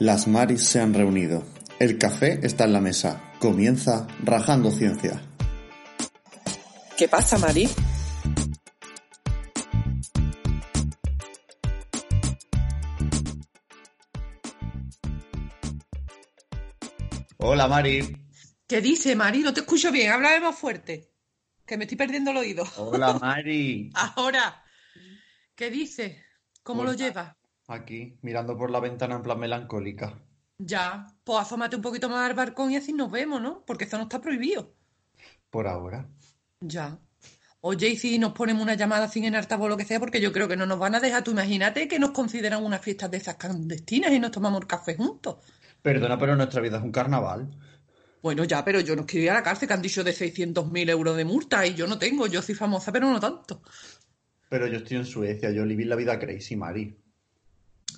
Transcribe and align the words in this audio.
Las 0.00 0.26
Maris 0.26 0.64
se 0.64 0.80
han 0.80 0.94
reunido. 0.94 1.44
El 1.78 1.98
café 1.98 2.40
está 2.42 2.64
en 2.64 2.72
la 2.72 2.80
mesa. 2.80 3.34
Comienza 3.38 4.06
Rajando 4.24 4.70
Ciencia. 4.70 5.20
¿Qué 6.96 7.06
pasa, 7.06 7.36
Mari? 7.36 7.68
Hola, 17.36 17.68
Mari. 17.68 18.16
¿Qué 18.66 18.80
dice, 18.80 19.14
Mari? 19.14 19.40
No 19.40 19.52
te 19.52 19.60
escucho 19.60 19.92
bien, 19.92 20.12
háblame 20.12 20.40
más 20.40 20.56
fuerte. 20.56 21.12
Que 21.66 21.76
me 21.76 21.84
estoy 21.84 21.98
perdiendo 21.98 22.30
el 22.30 22.38
oído. 22.38 22.64
Hola, 22.78 23.18
Mari. 23.18 23.90
Ahora, 24.16 24.64
¿qué 25.54 25.70
dice? 25.70 26.24
¿Cómo 26.62 26.84
lo 26.84 26.94
lleva? 26.94 27.36
Aquí, 27.70 28.18
mirando 28.22 28.58
por 28.58 28.68
la 28.68 28.80
ventana 28.80 29.14
en 29.14 29.22
plan 29.22 29.38
melancólica. 29.38 30.20
Ya, 30.58 31.06
pues 31.22 31.38
asómate 31.38 31.76
un 31.76 31.82
poquito 31.82 32.08
más 32.08 32.28
al 32.28 32.34
balcón 32.34 32.72
y 32.72 32.76
así 32.76 32.92
nos 32.92 33.12
vemos, 33.12 33.40
¿no? 33.40 33.64
Porque 33.64 33.84
eso 33.84 33.96
no 33.96 34.02
está 34.02 34.20
prohibido. 34.20 34.74
Por 35.50 35.68
ahora. 35.68 36.08
Ya. 36.60 36.98
Oye, 37.60 37.90
y 37.90 37.96
si 37.96 38.18
nos 38.18 38.32
ponemos 38.32 38.60
una 38.60 38.74
llamada 38.74 39.06
sin 39.06 39.24
en 39.24 39.36
altavoz 39.36 39.66
o 39.66 39.68
lo 39.68 39.76
que 39.76 39.84
sea, 39.84 40.00
porque 40.00 40.20
yo 40.20 40.32
creo 40.32 40.48
que 40.48 40.56
no 40.56 40.66
nos 40.66 40.80
van 40.80 40.96
a 40.96 41.00
dejar. 41.00 41.22
Tú 41.22 41.30
imagínate 41.30 41.86
que 41.86 42.00
nos 42.00 42.10
consideran 42.10 42.64
unas 42.64 42.80
fiestas 42.80 43.08
de 43.08 43.18
esas 43.18 43.36
clandestinas 43.36 44.10
y 44.10 44.18
nos 44.18 44.32
tomamos 44.32 44.62
el 44.62 44.66
café 44.66 44.96
juntos. 44.96 45.36
Perdona, 45.80 46.18
pero 46.18 46.34
nuestra 46.34 46.60
vida 46.60 46.78
es 46.78 46.82
un 46.82 46.90
carnaval. 46.90 47.56
Bueno, 48.20 48.42
ya, 48.42 48.64
pero 48.64 48.80
yo 48.80 48.96
no 48.96 49.06
quiero 49.06 49.26
ir 49.26 49.30
a 49.30 49.34
la 49.34 49.44
cárcel, 49.44 49.68
que 49.68 49.74
han 49.74 49.82
dicho 49.82 50.02
de 50.02 50.12
600.000 50.12 50.90
euros 50.90 51.16
de 51.16 51.24
multa 51.24 51.64
y 51.64 51.74
yo 51.74 51.86
no 51.86 52.00
tengo. 52.00 52.26
Yo 52.26 52.42
soy 52.42 52.56
famosa, 52.56 52.90
pero 52.90 53.08
no 53.08 53.20
tanto. 53.20 53.62
Pero 54.48 54.66
yo 54.66 54.78
estoy 54.78 54.96
en 54.96 55.06
Suecia, 55.06 55.52
yo 55.52 55.64
viví 55.64 55.84
la 55.84 55.94
vida 55.94 56.18
crazy, 56.18 56.56
Mari. 56.56 56.98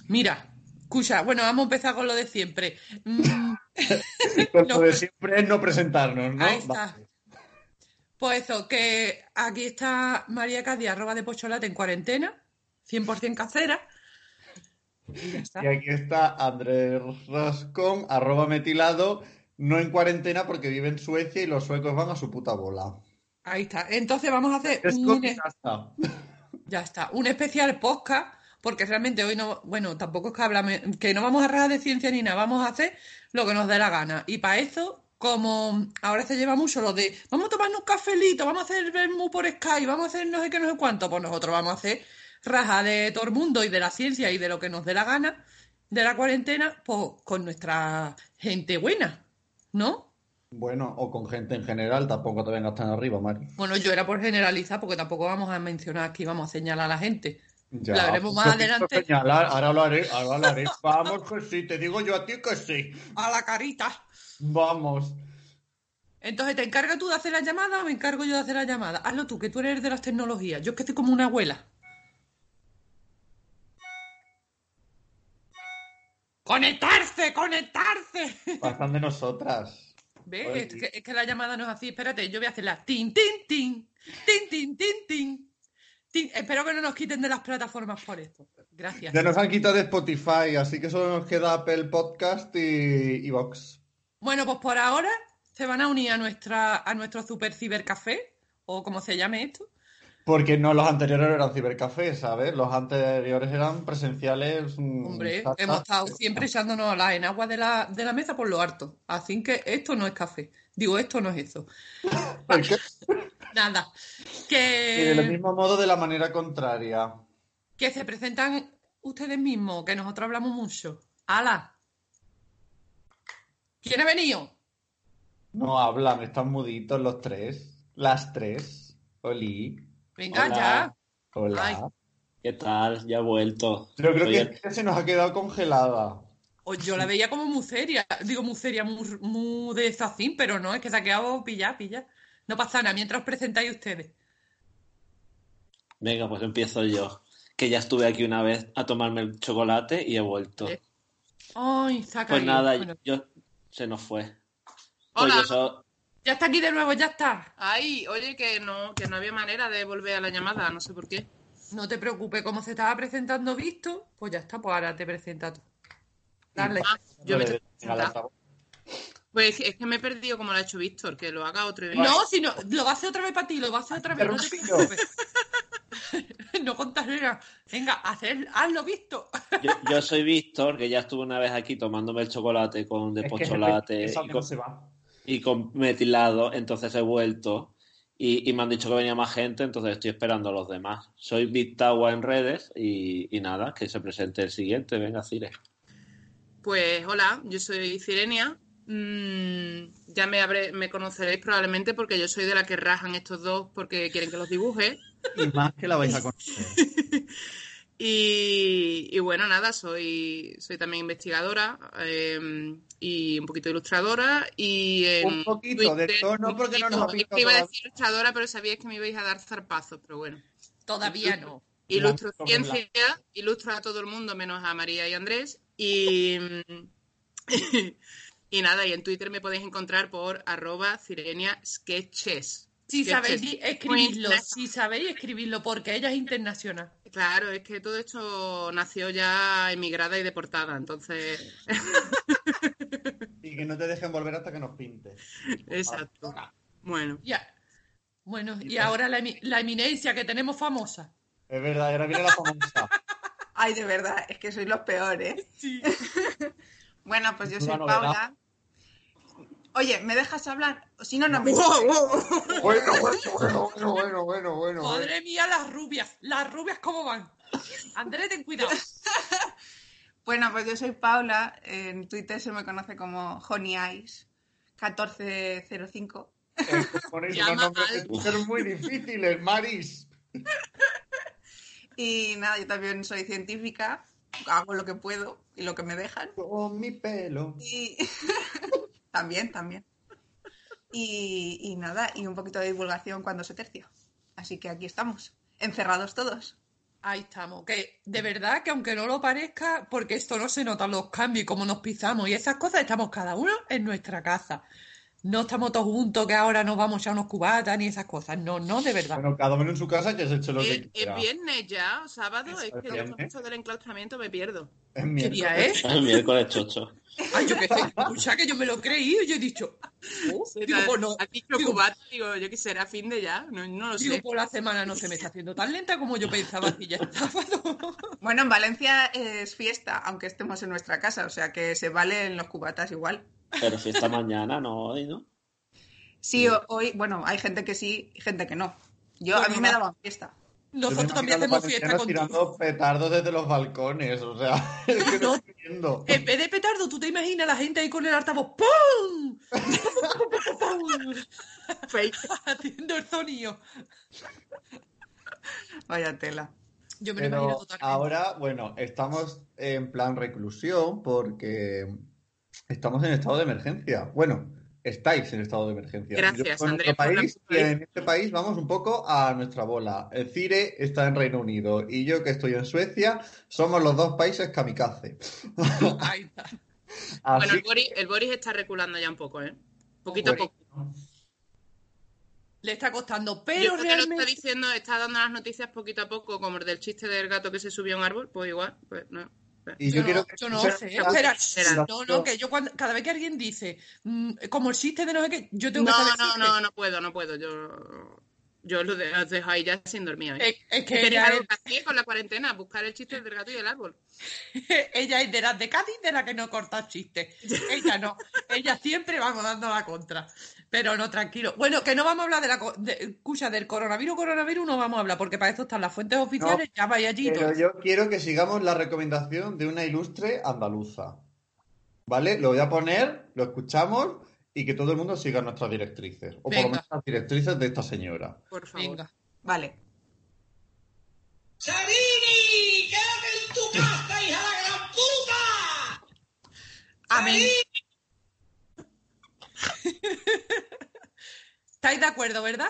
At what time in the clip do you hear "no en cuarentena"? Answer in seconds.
19.57-20.47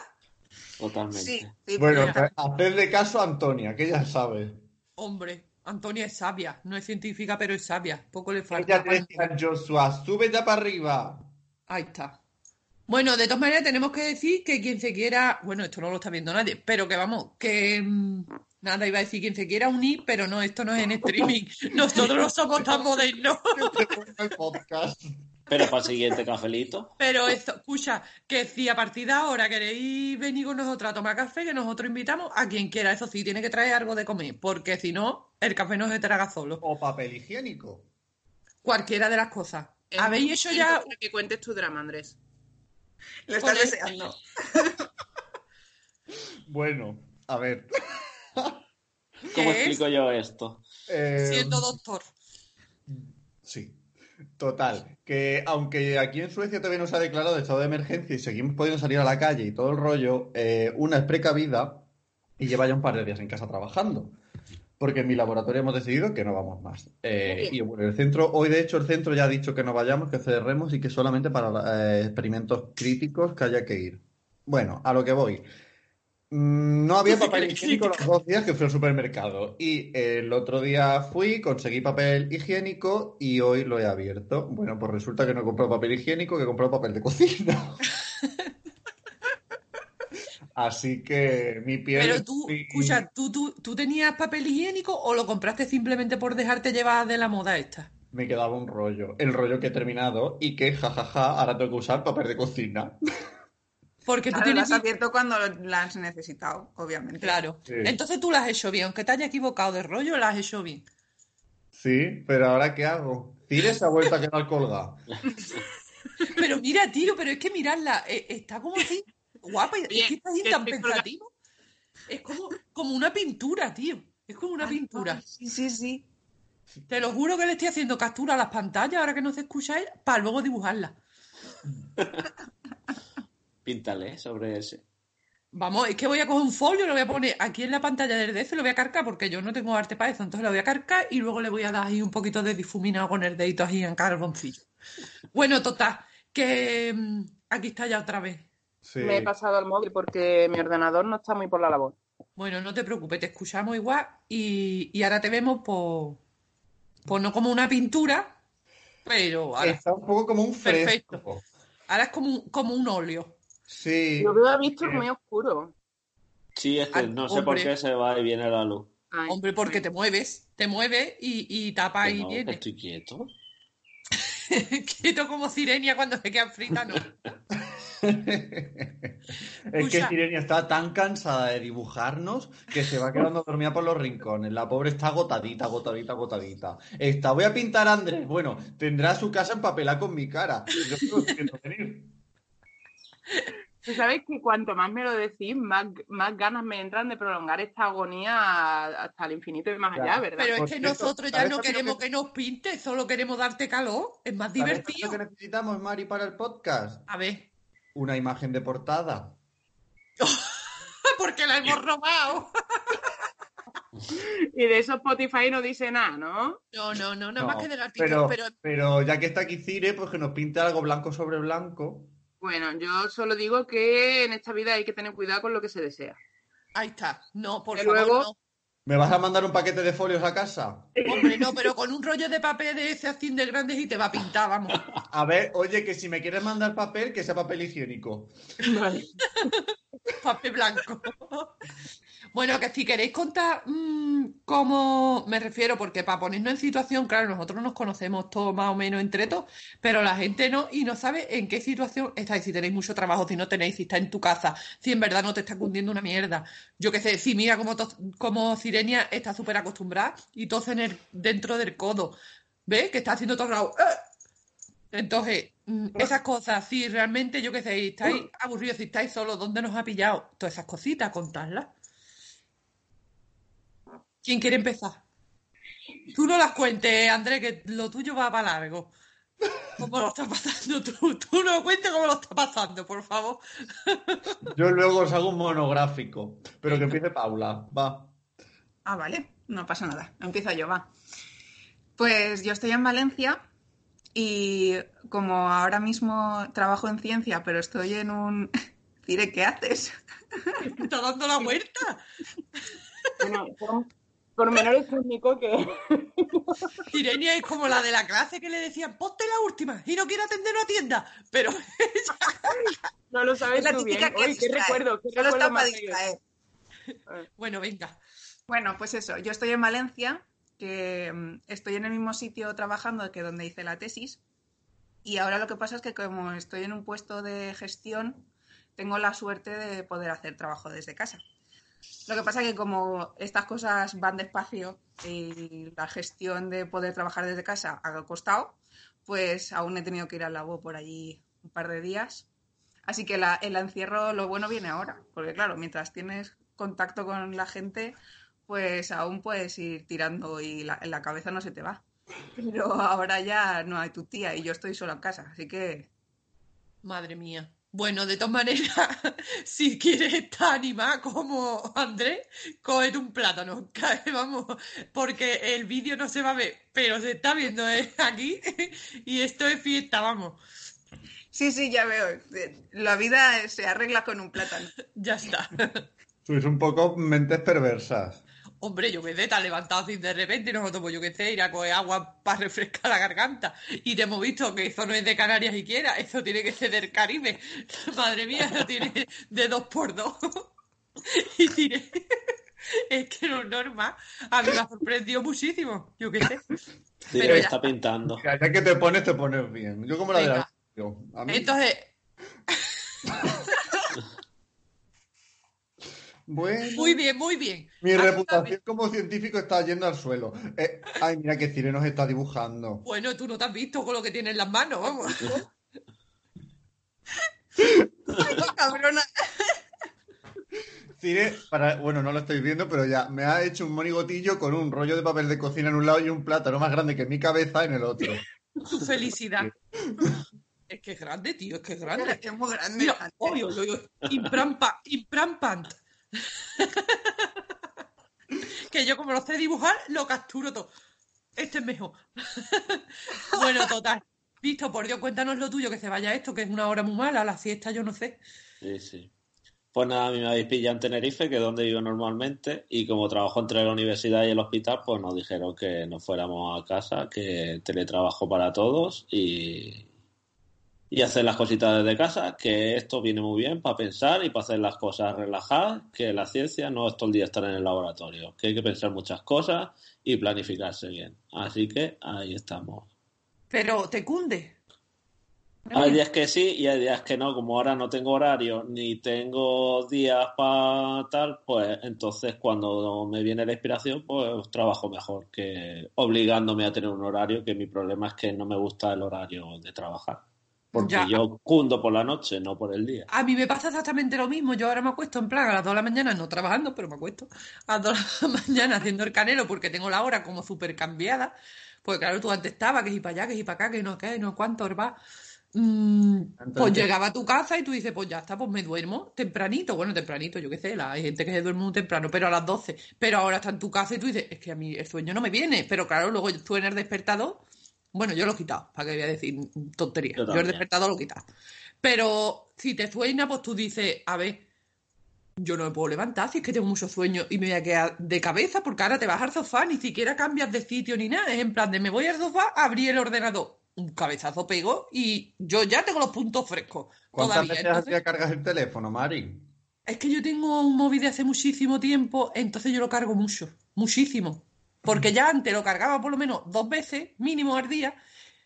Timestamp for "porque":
34.41-34.79, 64.79-64.99, 104.05-104.31, 139.05-139.29, 149.93-150.49, 169.53-169.79, 211.19-211.47, 245.77-246.03, 345.15-345.35, 364.93-365.55, 490.73-490.93, 499.47-499.71, 501.83-501.99, 528.63-528.83, 544.83-545.13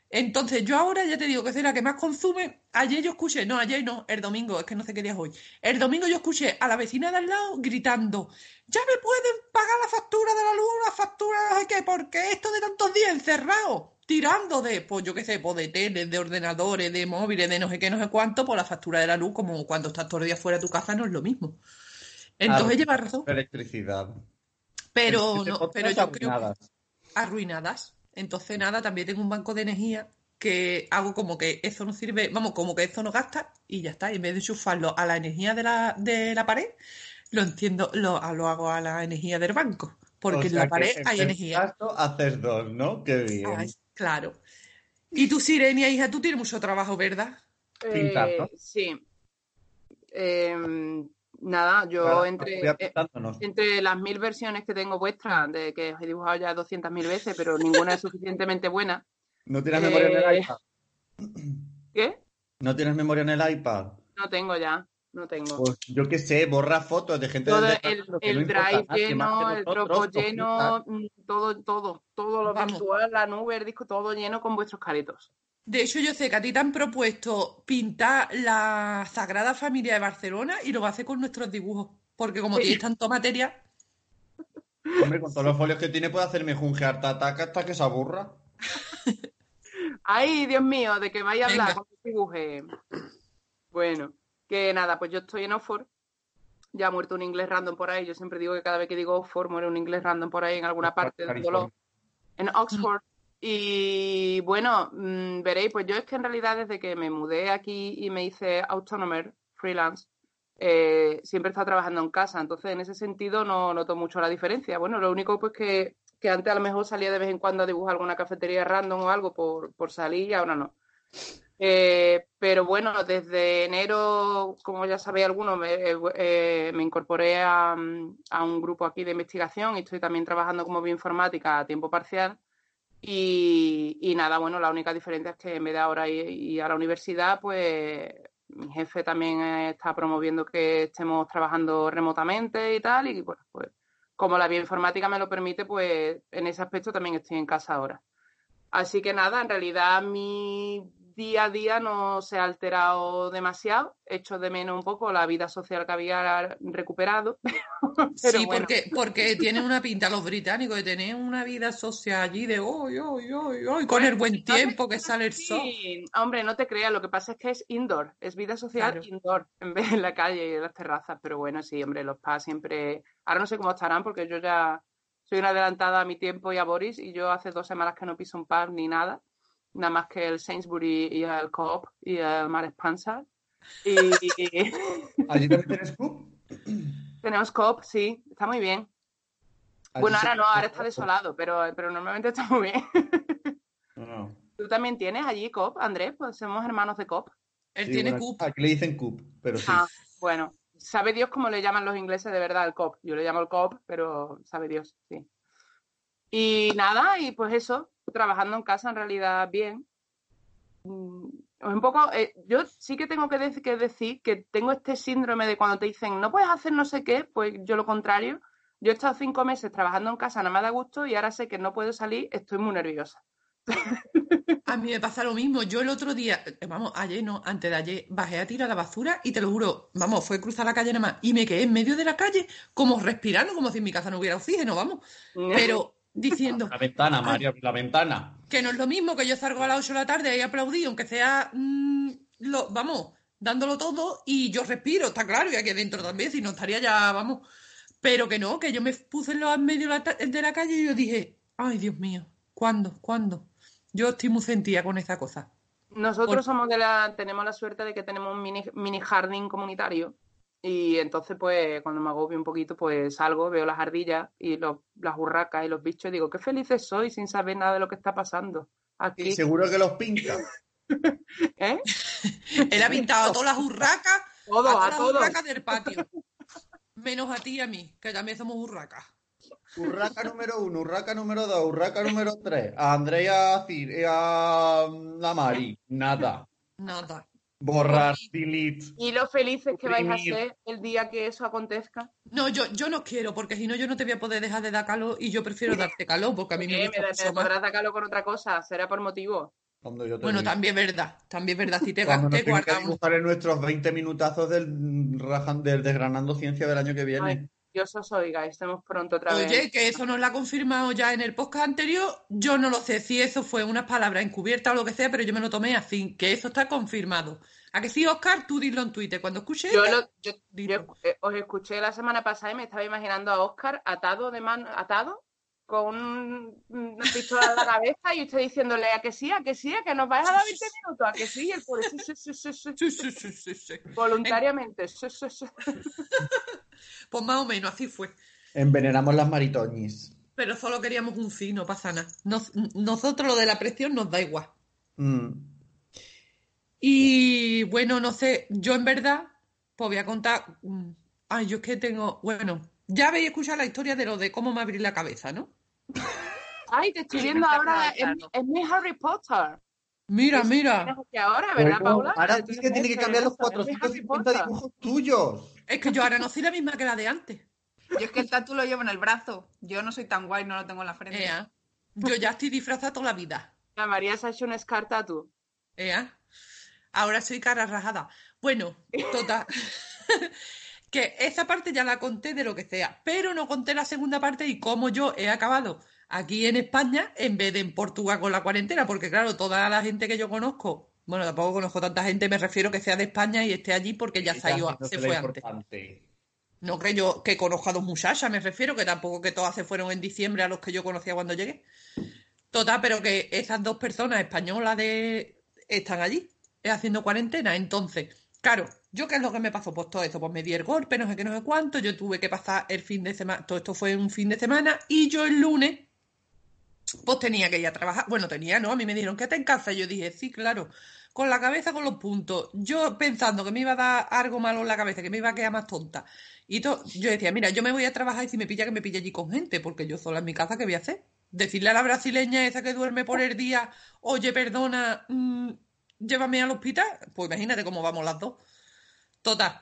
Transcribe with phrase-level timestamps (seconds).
[0.08, 2.62] Entonces yo ahora ya te digo que soy la que más consume.
[2.72, 5.18] Ayer yo escuché, no, ayer no, el domingo, es que no sé qué día es
[5.18, 5.32] hoy.
[5.60, 8.28] El domingo yo escuché a la vecina de al lado gritando,
[8.66, 11.82] ya me pueden pagar la factura de la luz, la factura de no sé qué,
[11.82, 16.08] porque esto de tantos días encerrado, tirando de, pues yo qué sé, pues de teles,
[16.08, 19.08] de ordenadores, de móviles, de no sé qué, no sé cuánto, pues la factura de
[19.08, 21.22] la luz, como cuando estás todo el día fuera de tu casa, no es lo
[21.22, 21.58] mismo.
[22.38, 23.24] Entonces lleva razón.
[23.26, 24.08] Electricidad.
[24.96, 26.72] Pero, no, pero yo creo que arruinadas.
[27.14, 27.94] arruinadas.
[28.14, 32.28] Entonces, nada, también tengo un banco de energía que hago como que eso no sirve,
[32.28, 34.10] vamos, como que eso no gasta y ya está.
[34.10, 36.70] Y en vez de enchufarlo a la energía de la, de la pared,
[37.30, 39.98] lo entiendo, lo, hago a la energía del banco.
[40.18, 41.60] Porque O en la pared hay energía.
[41.60, 43.04] gasto, haces dos, ¿no?
[43.04, 43.50] Qué bien.
[43.54, 44.32] Ay, claro.
[45.10, 47.38] Y tú, Sirenia, hija, tú tienes mucho trabajo, ¿verdad?
[47.84, 48.14] Eh,
[48.56, 48.98] sí.
[50.10, 51.06] Em,
[51.40, 52.92] nada, yo Ahora, entre, eh,
[53.40, 57.34] entre las mil versiones que tengo vuestras, de que os he dibujado ya 200.000 veces,
[57.36, 59.04] pero ninguna es suficientemente buena.
[59.46, 60.56] ¿No tienes memoria en el eh, iPad?
[61.94, 62.18] ¿Qué?
[62.60, 63.92] ¿No tienes memoria en el iPad?
[64.16, 65.56] No tengo ya, no tengo.
[65.56, 69.50] Pues yo qué sé, borra fotos de gente Todo del el, el no drive lleno,
[69.50, 72.72] el Dropbox lleno, mm, todo, todo, todo lo Vamos.
[72.72, 75.32] virtual, la nube, el disco, todo lleno con vuestros caritos.
[75.66, 80.00] De hecho, yo sé que a ti te han propuesto pintar la Sagrada Familia de
[80.00, 81.88] Barcelona y lo vas a hacer con nuestros dibujos.
[82.14, 82.62] Porque como Sí.
[82.62, 83.52] tienes tanto material,
[85.02, 87.82] Hombre, con todos los folios que tiene puede hacerme junge harta ataca hasta que se
[87.82, 88.32] aburra.
[90.04, 91.74] Ay, Dios mío, de que vais a hablar Venga.
[91.74, 92.64] cuando dibuje.
[93.70, 94.12] Bueno,
[94.48, 95.84] que nada, pues yo estoy en Oxford.
[96.72, 98.06] Ya ha muerto un inglés random por ahí.
[98.06, 100.58] Yo siempre digo que cada vez que digo Oxford muere un inglés random por ahí
[100.58, 101.72] en alguna parte del dolor.
[102.36, 103.00] En Oxford,
[103.40, 107.94] Y bueno, mm, veréis, pues yo es que en realidad desde que me mudé aquí
[107.98, 110.06] y me hice autonomer, freelance,
[110.58, 114.28] eh, siempre he estado trabajando en casa, entonces en ese sentido no noto mucho la
[114.28, 114.78] diferencia.
[114.78, 117.62] Bueno, lo único pues que, que antes a lo mejor salía de vez en cuando
[117.62, 120.74] a dibujar alguna cafetería random o algo por, por salir y ahora no.
[121.58, 127.74] Eh, pero bueno, desde enero, como ya sabéis algunos, me, eh, eh, me incorporé a,
[127.76, 131.90] mm, a un grupo aquí de investigación y estoy también trabajando como bioinformática a tiempo
[131.90, 132.38] parcial.
[133.00, 136.62] Y, y nada, bueno, la única diferencia es que en vez de ahora ir, ir
[136.62, 138.12] a la universidad, pues
[138.48, 143.08] mi jefe también está promoviendo que estemos trabajando remotamente y tal.
[143.08, 143.70] Y bueno, pues
[144.14, 148.00] como la bioinformática me lo permite, pues en ese aspecto también estoy en casa ahora.
[148.70, 150.82] Así que nada, en realidad mi
[151.16, 153.96] día a día no se ha alterado demasiado.
[154.04, 157.38] Echo de menos un poco la vida social que había recuperado.
[158.22, 158.60] Pero sí, bueno.
[158.60, 162.98] porque, porque tienen una pinta los británicos de tener una vida social allí de hoy,
[162.98, 165.60] hoy, hoy, hoy, con el buen tiempo que sale el sol.
[165.62, 168.92] Sí, hombre, no te creas, lo que pasa es que es indoor, es vida social
[168.92, 169.06] Claro.
[169.06, 172.04] indoor, en vez de en la calle y en las terrazas, pero bueno, sí, hombre,
[172.04, 174.82] los PAS siempre, ahora no sé cómo estarán porque yo ya
[175.24, 178.06] soy una adelantada a mi tiempo y a Boris y yo hace dos semanas que
[178.06, 179.20] no piso un pub ni nada,
[179.76, 183.24] nada más que el Sainsbury y el Coop y el Mar Spencer
[183.84, 184.10] y
[185.28, 186.32] ¿Allí también tienes club?
[187.22, 188.88] tenemos Coop, sí, está muy bien.
[189.92, 190.84] Allí Bueno, ahora no, ahora está Coop.
[190.86, 192.82] desolado, pero, pero normalmente está muy bien.
[193.96, 194.36] No, no.
[194.56, 196.14] ¿Tú también tienes allí Coop, Andrés?
[196.16, 197.28] Pues somos hermanos de Coop.
[197.74, 198.42] Él Sí, tiene bueno, cup.
[198.42, 199.66] Aquí le dicen cup, pero sí.
[199.68, 199.86] Ah,
[200.20, 202.96] bueno, sabe Dios cómo le llaman los ingleses de verdad al COP.
[203.02, 205.26] Yo le llamo el COP, pero sabe Dios, sí.
[206.30, 209.86] Y nada, y pues eso, trabajando en casa en realidad bien.
[210.84, 211.28] Mm,
[211.60, 215.46] Un poco, eh, yo sí que tengo que, dec- que decir que tengo este síndrome
[215.46, 218.40] de cuando te dicen no puedes hacer no sé qué, pues yo lo contrario.
[218.80, 221.48] Yo he estado cinco meses trabajando en casa, nada más da gusto, y ahora sé
[221.48, 223.24] que no puedo salir, estoy muy nerviosa.
[224.64, 225.62] A mí me pasa lo mismo.
[225.62, 228.74] Yo el otro día, eh, vamos, ayer no, antes de ayer, bajé a tirar la
[228.74, 231.62] basura y te lo juro, vamos, fue cruzar la calle nada más y me quedé
[231.62, 234.74] en medio de la calle como respirando, como si en mi casa no hubiera oxígeno,
[234.74, 235.04] vamos.
[235.52, 238.36] Pero diciendo La ventana, Mario, la ventana.
[238.48, 240.40] que no es lo mismo que yo salgo a las 8 de la tarde y
[240.40, 245.70] aplaudí, aunque sea, mm, lo, vamos, dándolo todo y yo respiro, está claro, y aquí
[245.70, 247.46] adentro también, si no estaría ya, vamos.
[248.00, 250.42] Pero que no, que yo me puse en, lo- en medio de la, ta- de
[250.42, 252.98] la calle y yo dije, ay, Dios mío, ¿cuándo?
[253.00, 253.46] ¿Cuándo?
[253.92, 255.50] Yo estoy muy sentida con esa cosa.
[255.90, 259.48] Nosotros Por- somos de la, tenemos la suerte de que tenemos un mini, mini jardín
[259.48, 260.14] comunitario
[260.68, 264.78] y entonces pues cuando me agobio un poquito pues salgo, veo las ardillas y los,
[264.96, 267.88] las urracas y los bichos y digo, qué felices soy sin saber nada de lo
[267.88, 269.32] que está pasando Y aquí.
[269.32, 270.36] seguro que los pinta.
[271.56, 271.78] ¿Eh?
[272.70, 275.18] Él ha pintado a todas las urracas, Todo, a a todas las todo.
[275.18, 276.08] urracas del patio.
[276.96, 279.04] Menos a ti y a mí, que también somos urracas.
[279.76, 282.72] Urraca número uno, urraca número dos, urraca número tres.
[282.76, 286.48] A Andrea y a, Cir, y a, mm, a Mari, nada.
[286.78, 287.26] Nada.
[287.58, 288.86] Borrar, delete.
[288.98, 292.10] Y lo felices que vais a ser el día que eso acontezca.
[292.30, 294.62] No, yo, yo no quiero, porque si no, yo no te voy a poder dejar
[294.62, 297.24] de dar calor y yo prefiero darte calor, porque a mí me gusta me, mucho
[297.24, 297.44] me más.
[297.44, 299.54] podrás sacarlo con otra cosa, será por motivo.
[299.82, 301.80] Yo Bueno, también verdad, también verdad.
[301.84, 302.84] Si te, Cuando te que guardamos.
[302.88, 305.16] dibujar en nuestros 20 minutazos del,
[305.62, 307.30] Desgranando Ciencia del año que viene.
[307.30, 309.50] Ay, Dios os oiga, estemos pronto otra vez.
[309.50, 312.24] Oye, que eso nos lo ha confirmado ya en el podcast anterior.
[312.30, 315.22] Yo no lo sé si eso fue unas palabras encubiertas o lo que sea, pero
[315.22, 317.38] yo me lo tomé así, que eso está confirmado.
[317.74, 318.46] ¿A que sí, Oscar?
[318.46, 319.20] Tú dilo en Twitter.
[319.20, 320.86] Cuando escuches Yo, lo- yo- dilo.
[320.86, 324.40] yo, eh, os escuché la semana pasada y me estaba imaginando a Oscar atado de
[324.40, 325.22] mano, atado
[325.66, 329.54] con un- una pistola en la cabeza y usted diciéndole a que sí, a que
[329.54, 331.82] sí, a que nos vais a dar 20 minutos, a que sí, y el pobre
[331.90, 333.74] sí, sí, sí, sí, sí, Sí, sí, sí, sí, sí.
[333.94, 334.86] voluntariamente.
[334.88, 335.46] sí, sí, sí.
[337.10, 338.10] Pues más o menos así fue.
[338.54, 340.12] Envenenamos las maritoñis.
[340.34, 342.08] Pero solo queríamos un sí, no pasa nada.
[342.24, 344.48] Nos- nosotros lo de la presión nos da igual.
[344.96, 345.30] Mm.
[346.80, 349.24] Y bueno, no sé, yo en verdad,
[349.76, 350.58] pues voy a contar.
[350.62, 350.90] mm,
[351.28, 352.20] Ay, yo es que tengo.
[352.22, 355.48] Bueno, ya habéis escuchado la historia de lo de cómo me abrí la cabeza, ¿no?
[356.68, 359.60] Ay, te estoy viendo ahora, es, es mi Harry Potter.
[360.08, 360.84] Mira, mira.
[360.84, 362.14] tienes ahora, ¿verdad, Paula?
[362.16, 364.46] ahora Tú sí que tiene que tienes cambiar los eso, es mi Harry 450 Potter.
[364.46, 365.54] dibujos tuyos.
[365.66, 367.40] Es que yo ahora no soy la misma que la de antes.
[367.90, 369.48] Yo es que el tatu lo llevo en el brazo.
[369.60, 371.24] Yo no soy tan guay, no lo tengo en la frente.
[371.24, 371.50] Ea.
[371.94, 373.54] Yo ya estoy disfrazada toda la vida.
[373.74, 374.88] La María se ha hecho un scar.
[375.76, 376.18] Ea.
[376.92, 378.08] Ahora soy cara rajada.
[378.40, 378.76] Bueno,
[379.12, 379.46] total.
[380.96, 384.18] que esa parte ya la conté de lo que sea, pero no conté la segunda
[384.18, 388.32] parte y cómo yo he acabado aquí en España en vez de en Portugal con
[388.32, 392.30] la cuarentena, porque claro, toda la gente que yo conozco, bueno, tampoco conozco tanta gente,
[392.30, 395.44] me refiero que sea de España y esté allí porque ya haciéndose se fue antes.
[396.60, 399.64] No que yo que conozco a dos muchachas, me refiero, que tampoco que todas se
[399.64, 401.62] fueron en diciembre a los que yo conocía cuando llegué.
[402.50, 406.30] Total, pero que esas dos personas españolas de están allí
[406.62, 407.54] eh, haciendo cuarentena.
[407.54, 409.74] Entonces, claro, ¿yo qué es lo que me pasó?
[409.74, 411.80] Pues todo esto, pues me di el golpe, no sé qué, no sé cuánto.
[411.80, 414.78] Yo tuve que pasar el fin de semana, todo esto fue un fin de semana,
[414.86, 415.80] y yo el lunes,
[417.04, 418.04] pues tenía que ir a trabajar.
[418.06, 418.70] Bueno, tenía, ¿no?
[418.70, 419.72] A mí me dijeron, ¿qué te en casa?
[419.72, 420.68] Y yo dije, sí, claro,
[421.12, 422.50] con la cabeza con los puntos.
[422.52, 425.30] Yo pensando que me iba a dar algo malo en la cabeza, que me iba
[425.30, 426.04] a quedar más tonta.
[426.46, 428.80] Y yo decía, mira, yo me voy a trabajar y si me pilla, que me
[428.80, 431.02] pilla allí con gente, porque yo sola en mi casa, ¿qué voy a hacer?
[431.32, 435.50] Decirle a la brasileña esa que duerme por el día, oye, perdona, mm,
[435.98, 436.86] llévame al hospital.
[437.14, 438.34] Pues imagínate cómo vamos las dos.
[439.22, 439.60] Total,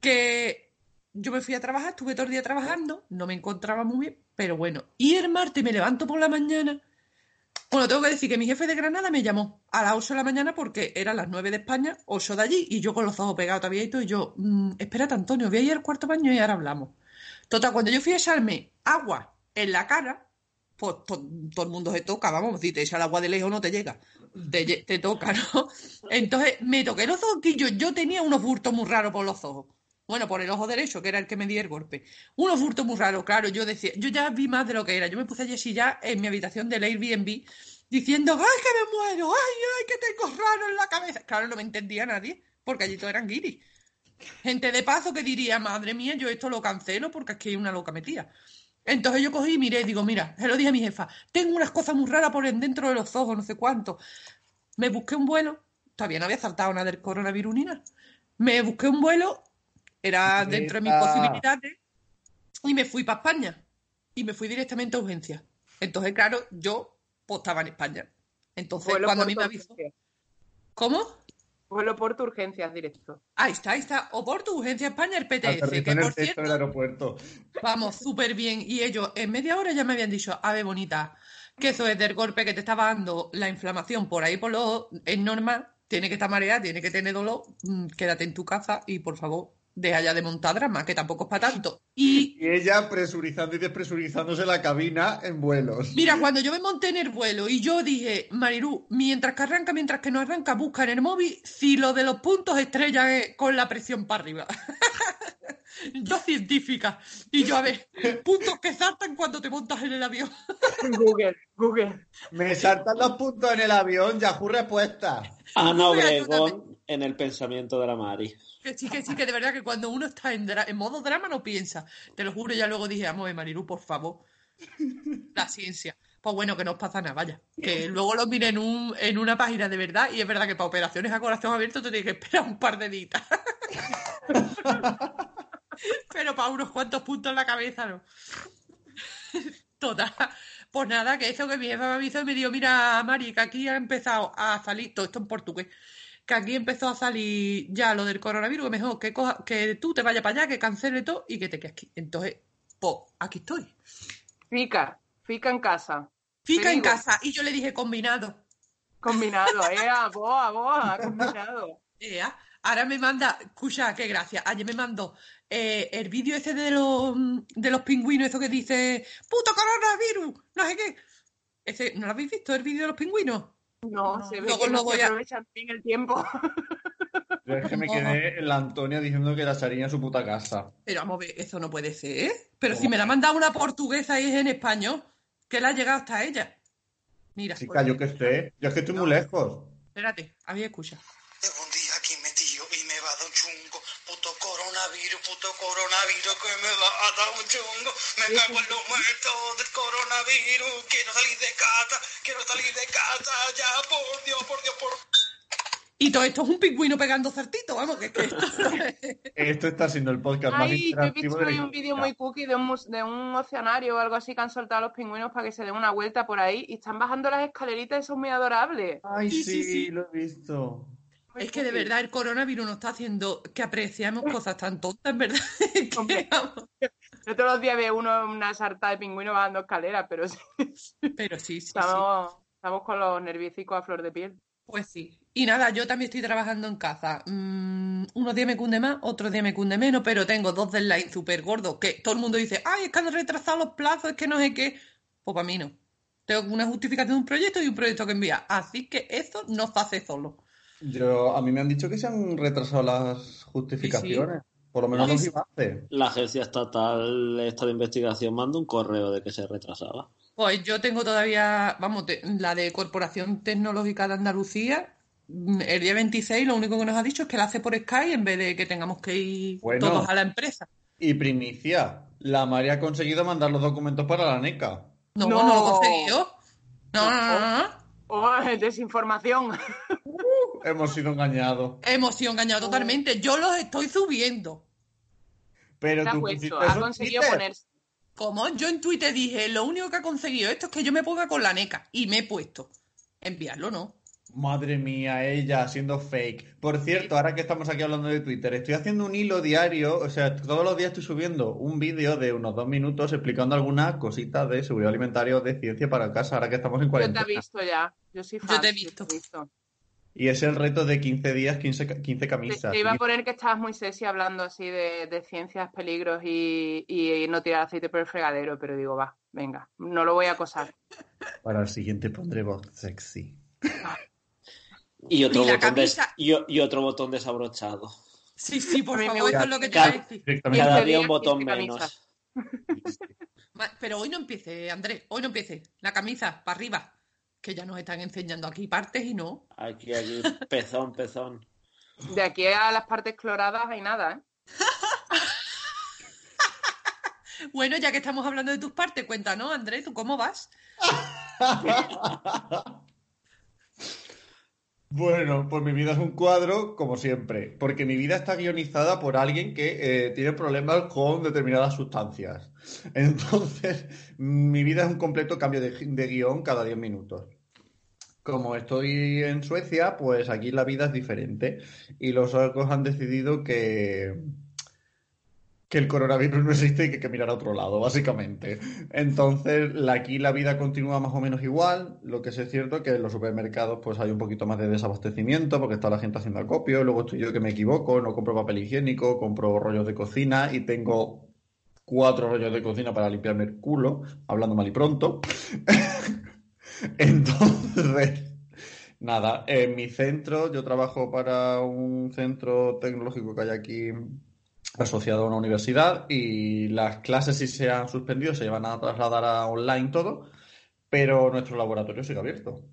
[0.00, 0.72] que
[1.12, 4.18] yo me fui a trabajar, estuve todo el día trabajando, no me encontraba muy bien,
[4.36, 4.84] pero bueno.
[4.96, 6.80] Y el martes me levanto por la mañana.
[7.70, 10.18] Bueno, tengo que decir que mi jefe de Granada me llamó a las 8 de
[10.18, 13.18] la mañana porque eran las 9 de España, 8 de allí, y yo con los
[13.20, 16.08] ojos pegados todavía y todo, y yo, mm, espérate, Antonio, voy a ir al cuarto
[16.08, 16.90] baño y ahora hablamos.
[17.48, 20.26] Total, cuando yo fui a echarme agua en la cara,
[20.80, 21.22] pues to-
[21.54, 23.70] todo el mundo se toca, vamos, si te echa el agua de lejos no te
[23.70, 24.00] llega,
[24.50, 25.68] te, te toca, ¿no?
[26.10, 29.66] Entonces me toqué los ojillos, yo tenía unos burtos muy raros por los ojos.
[30.06, 32.04] Bueno, por el ojo derecho, que era el que me di el golpe.
[32.36, 35.06] Unos burtos muy raros, claro, yo decía, yo ya vi más de lo que era.
[35.06, 37.44] Yo me puse allí ya en mi habitación del Airbnb
[37.88, 39.32] diciendo, ¡ay, que me muero!
[39.32, 41.20] ¡Ay, ay, que tengo raro en la cabeza!
[41.24, 43.64] Claro, no me entendía nadie, porque allí todos eran guiris.
[44.42, 47.56] Gente de paso que diría, madre mía, yo esto lo cancelo porque es que hay
[47.56, 48.32] una loca metida.
[48.84, 51.70] Entonces yo cogí y miré digo, mira, se lo dije a mi jefa, tengo unas
[51.70, 53.98] cosas muy raras por en dentro de los ojos, no sé cuánto.
[54.76, 55.62] Me busqué un vuelo,
[55.96, 57.82] todavía no había saltado nada del coronavirus ni nada.
[58.38, 59.42] Me busqué un vuelo,
[60.02, 61.78] era dentro de mis posibilidades,
[62.62, 63.62] y me fui para España.
[64.14, 65.44] Y me fui directamente a urgencia.
[65.78, 68.10] Entonces, claro, yo pues, estaba en España.
[68.56, 69.74] Entonces, Vuelo cuando a mí me avisó.
[70.74, 71.19] ¿Cómo?
[71.70, 73.22] Vuelo por tu urgencias directo.
[73.36, 74.08] Ahí está, ahí está.
[74.10, 77.16] O por tu urgencia España, el PTS, Aterrizó que en el por cierto, del aeropuerto.
[77.62, 78.60] Vamos, súper bien.
[78.60, 81.16] Y ellos en media hora ya me habían dicho, a ver, bonita,
[81.56, 84.86] que eso es del golpe que te estaba dando la inflamación por ahí por los...
[85.04, 88.80] Es normal, tiene que estar mareada, tiene que tener dolor, mm, quédate en tu casa
[88.88, 91.82] y por favor, deja ya de montar drama, que tampoco es para tanto.
[91.94, 95.94] Y Y ella presurizando y despresurizándose la cabina en vuelos.
[95.94, 99.72] mira, cuando yo me monté en el vuelo y yo dije, Marirú, mientras que arranca,
[99.72, 103.36] mientras que no arranca, busca en el móvil si lo de los puntos estrella es
[103.36, 104.46] con la presión para arriba.
[105.94, 106.98] yo científica.
[107.30, 107.88] Y yo, a ver,
[108.24, 110.30] puntos que saltan cuando te montas en el avión.
[110.98, 112.06] Google, Google.
[112.32, 115.22] Me saltan los puntos en el avión, Yahoo respuesta.
[115.54, 118.34] Ana Obregón en el pensamiento de la Mari.
[118.60, 121.28] Que sí, que sí, que de verdad que cuando uno está en, en modo drama
[121.28, 121.86] no piensa.
[122.16, 124.24] Te lo juro, ya luego dije, vamos, Marilu, por favor.
[125.36, 125.96] La ciencia.
[126.20, 127.40] Pues bueno, que no os pasa nada, vaya.
[127.62, 130.56] Que luego lo miré en, un, en una página de verdad y es verdad que
[130.56, 133.22] para operaciones a corazón abierto te tienes que esperar un par de días.
[136.12, 138.02] Pero para unos cuantos puntos en la cabeza, no.
[139.78, 140.12] Total.
[140.72, 143.40] Pues nada, que eso que mi jefa me avisó y me dijo, mira, Mari, que
[143.40, 145.68] aquí ha empezado a salir, todo esto en portugués,
[146.26, 149.92] que aquí empezó a salir ya lo del coronavirus, que mejor que, coja- que tú
[149.94, 151.90] te vayas para allá, que cancele todo y que te quedes aquí.
[151.94, 152.36] Entonces,
[152.78, 153.74] pues, aquí estoy.
[154.48, 156.10] Fica, fica en casa.
[156.44, 156.94] Fica en digo.
[156.94, 158.44] casa y yo le dije combinado.
[159.00, 161.80] Combinado, eh, a boa, boa, combinado.
[161.98, 164.42] Ea, ahora me manda, escucha, qué gracia.
[164.46, 165.14] Ayer me mandó
[165.48, 167.14] eh, el vídeo ese de los,
[167.54, 170.96] de los pingüinos, eso que dice, puto coronavirus, no sé qué.
[171.64, 173.44] Ese, ¿No lo habéis visto el vídeo de los pingüinos?
[173.82, 176.22] No, No, se ve luego que no voy se a- aprovechan bien el tiempo.
[177.46, 180.24] Yo es que me quedé en la Antonia diciendo que la haría en su puta
[180.24, 180.70] casa.
[180.84, 182.16] Pero vamos a ver, eso no puede ser.
[182.30, 182.32] ¿eh?
[182.58, 185.02] Pero si me la ha mandado una portuguesa y es en español,
[185.48, 186.56] que la ha llegado hasta ella.
[187.34, 188.52] Mira, Chica, pues, yo que sé.
[188.60, 189.64] Yo es que estoy muy lejos.
[189.88, 190.96] espérate, había escucha.
[191.42, 193.78] Llevo un día aquí metido y me va a dar un chungo.
[194.06, 197.90] Puto coronavirus, puto coronavirus que me va a dar un chungo.
[198.18, 200.84] Me cago en los muertos del coronavirus.
[200.88, 203.32] Quiero salir de casa, quiero salir de casa.
[203.56, 204.92] Ya, por Dios, por Dios, por
[205.98, 208.36] Y todo esto es un pingüino pegando certito, vamos, que es que esto...
[209.34, 212.14] Esto está siendo el podcast más Ay, yo he visto de la un vídeo muy
[212.14, 215.32] cookie de un, de un oceanario o algo así que han soltado a los pingüinos
[215.32, 218.20] para que se den una vuelta por ahí y están bajando las escaleritas y son
[218.20, 219.00] muy adorables.
[219.04, 219.90] Ay, Sí, sí, sí, sí.
[219.90, 220.86] lo he visto.
[221.36, 225.38] Es que de verdad el coronavirus nos está haciendo que apreciamos cosas tan tontas, verdad.
[226.08, 226.28] que.
[227.26, 230.38] Yo todos los días veo uno una sarta de pingüinos bajando escaleras, pero sí,
[231.16, 231.66] Pero sí, sí, sí.
[231.68, 234.40] estamos, estamos con los nerviecicos a flor de piel.
[234.66, 235.18] Pues sí.
[235.34, 237.22] Y nada, yo también estoy trabajando en casa.
[237.26, 241.12] Mm, unos días me cunde más, otros días me cunde menos, pero tengo dos deadlines
[241.12, 244.16] súper gordos que todo el mundo dice, ay, es que han retrasado los plazos, es
[244.16, 244.80] que no sé qué.
[245.24, 245.72] Pues para mí no.
[246.24, 248.46] Tengo una justificación de un proyecto y un proyecto que enviar.
[248.48, 250.36] Así que eso no se hace solo.
[250.80, 254.42] Yo, a mí me han dicho que se han retrasado las justificaciones.
[254.72, 259.20] Por lo menos Sí, los La agencia estatal esta de investigación mandó un correo de
[259.22, 260.08] que se retrasaba.
[260.36, 264.94] Pues yo tengo todavía, vamos, te- la de Corporación Tecnológica de Andalucía,
[265.26, 267.74] mm, el día 26 lo único que nos ha dicho es que la hace por
[267.76, 269.80] Skype en vez de que tengamos que ir Bueno.
[269.88, 270.68] todos a la empresa.
[270.98, 274.86] Y primicia, la María ha conseguido mandar los documentos para la NECA.
[275.16, 275.42] No, No.
[275.42, 276.28] no, lo he conseguido.
[276.92, 277.68] No, no, no, no, no.
[278.12, 279.56] Oh, desinformación.
[280.64, 281.78] Hemos sido engañados.
[281.82, 283.20] Hemos sido engañados totalmente.
[283.20, 284.64] Yo los estoy subiendo.
[285.78, 287.38] Pero tú puesto, ha conseguido Twitter.
[287.38, 287.66] ponerse.
[288.16, 291.02] Como yo en Twitter dije, lo único que ha conseguido esto es que yo me
[291.02, 291.88] ponga con la NECA.
[291.92, 292.70] Y me he puesto.
[293.20, 293.94] Enviarlo, ¿no?
[294.34, 296.56] Madre mía, ella haciendo fake.
[296.60, 300.08] Por cierto, ahora que estamos aquí hablando de Twitter, estoy haciendo un hilo diario, o
[300.10, 304.48] sea, todos los días estoy subiendo un vídeo de unos dos minutos explicando algunas cositas
[304.48, 307.08] de seguridad alimentaria o de ciencia para casa, ahora que estamos en Yo te he
[307.08, 307.26] cuarentena.
[307.26, 307.94] visto ya.
[308.12, 308.60] Yo soy Yo fan.
[308.60, 309.48] te he yo visto.
[310.12, 312.72] Y es el reto de 15 días, 15, ca- 15 Te, camisas.
[312.72, 316.84] te iba a poner que estabas muy sexy hablando así de, de ciencias, peligros y,
[316.88, 320.32] y no tirar aceite por el fregadero, pero digo, va, venga, no lo voy a
[320.32, 320.74] acosar.
[321.42, 323.34] Para el siguiente pondré voz sexy.
[325.08, 327.90] Y otro, botón des- y, y otro botón desabrochado.
[328.34, 330.06] Sí, sí, por favor, eso es lo que te iba a Cada-.
[330.42, 332.06] Cada Quince día un botón menos.
[333.80, 335.62] Pero hoy no empiece, Andrés, hoy no empiece.
[335.80, 336.94] La camisa, para arriba.
[337.40, 339.46] Que ya nos están enseñando aquí partes y no.
[339.56, 341.44] Aquí, aquí, pezón, pezón.
[342.14, 344.20] De aquí a las partes cloradas hay nada, ¿eh?
[347.54, 350.50] Bueno, ya que estamos hablando de tus partes, cuéntanos, Andrés, ¿tú cómo vas?
[355.00, 359.16] Bueno, pues mi vida es un cuadro, como siempre, porque mi vida está guionizada por
[359.16, 362.50] alguien que eh, tiene problemas con determinadas sustancias.
[362.94, 363.86] Entonces,
[364.18, 367.24] mi vida es un completo cambio de, guion cada 10 minutos.
[368.22, 371.60] Como estoy en Suecia, pues aquí la vida es diferente
[371.98, 374.20] y los suecos han decidido que,
[375.70, 378.58] que el coronavirus no existe y que hay que mirar a otro lado, básicamente.
[378.90, 382.00] Entonces, aquí la vida continúa más o menos igual.
[382.02, 384.68] Lo que sí es cierto que en los supermercados pues hay un poquito más de
[384.68, 386.82] desabastecimiento porque está la gente haciendo acopio.
[386.82, 390.60] Luego estoy yo que me equivoco, no compro papel higiénico, compro rollos de cocina y
[390.60, 391.28] tengo
[391.84, 395.20] cuatro rollos de cocina para limpiarme el culo, hablando mal y pronto.
[396.98, 398.24] Entonces,
[398.98, 403.92] nada, en mi centro, yo trabajo para un centro tecnológico que hay aquí
[404.78, 409.24] asociado a una universidad y las clases si se han suspendido se van a trasladar
[409.24, 410.30] a online todo,
[410.88, 412.64] pero nuestro laboratorio sigue abierto.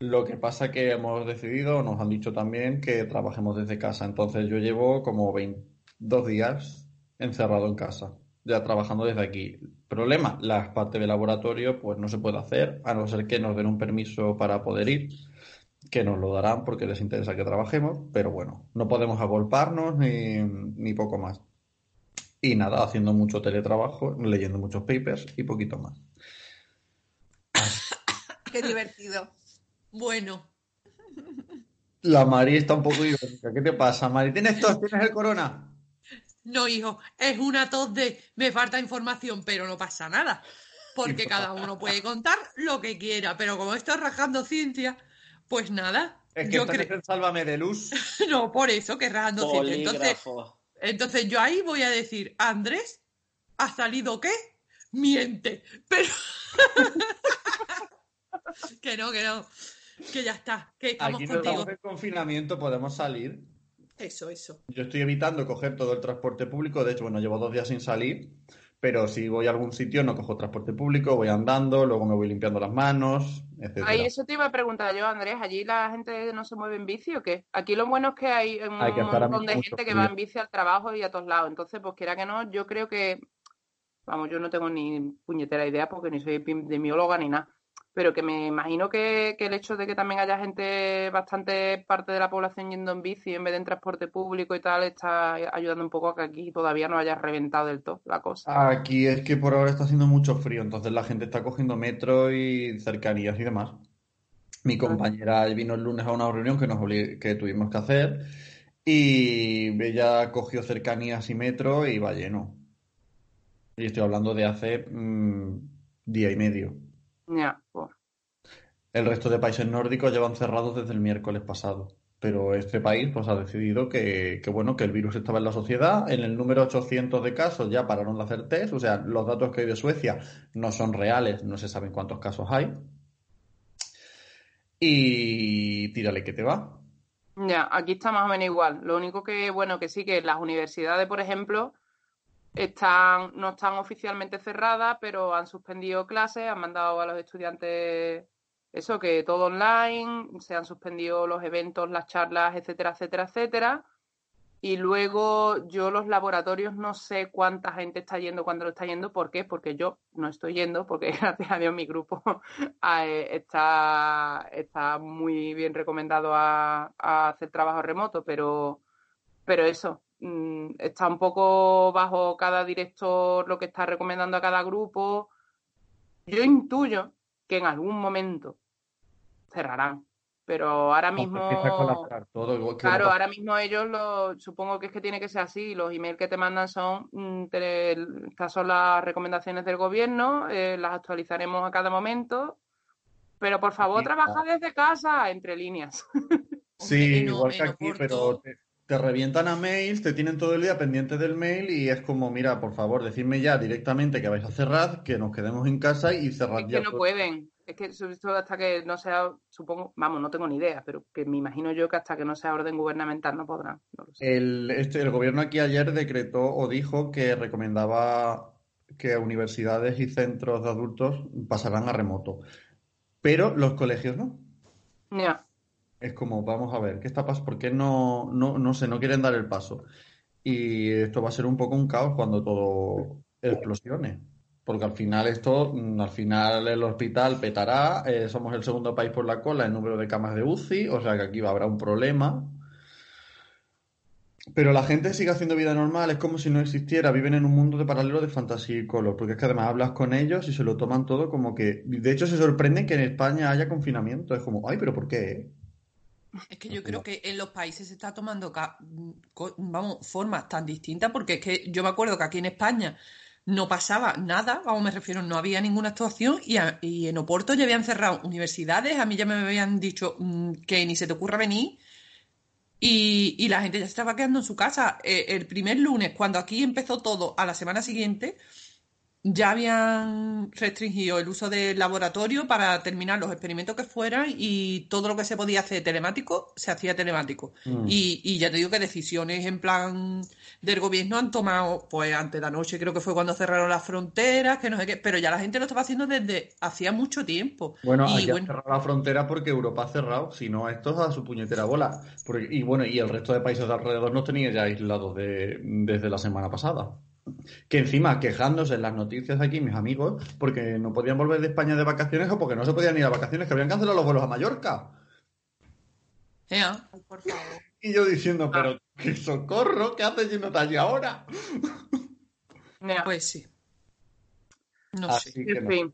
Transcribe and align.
Lo 0.00 0.24
que 0.24 0.36
pasa 0.36 0.70
que 0.70 0.90
hemos 0.90 1.26
decidido, 1.26 1.82
nos 1.82 2.00
han 2.00 2.08
dicho 2.08 2.32
también 2.32 2.80
que 2.80 3.04
trabajemos 3.04 3.56
desde 3.56 3.78
casa. 3.78 4.04
Entonces 4.04 4.48
yo 4.48 4.58
llevo 4.58 5.02
como 5.02 5.32
22 5.32 6.26
días 6.26 6.88
encerrado 7.18 7.66
en 7.66 7.74
casa, 7.74 8.12
ya 8.44 8.62
trabajando 8.64 9.04
desde 9.04 9.22
aquí. 9.22 9.56
Problema, 9.88 10.38
las 10.40 10.68
partes 10.70 11.00
de 11.00 11.06
laboratorio 11.06 11.80
pues 11.80 11.98
no 11.98 12.08
se 12.08 12.18
puede 12.18 12.38
hacer, 12.38 12.82
a 12.84 12.92
no 12.94 13.06
ser 13.06 13.26
que 13.26 13.38
nos 13.38 13.56
den 13.56 13.66
un 13.66 13.78
permiso 13.78 14.36
para 14.36 14.62
poder 14.62 14.88
ir, 14.88 15.10
que 15.94 16.02
nos 16.02 16.18
lo 16.18 16.32
darán 16.32 16.64
porque 16.64 16.86
les 16.86 17.00
interesa 17.00 17.36
que 17.36 17.44
trabajemos, 17.44 17.98
pero 18.12 18.32
bueno, 18.32 18.68
no 18.74 18.88
podemos 18.88 19.20
agolparnos 19.20 19.96
ni, 19.96 20.42
ni 20.42 20.92
poco 20.92 21.18
más. 21.18 21.40
Y 22.40 22.56
nada, 22.56 22.82
haciendo 22.82 23.12
mucho 23.12 23.40
teletrabajo, 23.40 24.16
leyendo 24.20 24.58
muchos 24.58 24.82
papers 24.82 25.24
y 25.36 25.44
poquito 25.44 25.78
más. 25.78 25.92
Qué 28.52 28.60
divertido. 28.60 29.30
Bueno, 29.92 30.50
La 32.02 32.26
Mari 32.26 32.56
está 32.56 32.74
un 32.74 32.82
poco 32.82 33.04
irónica. 33.04 33.54
¿Qué 33.54 33.62
te 33.62 33.72
pasa, 33.74 34.08
Mari? 34.08 34.32
¿Tienes 34.32 34.58
tos? 34.58 34.80
¿Tienes 34.80 35.06
el 35.06 35.14
corona? 35.14 35.70
no, 36.42 36.66
hijo, 36.66 36.98
es 37.16 37.38
una 37.38 37.70
tos 37.70 37.94
de 37.94 38.20
me 38.34 38.50
falta 38.50 38.80
información, 38.80 39.44
pero 39.44 39.68
no 39.68 39.78
pasa 39.78 40.08
nada. 40.08 40.42
Porque 40.96 41.26
cada 41.26 41.52
uno 41.52 41.78
puede 41.78 42.02
contar 42.02 42.38
lo 42.56 42.80
que 42.80 42.98
quiera, 42.98 43.36
pero 43.36 43.56
como 43.56 43.76
estoy 43.76 43.96
rajando 43.96 44.44
ciencia, 44.44 44.96
pues 45.48 45.70
nada. 45.70 46.20
Es 46.34 46.48
que 46.48 46.56
yo 46.56 46.62
estás 46.62 46.78
creo. 46.78 46.96
en 46.96 47.04
Sálvame 47.04 47.44
de 47.44 47.58
Luz. 47.58 47.90
No, 48.28 48.50
por 48.50 48.70
eso 48.70 48.98
que 48.98 49.08
rajando 49.08 49.50
ciencia. 49.50 49.74
Entonces, 49.76 50.18
entonces 50.80 51.28
yo 51.28 51.40
ahí 51.40 51.62
voy 51.62 51.82
a 51.82 51.90
decir, 51.90 52.34
Andrés, 52.38 53.00
¿ha 53.58 53.74
salido 53.74 54.20
qué? 54.20 54.32
Miente. 54.92 55.62
Pero. 55.88 56.08
que 58.82 58.96
no, 58.96 59.12
que 59.12 59.22
no. 59.22 59.46
Que 60.12 60.24
ya 60.24 60.32
está. 60.32 60.74
Que 60.78 60.92
estamos 60.92 61.20
Aquí 61.20 61.26
no 61.26 61.34
contigo. 61.34 61.52
estamos 61.54 61.68
en 61.68 61.78
confinamiento, 61.82 62.58
podemos 62.58 62.96
salir. 62.96 63.44
Eso, 63.96 64.28
eso. 64.28 64.60
Yo 64.68 64.84
estoy 64.84 65.02
evitando 65.02 65.46
coger 65.46 65.76
todo 65.76 65.92
el 65.92 66.00
transporte 66.00 66.46
público. 66.46 66.82
De 66.84 66.92
hecho, 66.92 67.04
bueno, 67.04 67.20
llevo 67.20 67.38
dos 67.38 67.52
días 67.52 67.68
sin 67.68 67.80
salir. 67.80 68.30
Pero 68.84 69.08
si 69.08 69.30
voy 69.30 69.46
a 69.46 69.50
algún 69.50 69.72
sitio, 69.72 70.04
no 70.04 70.14
cojo 70.14 70.36
transporte 70.36 70.74
público, 70.74 71.16
voy 71.16 71.28
andando, 71.28 71.86
luego 71.86 72.04
me 72.04 72.14
voy 72.14 72.28
limpiando 72.28 72.60
las 72.60 72.70
manos, 72.70 73.42
etcétera. 73.58 73.88
Ahí 73.88 74.02
eso 74.02 74.26
te 74.26 74.34
iba 74.34 74.44
a 74.44 74.52
preguntar 74.52 74.94
yo, 74.94 75.06
Andrés. 75.06 75.36
¿Allí 75.40 75.64
la 75.64 75.90
gente 75.90 76.30
no 76.34 76.44
se 76.44 76.54
mueve 76.54 76.76
en 76.76 76.84
bici 76.84 77.16
o 77.16 77.22
qué? 77.22 77.46
Aquí 77.54 77.76
lo 77.76 77.86
bueno 77.86 78.08
es 78.08 78.14
que 78.14 78.26
hay 78.26 78.60
un 78.60 78.82
Hay 78.82 78.92
que 78.92 79.02
montón 79.02 79.46
de 79.46 79.54
gente 79.54 79.86
que 79.86 79.94
va 79.94 80.04
en 80.04 80.14
bici 80.14 80.38
al 80.38 80.50
trabajo 80.50 80.94
y 80.94 81.00
a 81.00 81.10
todos 81.10 81.26
lados. 81.26 81.48
Entonces, 81.48 81.80
pues 81.80 81.94
quiera 81.94 82.14
que 82.14 82.26
no, 82.26 82.50
yo 82.50 82.66
creo 82.66 82.86
que, 82.86 83.20
vamos, 84.04 84.28
yo 84.28 84.38
no 84.38 84.50
tengo 84.50 84.68
ni 84.68 85.00
puñetera 85.24 85.66
idea 85.66 85.88
porque 85.88 86.10
ni 86.10 86.20
soy 86.20 86.34
epidemióloga 86.34 87.16
ni 87.16 87.30
nada. 87.30 87.53
Pero 87.94 88.12
que 88.12 88.22
me 88.22 88.46
imagino 88.46 88.88
que, 88.88 89.36
que 89.38 89.46
el 89.46 89.54
hecho 89.54 89.76
de 89.76 89.86
que 89.86 89.94
también 89.94 90.20
haya 90.20 90.38
gente, 90.38 91.10
bastante 91.10 91.84
parte 91.86 92.12
de 92.12 92.18
la 92.18 92.28
población 92.28 92.70
yendo 92.70 92.90
en 92.92 93.02
bici 93.02 93.34
en 93.34 93.44
vez 93.44 93.52
de 93.52 93.58
en 93.58 93.64
transporte 93.64 94.08
público 94.08 94.54
y 94.54 94.60
tal, 94.60 94.82
está 94.82 95.34
ayudando 95.34 95.84
un 95.84 95.90
poco 95.90 96.08
a 96.08 96.16
que 96.16 96.22
aquí 96.22 96.52
todavía 96.52 96.88
no 96.88 96.98
haya 96.98 97.14
reventado 97.14 97.68
del 97.68 97.82
todo 97.82 98.02
la 98.04 98.20
cosa. 98.20 98.68
Aquí 98.68 99.06
es 99.06 99.22
que 99.22 99.36
por 99.36 99.54
ahora 99.54 99.70
está 99.70 99.84
haciendo 99.84 100.06
mucho 100.06 100.34
frío, 100.36 100.62
entonces 100.62 100.92
la 100.92 101.04
gente 101.04 101.24
está 101.24 101.42
cogiendo 101.42 101.76
metro 101.76 102.32
y 102.32 102.80
cercanías 102.80 103.38
y 103.38 103.44
demás. 103.44 103.72
Mi 104.64 104.76
compañera 104.78 105.44
vino 105.46 105.74
el 105.74 105.82
lunes 105.82 106.06
a 106.06 106.12
una 106.12 106.30
reunión 106.32 106.58
que 106.58 106.66
nos 106.66 106.78
que 107.20 107.36
tuvimos 107.38 107.70
que 107.70 107.78
hacer 107.78 108.26
y 108.84 109.82
ella 109.82 110.30
cogió 110.32 110.62
cercanías 110.62 111.30
y 111.30 111.34
metro 111.34 111.86
y 111.86 111.98
va 111.98 112.12
lleno. 112.12 112.56
Y 113.76 113.86
estoy 113.86 114.02
hablando 114.02 114.34
de 114.34 114.44
hace 114.44 114.78
mm, 114.78 115.58
día 116.04 116.30
y 116.30 116.36
medio. 116.36 116.76
Ya, 117.26 117.60
pues. 117.72 117.90
El 118.92 119.06
resto 119.06 119.28
de 119.28 119.38
países 119.38 119.66
nórdicos 119.66 120.12
llevan 120.12 120.36
cerrados 120.36 120.76
desde 120.76 120.92
el 120.92 121.00
miércoles 121.00 121.42
pasado. 121.42 121.88
Pero 122.20 122.54
este 122.54 122.80
país 122.80 123.10
pues 123.12 123.28
ha 123.28 123.34
decidido 123.34 123.88
que, 123.88 124.40
que, 124.42 124.50
bueno, 124.50 124.76
que 124.76 124.84
el 124.84 124.92
virus 124.92 125.16
estaba 125.16 125.38
en 125.38 125.44
la 125.44 125.52
sociedad. 125.52 126.10
En 126.10 126.20
el 126.20 126.36
número 126.36 126.62
800 126.62 127.22
de 127.22 127.34
casos 127.34 127.70
ya 127.70 127.86
pararon 127.86 128.16
de 128.16 128.22
hacer 128.22 128.48
test. 128.48 128.72
O 128.72 128.80
sea, 128.80 128.96
los 128.98 129.26
datos 129.26 129.50
que 129.50 129.62
hay 129.62 129.66
de 129.66 129.76
Suecia 129.76 130.20
no 130.54 130.72
son 130.72 130.92
reales, 130.92 131.44
no 131.44 131.58
se 131.58 131.68
saben 131.68 131.92
cuántos 131.92 132.20
casos 132.20 132.46
hay. 132.50 132.72
Y 134.78 135.92
tírale 135.92 136.24
que 136.24 136.32
te 136.32 136.42
va. 136.42 136.78
Ya, 137.36 137.68
aquí 137.70 137.92
está 137.92 138.12
más 138.12 138.24
o 138.24 138.28
menos 138.28 138.44
igual. 138.44 138.80
Lo 138.84 138.96
único 138.96 139.24
que, 139.24 139.50
bueno, 139.50 139.78
que 139.80 139.88
sí 139.88 140.04
que 140.04 140.22
las 140.22 140.40
universidades, 140.40 141.08
por 141.08 141.20
ejemplo, 141.20 141.74
están, 142.54 143.32
no 143.34 143.50
están 143.50 143.74
oficialmente 143.74 144.38
cerradas, 144.38 144.98
pero 145.00 145.34
han 145.34 145.46
suspendido 145.46 146.06
clases, 146.06 146.48
han 146.48 146.60
mandado 146.60 147.00
a 147.00 147.06
los 147.06 147.18
estudiantes 147.18 148.24
eso, 148.72 148.98
que 148.98 149.22
todo 149.22 149.46
online, 149.46 150.40
se 150.40 150.56
han 150.56 150.64
suspendido 150.64 151.26
los 151.28 151.42
eventos, 151.44 151.88
las 151.90 152.06
charlas, 152.06 152.56
etcétera, 152.56 152.90
etcétera, 152.90 153.24
etcétera. 153.24 153.84
Y 154.60 154.78
luego 154.78 155.68
yo 155.68 155.90
los 155.90 156.06
laboratorios 156.08 156.74
no 156.74 156.94
sé 156.94 157.30
cuánta 157.30 157.72
gente 157.72 158.00
está 158.00 158.18
yendo 158.18 158.44
cuando 158.44 158.64
lo 158.64 158.70
está 158.70 158.86
yendo. 158.86 159.12
¿Por 159.12 159.30
qué? 159.30 159.44
Porque 159.44 159.76
yo 159.76 159.98
no 160.14 160.28
estoy 160.28 160.54
yendo, 160.54 160.86
porque 160.86 161.10
gracias 161.20 161.50
a 161.52 161.58
Dios 161.58 161.74
mi 161.74 161.86
grupo 161.86 162.22
eh, 162.82 163.28
está, 163.30 164.48
está 164.50 164.98
muy 164.98 165.54
bien 165.54 165.74
recomendado 165.74 166.34
a, 166.34 166.92
a 166.98 167.28
hacer 167.28 167.50
trabajo 167.50 167.82
remoto, 167.82 168.24
pero, 168.24 168.80
pero 169.44 169.64
eso, 169.64 170.02
está 170.78 171.08
un 171.08 171.18
poco 171.18 171.92
bajo 171.92 172.36
cada 172.36 172.64
director 172.64 173.48
lo 173.48 173.58
que 173.58 173.66
está 173.66 173.86
recomendando 173.86 174.36
a 174.36 174.40
cada 174.40 174.62
grupo. 174.62 175.30
Yo 176.26 176.42
intuyo 176.42 177.12
que 177.46 177.58
en 177.58 177.66
algún 177.66 177.98
momento 177.98 178.56
cerrarán. 179.48 180.06
Pero 180.46 180.68
ahora 180.94 181.10
mismo, 181.10 181.38
Empieza 181.38 181.68
a 181.68 181.76
colapsar 181.76 182.26
todo, 182.30 182.54
igual 182.54 182.76
que 182.76 182.82
claro, 182.82 183.10
ahora 183.10 183.28
mismo 183.28 183.56
ellos 183.56 183.86
lo, 183.86 184.38
supongo 184.38 184.78
que 184.78 184.86
es 184.86 184.92
que 184.92 185.00
tiene 185.00 185.18
que 185.18 185.28
ser 185.28 185.40
así. 185.42 185.74
Los 185.74 185.90
emails 185.92 186.18
que 186.18 186.28
te 186.28 186.36
mandan 186.36 186.68
son, 186.68 187.08
mm, 187.12 187.46
te- 187.46 187.92
estas 188.28 188.52
son 188.52 188.68
las 188.68 189.02
recomendaciones 189.02 189.64
del 189.64 189.78
gobierno, 189.78 190.50
eh, 190.50 190.76
las 190.78 190.92
actualizaremos 190.92 191.66
a 191.66 191.70
cada 191.70 191.88
momento. 191.88 192.58
Pero 193.38 193.58
por 193.58 193.72
favor, 193.72 194.02
trabaja 194.04 194.42
desde 194.44 194.74
casa, 194.74 195.30
entre 195.30 195.56
líneas. 195.56 196.06
Sí, 196.78 197.24
igual 197.24 197.52
que 197.52 197.62
aquí, 197.62 197.92
pero 197.96 198.38
te, 198.40 198.58
te 198.86 198.98
revientan 198.98 199.48
a 199.48 199.56
mails, 199.56 200.02
te 200.02 200.12
tienen 200.12 200.36
todo 200.38 200.54
el 200.54 200.62
día 200.62 200.76
pendiente 200.78 201.16
del 201.18 201.34
mail 201.36 201.70
y 201.70 201.88
es 201.88 202.02
como, 202.02 202.30
mira, 202.30 202.60
por 202.60 202.74
favor, 202.74 203.02
decidme 203.02 203.40
ya 203.40 203.56
directamente 203.58 204.20
que 204.20 204.28
vais 204.28 204.44
a 204.44 204.50
cerrar, 204.50 205.02
que 205.02 205.18
nos 205.18 205.34
quedemos 205.34 205.66
en 205.66 205.78
casa 205.78 206.12
y 206.14 206.30
cerrad 206.32 206.60
Es 206.60 206.66
ya 206.68 206.78
que 206.78 206.84
no 206.84 206.90
todo. 206.90 206.98
pueden. 206.98 207.50
Es 207.66 207.76
que 207.76 207.90
sobre 207.92 208.16
todo 208.18 208.36
hasta 208.36 208.58
que 208.58 208.84
no 208.84 208.98
sea, 208.98 209.32
supongo, 209.48 209.94
vamos, 209.96 210.20
no 210.20 210.30
tengo 210.30 210.46
ni 210.46 210.56
idea, 210.56 210.82
pero 210.84 211.06
que 211.14 211.24
me 211.24 211.38
imagino 211.38 211.72
yo 211.72 211.88
que 211.88 211.96
hasta 211.96 212.14
que 212.16 212.24
no 212.26 212.36
sea 212.36 212.52
orden 212.52 212.76
gubernamental 212.76 213.36
no 213.36 213.46
podrán. 213.46 213.80
No 213.96 214.04
lo 214.04 214.12
sé. 214.14 214.26
El, 214.36 214.70
este, 214.70 215.00
el 215.00 215.10
gobierno 215.10 215.40
aquí 215.40 215.60
ayer 215.60 215.92
decretó 215.92 216.54
o 216.54 216.68
dijo 216.68 217.10
que 217.10 217.34
recomendaba 217.36 218.54
que 218.98 219.16
universidades 219.16 219.98
y 219.98 220.08
centros 220.08 220.62
de 220.62 220.68
adultos 220.70 221.26
pasarán 221.48 221.88
a 221.88 221.92
remoto, 221.92 222.40
pero 223.20 223.56
los 223.56 223.74
colegios 223.74 224.16
no. 224.16 224.38
Ya. 225.10 225.46
Es 226.04 226.12
como, 226.12 226.42
vamos 226.42 226.74
a 226.74 226.78
ver, 226.80 227.00
¿qué 227.00 227.06
está 227.06 227.24
pasando? 227.24 227.46
¿Por 227.46 227.58
qué 227.58 227.70
no, 227.70 228.30
no, 228.30 228.58
no 228.58 228.74
sé, 228.74 228.86
no 228.86 228.98
quieren 228.98 229.22
dar 229.22 229.32
el 229.34 229.46
paso? 229.46 229.84
Y 230.42 230.90
esto 230.90 231.22
va 231.22 231.30
a 231.30 231.32
ser 231.32 231.46
un 231.46 231.56
poco 231.56 231.76
un 231.76 231.88
caos 231.88 232.14
cuando 232.14 232.42
todo 232.44 233.22
explosione. 233.40 234.20
Porque 234.64 234.84
al 234.84 234.92
final 234.92 235.26
esto, 235.28 235.72
mm, 235.72 236.00
al 236.02 236.10
final 236.10 236.68
el 236.68 236.82
hospital 236.82 237.40
petará, 237.40 238.02
eh, 238.06 238.28
somos 238.28 238.52
el 238.54 238.62
segundo 238.62 238.94
país 238.94 239.12
por 239.12 239.24
la 239.24 239.40
cola 239.40 239.64
en 239.64 239.72
número 239.72 239.96
de 239.96 240.06
camas 240.06 240.34
de 240.34 240.42
UCI, 240.42 240.88
o 240.88 241.00
sea 241.00 241.16
que 241.16 241.22
aquí 241.22 241.40
habrá 241.40 241.66
un 241.66 241.78
problema. 241.78 242.50
Pero 244.54 244.72
la 244.74 244.82
gente 244.82 245.14
sigue 245.14 245.30
haciendo 245.30 245.56
vida 245.56 245.72
normal, 245.72 246.10
es 246.10 246.18
como 246.18 246.36
si 246.36 246.50
no 246.50 246.60
existiera, 246.60 247.12
viven 247.12 247.32
en 247.32 247.46
un 247.46 247.52
mundo 247.54 247.78
de 247.78 247.86
paralelo 247.86 248.20
de 248.20 248.28
fantasía 248.28 248.78
y 248.78 248.86
color, 248.86 249.16
porque 249.16 249.32
es 249.32 249.38
que 249.38 249.46
además 249.46 249.68
hablas 249.68 249.92
con 249.92 250.12
ellos 250.12 250.46
y 250.48 250.52
se 250.52 250.64
lo 250.64 250.76
toman 250.76 251.06
todo 251.06 251.30
como 251.30 251.54
que, 251.54 251.82
de 251.86 252.12
hecho 252.12 252.26
se 252.26 252.36
sorprenden 252.36 252.86
que 252.86 252.92
en 252.92 253.00
España 253.00 253.50
haya 253.50 253.70
confinamiento, 253.70 254.34
es 254.34 254.42
como, 254.42 254.68
ay, 254.68 254.76
pero 254.76 254.92
¿por 254.92 255.08
qué? 255.08 255.50
Es 256.48 256.58
que 256.58 256.68
yo 256.68 256.82
creo 256.82 257.02
que 257.02 257.20
en 257.24 257.38
los 257.38 257.50
países 257.50 257.88
se 257.88 257.94
está 257.94 258.12
tomando, 258.14 258.52
co- 259.34 259.54
vamos, 259.58 260.06
formas 260.06 260.48
tan 260.48 260.66
distintas, 260.66 261.10
porque 261.12 261.34
es 261.34 261.40
que 261.40 261.64
yo 261.70 261.82
me 261.82 261.88
acuerdo 261.90 262.18
que 262.18 262.24
aquí 262.24 262.38
en 262.38 262.46
España 262.46 262.96
no 263.46 263.68
pasaba 263.68 264.14
nada, 264.14 264.62
vamos, 264.64 264.82
me 264.82 264.90
refiero, 264.90 265.22
no 265.22 265.36
había 265.36 265.60
ninguna 265.60 265.90
actuación 265.90 266.40
y, 266.44 266.56
a- 266.56 266.78
y 266.82 267.08
en 267.08 267.18
Oporto 267.18 267.54
ya 267.54 267.64
habían 267.64 267.84
cerrado 267.84 268.20
universidades, 268.24 268.98
a 268.98 269.06
mí 269.06 269.16
ya 269.16 269.26
me 269.26 269.34
habían 269.34 269.78
dicho 269.80 270.16
mm, 270.18 270.52
que 270.66 270.84
ni 270.86 270.96
se 270.96 271.06
te 271.06 271.12
ocurra 271.12 271.36
venir 271.36 271.78
y, 272.80 273.36
y 273.38 273.48
la 273.48 273.62
gente 273.62 273.78
ya 273.78 273.86
se 273.86 273.90
estaba 273.90 274.14
quedando 274.16 274.40
en 274.40 274.44
su 274.44 274.56
casa. 274.56 274.98
Eh, 275.02 275.26
el 275.28 275.46
primer 275.46 275.78
lunes, 275.78 276.12
cuando 276.16 276.38
aquí 276.38 276.62
empezó 276.62 277.00
todo, 277.00 277.34
a 277.38 277.46
la 277.46 277.54
semana 277.54 277.82
siguiente, 277.82 278.36
ya 279.26 279.52
habían 279.52 280.52
restringido 280.52 281.18
el 281.18 281.28
uso 281.28 281.48
del 281.48 281.78
laboratorio 281.78 282.46
para 282.46 282.82
terminar 282.82 283.18
los 283.18 283.32
experimentos 283.32 283.74
que 283.74 283.84
fueran 283.84 284.26
y 284.28 284.82
todo 284.90 285.08
lo 285.08 285.16
que 285.16 285.24
se 285.24 285.34
podía 285.36 285.60
hacer 285.60 285.82
telemático 285.82 286.52
se 286.56 286.70
hacía 286.70 286.94
telemático. 286.94 287.54
Mm. 287.64 287.86
Y, 287.88 288.20
y 288.22 288.38
ya 288.38 288.50
te 288.50 288.58
digo 288.58 288.68
que 288.68 288.78
decisiones 288.78 289.46
en 289.46 289.60
plan 289.60 290.20
del 290.60 290.78
gobierno 290.80 291.16
han 291.16 291.30
tomado, 291.30 291.88
pues 291.88 292.14
antes 292.14 292.38
de 292.38 292.42
la 292.42 292.50
noche 292.50 292.78
creo 292.78 292.92
que 292.92 293.00
fue 293.00 293.14
cuando 293.14 293.32
cerraron 293.32 293.70
las 293.70 293.82
fronteras, 293.84 294.58
que 294.58 294.68
no 294.68 294.76
sé 294.78 294.86
qué, 294.86 294.96
pero 294.98 295.16
ya 295.18 295.30
la 295.30 295.38
gente 295.38 295.58
lo 295.58 295.64
estaba 295.64 295.80
haciendo 295.80 296.06
desde 296.06 296.50
hacía 296.60 296.92
mucho 296.92 297.24
tiempo. 297.24 297.76
Bueno, 297.82 298.06
Y 298.06 298.12
aquí 298.14 298.30
han 298.30 298.30
bueno, 298.30 298.46
cerrado 298.46 298.70
la 298.70 298.80
frontera 298.80 299.26
porque 299.26 299.50
Europa 299.50 299.84
ha 299.84 299.88
cerrado, 299.88 300.32
si 300.32 300.50
no, 300.50 300.68
esto 300.68 300.90
es 300.90 300.98
a 300.98 301.12
su 301.12 301.24
puñetera 301.24 301.64
bola. 301.64 302.02
Porque- 302.26 302.48
y 302.50 302.62
bueno, 302.62 302.84
y 302.84 302.98
el 302.98 303.08
resto 303.08 303.32
de 303.32 303.40
países 303.40 303.66
de 303.66 303.72
alrededor 303.74 304.12
nos 304.12 304.24
tenía 304.24 304.50
ya 304.52 304.62
aislados 304.64 305.14
de, 305.14 305.58
desde 305.62 306.10
la 306.10 306.18
semana 306.18 306.50
pasada. 306.50 306.98
Que 307.68 307.78
encima, 307.78 308.20
quejándose 308.20 308.74
en 308.74 308.82
las 308.82 308.94
noticias 308.94 309.40
aquí, 309.40 309.60
mis 309.60 309.74
amigos, 309.74 310.22
porque 310.38 310.78
no 310.78 310.92
podían 310.92 311.18
volver 311.18 311.40
de 311.40 311.48
España 311.48 311.74
de 311.74 311.84
vacaciones 311.84 312.30
o 312.30 312.38
porque 312.38 312.56
no 312.56 312.64
se 312.64 312.72
podían 312.74 312.98
ir 312.98 313.04
a 313.04 313.08
vacaciones, 313.08 313.48
que 313.48 313.54
habían 313.54 313.68
cancelado 313.68 313.96
los 313.96 314.04
vuelos 314.04 314.22
a 314.22 314.26
Mallorca. 314.26 314.90
Y 317.80 317.92
yo 317.92 318.04
diciendo, 318.04 318.50
pero 318.50 318.78
qué 318.96 319.16
socorro, 319.16 319.96
¿qué 319.96 320.02
haces 320.02 320.30
yéndote 320.30 320.58
allí 320.58 320.76
ahora? 320.76 321.26
Pues 323.04 323.28
sí. 323.28 323.46
No 324.92 325.08
Así 325.08 325.32
sé. 325.32 325.44
que 325.44 325.60
no. 325.60 325.92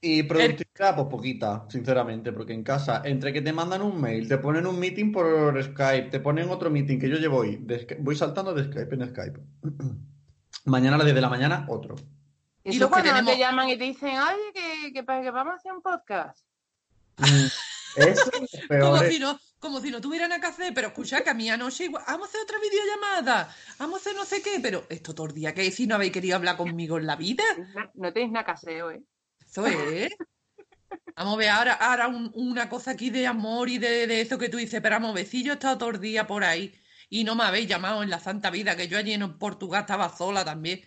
Y 0.00 0.22
productividad, 0.22 0.63
pues 0.76 1.06
poquita, 1.08 1.66
sinceramente, 1.68 2.32
porque 2.32 2.52
en 2.52 2.64
casa, 2.64 3.02
entre 3.04 3.32
que 3.32 3.40
te 3.42 3.52
mandan 3.52 3.80
un 3.82 4.00
mail, 4.00 4.26
te 4.28 4.38
ponen 4.38 4.66
un 4.66 4.78
meeting 4.78 5.12
por 5.12 5.62
Skype, 5.62 6.08
te 6.10 6.18
ponen 6.20 6.48
otro 6.50 6.68
meeting 6.68 6.98
que 6.98 7.08
yo 7.08 7.16
llevo 7.16 7.38
hoy, 7.38 7.56
de 7.56 7.96
voy 8.00 8.16
saltando 8.16 8.52
de 8.52 8.64
Skype 8.64 8.94
en 8.94 9.08
Skype. 9.10 9.40
Mañana 10.66 10.96
a 10.96 10.98
las 10.98 11.04
10 11.06 11.14
de 11.14 11.20
la 11.20 11.28
mañana, 11.28 11.66
otro. 11.68 11.94
Y 12.64 12.70
Y 12.72 12.76
eso 12.76 12.80
los 12.80 12.88
que 12.88 12.92
cuando 12.92 13.10
tenemos- 13.10 13.32
te 13.32 13.38
llaman 13.38 13.68
y 13.68 13.76
te 13.78 13.84
dicen, 13.84 14.16
oye, 14.18 14.52
que, 14.52 14.92
que, 14.92 15.04
que 15.04 15.30
vamos 15.30 15.52
a 15.52 15.56
hacer 15.56 15.72
un 15.72 15.82
podcast. 15.82 16.38
Mm, 17.18 17.46
Eso 17.96 18.30
es 18.32 18.68
Como 18.80 18.98
si 19.02 19.18
no, 19.20 19.38
como 19.60 19.80
si 19.80 19.90
no 19.92 20.00
tuvieran 20.00 20.30
nada 20.30 20.40
que 20.40 20.46
hacer, 20.48 20.74
pero 20.74 20.88
escucha 20.88 21.22
que 21.22 21.30
a 21.30 21.34
mí 21.34 21.48
anoche 21.48 21.84
igual, 21.84 22.02
vamos 22.06 22.26
a 22.26 22.28
hacer 22.30 22.40
otra 22.42 22.56
videollamada, 22.58 23.54
vamos 23.78 23.94
a 23.94 24.00
hacer 24.00 24.16
no 24.16 24.24
sé 24.24 24.42
qué, 24.42 24.58
pero 24.60 24.84
esto 24.88 25.14
todo 25.14 25.28
el 25.28 25.34
día 25.34 25.54
que 25.54 25.62
decir 25.62 25.86
no 25.88 25.94
habéis 25.94 26.12
querido 26.12 26.34
hablar 26.36 26.56
conmigo 26.56 26.98
en 26.98 27.06
la 27.06 27.14
vida, 27.16 27.44
No 27.94 28.12
tenéis 28.12 28.32
nada 28.32 28.44
que 28.44 28.50
hacer 28.50 28.82
hoy. 28.82 29.04
eso 29.40 29.66
es. 29.66 30.10
Vamos 31.16 31.34
a 31.34 31.36
ver 31.36 31.48
ahora, 31.48 31.72
ahora 31.74 32.08
un- 32.08 32.30
una 32.34 32.68
cosa 32.68 32.92
aquí 32.92 33.10
de 33.10 33.26
amor 33.26 33.68
y 33.68 33.78
de, 33.78 34.06
de 34.06 34.20
eso 34.20 34.38
que 34.38 34.48
tú 34.48 34.56
dices, 34.56 34.80
pero 34.80 34.96
vamos 34.96 35.10
a 35.10 35.14
ver, 35.14 35.26
si 35.26 35.42
yo 35.44 35.52
he 35.52 35.54
estado 35.54 35.78
todo 35.78 35.90
el 35.90 36.00
día 36.00 36.26
por 36.26 36.44
ahí 36.44 36.74
y 37.08 37.24
no 37.24 37.34
me 37.34 37.44
habéis 37.44 37.68
llamado 37.68 38.02
en 38.02 38.10
la 38.10 38.18
santa 38.18 38.50
vida, 38.50 38.76
que 38.76 38.88
yo 38.88 38.98
allí 38.98 39.12
en 39.12 39.38
Portugal 39.38 39.82
estaba 39.82 40.08
sola 40.08 40.44
también, 40.44 40.80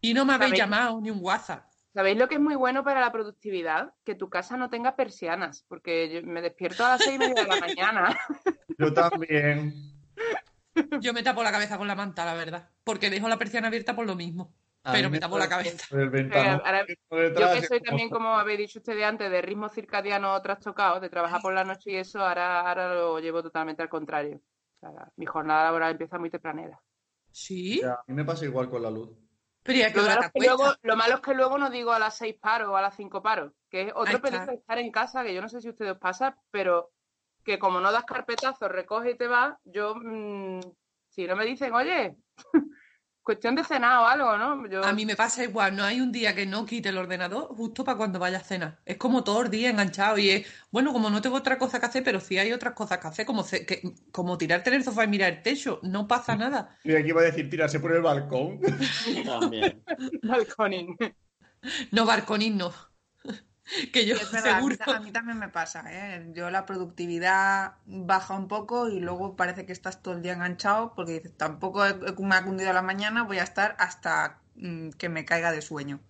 y 0.00 0.14
no 0.14 0.24
me 0.24 0.32
habéis 0.34 0.50
¿Sabéis? 0.50 0.62
llamado 0.62 1.00
ni 1.00 1.10
un 1.10 1.18
WhatsApp. 1.20 1.66
¿Sabéis 1.92 2.16
lo 2.16 2.28
que 2.28 2.36
es 2.36 2.40
muy 2.40 2.54
bueno 2.54 2.84
para 2.84 3.00
la 3.00 3.10
productividad? 3.10 3.92
Que 4.04 4.14
tu 4.14 4.30
casa 4.30 4.56
no 4.56 4.70
tenga 4.70 4.94
persianas, 4.96 5.64
porque 5.68 6.08
yo 6.08 6.22
me 6.22 6.40
despierto 6.40 6.84
a 6.86 6.90
las 6.90 7.02
seis 7.02 7.16
y 7.16 7.18
media 7.18 7.42
de 7.42 7.48
la 7.48 7.56
mañana. 7.60 8.18
Yo 8.78 8.94
también. 8.94 9.74
Yo 11.00 11.12
me 11.12 11.22
tapo 11.24 11.42
la 11.42 11.50
cabeza 11.50 11.76
con 11.76 11.88
la 11.88 11.96
manta, 11.96 12.24
la 12.24 12.34
verdad, 12.34 12.70
porque 12.84 13.10
dejo 13.10 13.28
la 13.28 13.38
persiana 13.38 13.66
abierta 13.66 13.94
por 13.96 14.06
lo 14.06 14.14
mismo, 14.14 14.54
pero 14.82 15.10
me 15.10 15.18
tapo 15.20 15.38
la 15.38 15.48
cabeza. 15.48 15.86
ventanón 16.08 16.60
ahora- 16.64 16.86
Yo 16.88 17.52
que 17.60 17.66
soy 17.66 17.80
también, 17.80 18.08
como 18.10 18.34
habéis 18.38 18.58
dicho 18.60 18.78
ustedes 18.78 19.04
antes, 19.04 19.30
de 19.30 19.42
ritmo 19.42 19.68
circadiano 19.68 20.40
trastocado, 20.42 21.00
de 21.00 21.08
trabajar 21.10 21.40
por 21.40 21.52
la 21.52 21.64
noche 21.64 21.90
y 21.92 21.96
eso, 21.96 22.20
ahora, 22.20 22.60
ahora 22.68 22.94
lo 22.94 23.18
llevo 23.20 23.42
totalmente 23.42 23.82
al 23.82 23.88
contrario. 23.88 24.40
O 24.76 24.78
sea, 24.80 25.08
mi 25.16 25.26
jornada 25.26 25.64
laboral 25.64 25.92
empieza 25.92 26.18
muy 26.18 26.30
tempranera. 26.30 26.80
Sí, 27.32 27.80
Ya, 27.82 27.92
a 27.94 28.04
mí 28.06 28.14
me 28.14 28.24
pasa 28.24 28.44
igual 28.44 28.68
con 28.70 28.82
la 28.82 28.90
luz. 28.90 29.10
pero 29.62 29.78
ya 29.78 29.92
que 29.92 29.98
Lo 30.00 30.06
malo, 30.06 30.20
es 30.22 30.32
que 30.32 30.40
luego, 30.46 30.72
lo 30.82 30.96
malo 30.96 31.14
es 31.16 31.20
que 31.20 31.34
luego 31.34 31.58
no 31.58 31.70
digo 31.70 31.92
a 31.92 31.98
las 31.98 32.16
seis 32.16 32.36
paro 32.40 32.72
o 32.72 32.76
a 32.76 32.80
las 32.82 32.96
cinco 32.96 33.22
paro, 33.22 33.52
que 33.68 33.82
es 33.88 33.92
otro 33.94 34.20
peligro 34.22 34.46
de 34.46 34.54
estar 34.54 34.78
en 34.78 34.90
casa, 34.90 35.22
que 35.22 35.34
yo 35.34 35.42
no 35.42 35.48
sé 35.48 35.60
si 35.60 35.68
a 35.68 35.70
ustedes 35.72 35.92
os 35.92 35.98
pasa, 35.98 36.36
pero 36.50 36.90
que 37.44 37.58
como 37.58 37.78
no 37.80 37.92
das 37.92 38.04
carpetazo, 38.04 38.68
recoge 38.68 39.10
y 39.12 39.16
te 39.16 39.26
vas, 39.28 39.56
yo, 39.64 39.94
mm, 39.94 40.60
si 41.08 41.26
no 41.26 41.36
me 41.36 41.44
dicen, 41.44 41.72
oye, 41.74 42.16
cuestión 43.22 43.54
de 43.54 43.64
cenar 43.64 43.98
o 43.98 44.06
algo, 44.06 44.36
¿no? 44.38 44.66
Yo, 44.68 44.84
A 44.84 44.92
mí 44.92 45.06
me 45.06 45.14
pasa 45.16 45.44
igual, 45.44 45.76
no 45.76 45.84
hay 45.84 46.00
un 46.00 46.10
día 46.12 46.34
que 46.34 46.46
no 46.46 46.64
quite 46.66 46.88
el 46.88 46.98
ordenador 46.98 47.48
justo 47.54 47.84
para 47.84 47.96
cuando 47.96 48.18
vaya 48.18 48.38
a 48.38 48.40
cenar. 48.40 48.78
Es 48.84 48.96
como 48.96 49.22
todo 49.24 49.42
el 49.42 49.50
día 49.50 49.70
enganchado 49.70 50.18
y 50.18 50.30
es, 50.30 50.46
bueno, 50.70 50.92
como 50.92 51.10
no 51.10 51.20
tengo 51.22 51.36
otra 51.36 51.58
cosa 51.58 51.78
que 51.80 51.86
hacer, 51.86 52.02
pero 52.04 52.20
sí 52.20 52.38
hay 52.38 52.52
otras 52.52 52.74
cosas 52.74 52.98
que 52.98 53.08
hacer, 53.08 53.26
como, 53.26 53.42
ce- 53.44 53.64
que- 53.66 53.82
como 54.12 54.36
tirarte 54.38 54.70
en 54.70 54.76
el 54.76 54.84
sofá 54.84 55.04
y 55.04 55.08
mirar 55.08 55.32
el 55.32 55.42
techo, 55.42 55.80
no 55.82 56.08
pasa 56.08 56.34
nada. 56.36 56.76
Y 56.84 56.94
aquí 56.94 57.08
iba 57.10 57.20
a 57.20 57.24
decir 57.24 57.48
tirarse 57.48 57.78
por 57.80 57.92
el 57.92 58.02
balcón. 58.02 58.60
También. 59.24 59.82
balconing. 60.22 60.96
No, 61.92 62.06
balconín 62.06 62.56
no. 62.56 62.72
que 63.92 64.06
yo 64.06 64.16
Es 64.16 64.30
verdad, 64.32 64.54
a 64.58 64.60
mí, 64.60 64.70
seguro. 64.74 64.92
a 64.96 65.00
mí 65.00 65.12
también 65.12 65.38
me 65.38 65.48
pasa, 65.48 65.84
¿eh? 65.88 66.30
Yo 66.34 66.50
la 66.50 66.66
productividad 66.66 67.74
baja 67.86 68.34
un 68.34 68.48
poco 68.48 68.88
y 68.88 69.00
luego 69.00 69.36
parece 69.36 69.66
que 69.66 69.72
estás 69.72 70.02
todo 70.02 70.14
el 70.14 70.22
día 70.22 70.32
enganchado 70.32 70.94
porque 70.94 71.12
dices, 71.12 71.36
tampoco 71.36 71.84
he- 71.86 71.90
he- 71.90 72.22
me 72.22 72.34
ha 72.34 72.44
cundido 72.44 72.72
la 72.72 72.82
mañana, 72.82 73.22
voy 73.24 73.38
a 73.38 73.44
estar 73.44 73.76
hasta 73.78 74.40
mm, 74.56 74.90
que 74.90 75.08
me 75.08 75.24
caiga 75.24 75.52
de 75.52 75.62
sueño. 75.62 76.00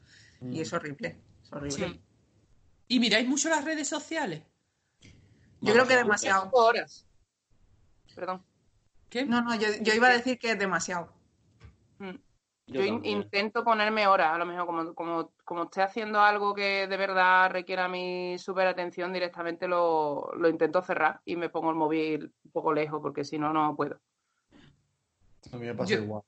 Mm. 0.40 0.52
Y 0.52 0.61
es 0.61 0.72
horrible, 0.72 1.16
es 1.42 1.52
horrible. 1.52 1.88
Sí. 1.88 2.00
¿Y 2.88 3.00
miráis 3.00 3.28
mucho 3.28 3.48
las 3.48 3.64
redes 3.64 3.88
sociales? 3.88 4.42
Yo 5.61 5.72
creo 5.74 5.86
que 5.86 5.96
demasiado. 5.96 6.44
Cinco 6.44 6.64
horas. 6.64 7.06
Perdón. 8.14 8.42
¿Qué? 9.11 9.24
No, 9.26 9.42
no, 9.42 9.54
yo, 9.54 9.68
yo 9.82 9.94
iba 9.94 10.08
a 10.08 10.12
decir 10.12 10.38
que 10.38 10.52
es 10.52 10.58
demasiado. 10.58 11.12
Mm. 11.98 12.16
Yo 12.72 12.84
intento 12.84 13.64
ponerme 13.64 14.06
horas, 14.06 14.34
a 14.34 14.38
lo 14.38 14.46
mejor 14.46 14.66
como, 14.66 14.94
como, 14.94 15.32
como 15.44 15.62
esté 15.64 15.82
haciendo 15.82 16.20
algo 16.20 16.54
que 16.54 16.86
de 16.86 16.96
verdad 16.96 17.50
requiera 17.50 17.88
mi 17.88 18.38
súper 18.38 18.68
atención, 18.68 19.12
directamente 19.12 19.66
lo, 19.66 20.30
lo 20.36 20.48
intento 20.48 20.80
cerrar 20.82 21.20
y 21.24 21.36
me 21.36 21.48
pongo 21.48 21.70
el 21.70 21.76
móvil 21.76 22.32
un 22.44 22.50
poco 22.52 22.72
lejos 22.72 23.00
porque 23.02 23.24
si 23.24 23.38
no, 23.38 23.52
no 23.52 23.74
puedo. 23.74 23.98
A 25.52 25.56
mí 25.56 25.66
me 25.66 25.74
pasa 25.74 25.94
Yo- 25.94 26.02
igual. 26.02 26.22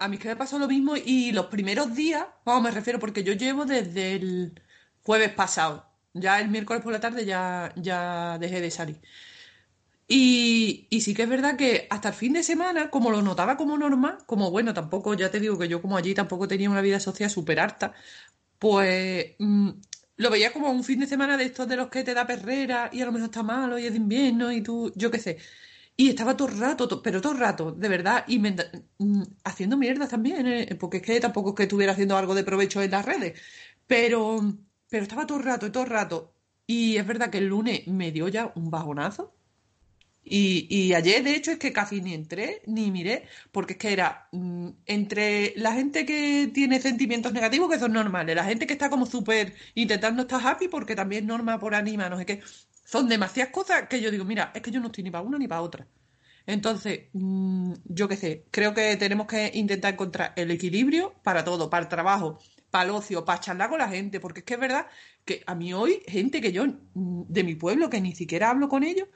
A 0.00 0.06
mí 0.06 0.14
es 0.14 0.22
que 0.22 0.28
me 0.28 0.36
pasó 0.36 0.60
lo 0.60 0.68
mismo 0.68 0.94
y 0.96 1.32
los 1.32 1.46
primeros 1.46 1.92
días, 1.96 2.24
vamos, 2.44 2.62
me 2.62 2.70
refiero 2.70 3.00
porque 3.00 3.24
yo 3.24 3.32
llevo 3.32 3.64
desde 3.64 4.14
el 4.14 4.62
jueves 5.02 5.32
pasado. 5.32 5.84
Ya 6.12 6.38
el 6.40 6.48
miércoles 6.48 6.84
por 6.84 6.92
la 6.92 7.00
tarde 7.00 7.24
ya, 7.24 7.72
ya 7.74 8.38
dejé 8.38 8.60
de 8.60 8.70
salir. 8.70 9.00
Y, 10.10 10.88
sí 11.02 11.14
que 11.14 11.24
es 11.24 11.28
verdad 11.28 11.56
que 11.56 11.86
hasta 11.90 12.08
el 12.10 12.14
fin 12.14 12.32
de 12.32 12.42
semana, 12.42 12.90
como 12.90 13.10
lo 13.10 13.20
notaba 13.22 13.56
como 13.58 13.76
normal, 13.76 14.18
como 14.26 14.50
bueno, 14.50 14.72
tampoco, 14.74 15.12
ya 15.14 15.30
te 15.30 15.38
digo 15.40 15.58
que 15.58 15.68
yo 15.68 15.82
como 15.82 15.96
allí 15.98 16.14
tampoco 16.14 16.48
tenía 16.48 16.70
una 16.70 16.80
vida 16.80 16.98
social 17.00 17.28
súper 17.30 17.60
harta, 17.60 17.92
pues 18.58 19.34
mm, 19.38 19.70
lo 20.16 20.30
veía 20.30 20.52
como 20.52 20.70
un 20.70 20.84
fin 20.84 21.00
de 21.00 21.06
semana 21.06 21.36
de 21.36 21.44
estos 21.44 21.68
de 21.68 21.76
los 21.76 21.88
que 21.90 22.04
te 22.04 22.14
da 22.14 22.26
perrera 22.26 22.90
y 22.92 23.02
a 23.02 23.06
lo 23.06 23.12
mejor 23.12 23.26
está 23.30 23.42
malo 23.42 23.78
y 23.78 23.86
es 23.86 23.92
de 23.92 23.98
invierno 23.98 24.52
y 24.52 24.62
tú, 24.62 24.92
yo 24.96 25.10
qué 25.10 25.18
sé. 25.20 25.38
Y 25.96 26.08
estaba 26.10 26.36
todo 26.36 26.48
el 26.48 26.58
rato, 26.58 26.88
to- 26.88 27.02
pero 27.02 27.20
todo 27.20 27.32
el 27.34 27.38
rato, 27.40 27.72
de 27.72 27.88
verdad, 27.88 28.24
y 28.28 28.38
me 28.38 28.52
da- 28.52 28.70
mm, 28.98 29.22
haciendo 29.44 29.76
mierdas 29.76 30.08
también, 30.10 30.46
eh, 30.46 30.76
porque 30.80 30.98
es 30.98 31.02
que 31.04 31.20
tampoco 31.20 31.50
es 31.50 31.56
que 31.56 31.62
estuviera 31.64 31.92
haciendo 31.92 32.16
algo 32.16 32.34
de 32.34 32.44
provecho 32.44 32.82
en 32.82 32.90
las 32.92 33.04
redes, 33.06 33.40
pero, 33.86 34.40
pero 34.88 35.02
estaba 35.04 35.26
todo 35.26 35.38
el 35.38 35.44
rato, 35.44 35.70
todo 35.72 35.84
el 35.84 35.90
rato. 35.90 36.34
Y 36.66 36.96
es 36.98 37.06
verdad 37.06 37.30
que 37.30 37.38
el 37.38 37.46
lunes 37.48 37.86
me 37.88 38.12
dio 38.12 38.28
ya 38.28 38.52
un 38.56 38.70
bajonazo. 38.70 39.34
Y, 40.24 40.66
y 40.68 40.94
ayer, 40.94 41.22
de 41.24 41.34
hecho, 41.34 41.50
es 41.52 41.58
que 41.58 41.72
casi 41.72 42.00
ni 42.02 42.12
entré 42.14 42.62
ni 42.66 42.90
miré, 42.90 43.24
porque 43.52 43.72
es 43.74 43.78
que 43.78 43.92
era 43.92 44.28
mm, 44.32 44.68
entre 44.86 45.54
la 45.56 45.72
gente 45.72 46.04
que 46.04 46.50
tiene 46.52 46.80
sentimientos 46.80 47.32
negativos, 47.32 47.70
que 47.70 47.78
son 47.78 47.92
normales, 47.92 48.36
la 48.36 48.44
gente 48.44 48.66
que 48.66 48.74
está 48.74 48.90
como 48.90 49.06
súper 49.06 49.54
intentando 49.74 50.22
estar 50.22 50.46
happy, 50.46 50.68
porque 50.68 50.94
también 50.94 51.26
norma 51.26 51.58
por 51.58 51.74
anima, 51.74 52.08
no 52.08 52.18
sé 52.18 52.26
qué, 52.26 52.42
son 52.84 53.08
demasiadas 53.08 53.52
cosas 53.52 53.88
que 53.88 54.00
yo 54.00 54.10
digo, 54.10 54.24
mira, 54.24 54.52
es 54.54 54.62
que 54.62 54.70
yo 54.70 54.80
no 54.80 54.86
estoy 54.86 55.04
ni 55.04 55.10
para 55.10 55.24
una 55.24 55.38
ni 55.38 55.48
para 55.48 55.62
otra. 55.62 55.86
Entonces, 56.46 57.08
mm, 57.12 57.74
yo 57.84 58.08
qué 58.08 58.16
sé, 58.16 58.46
creo 58.50 58.72
que 58.74 58.96
tenemos 58.96 59.26
que 59.26 59.50
intentar 59.54 59.92
encontrar 59.92 60.32
el 60.36 60.50
equilibrio 60.50 61.14
para 61.22 61.44
todo, 61.44 61.68
para 61.70 61.82
el 61.82 61.88
trabajo, 61.88 62.38
para 62.70 62.84
el 62.84 62.90
ocio, 62.90 63.24
para 63.24 63.40
charlar 63.40 63.68
con 63.68 63.78
la 63.78 63.88
gente, 63.88 64.20
porque 64.20 64.40
es 64.40 64.44
que 64.46 64.54
es 64.54 64.60
verdad 64.60 64.86
que 65.26 65.42
a 65.46 65.54
mí 65.54 65.74
hoy, 65.74 66.02
gente 66.06 66.40
que 66.40 66.52
yo 66.52 66.64
mm, 66.66 67.24
de 67.28 67.44
mi 67.44 67.54
pueblo, 67.54 67.90
que 67.90 68.00
ni 68.00 68.14
siquiera 68.14 68.50
hablo 68.50 68.68
con 68.68 68.82
ellos, 68.82 69.08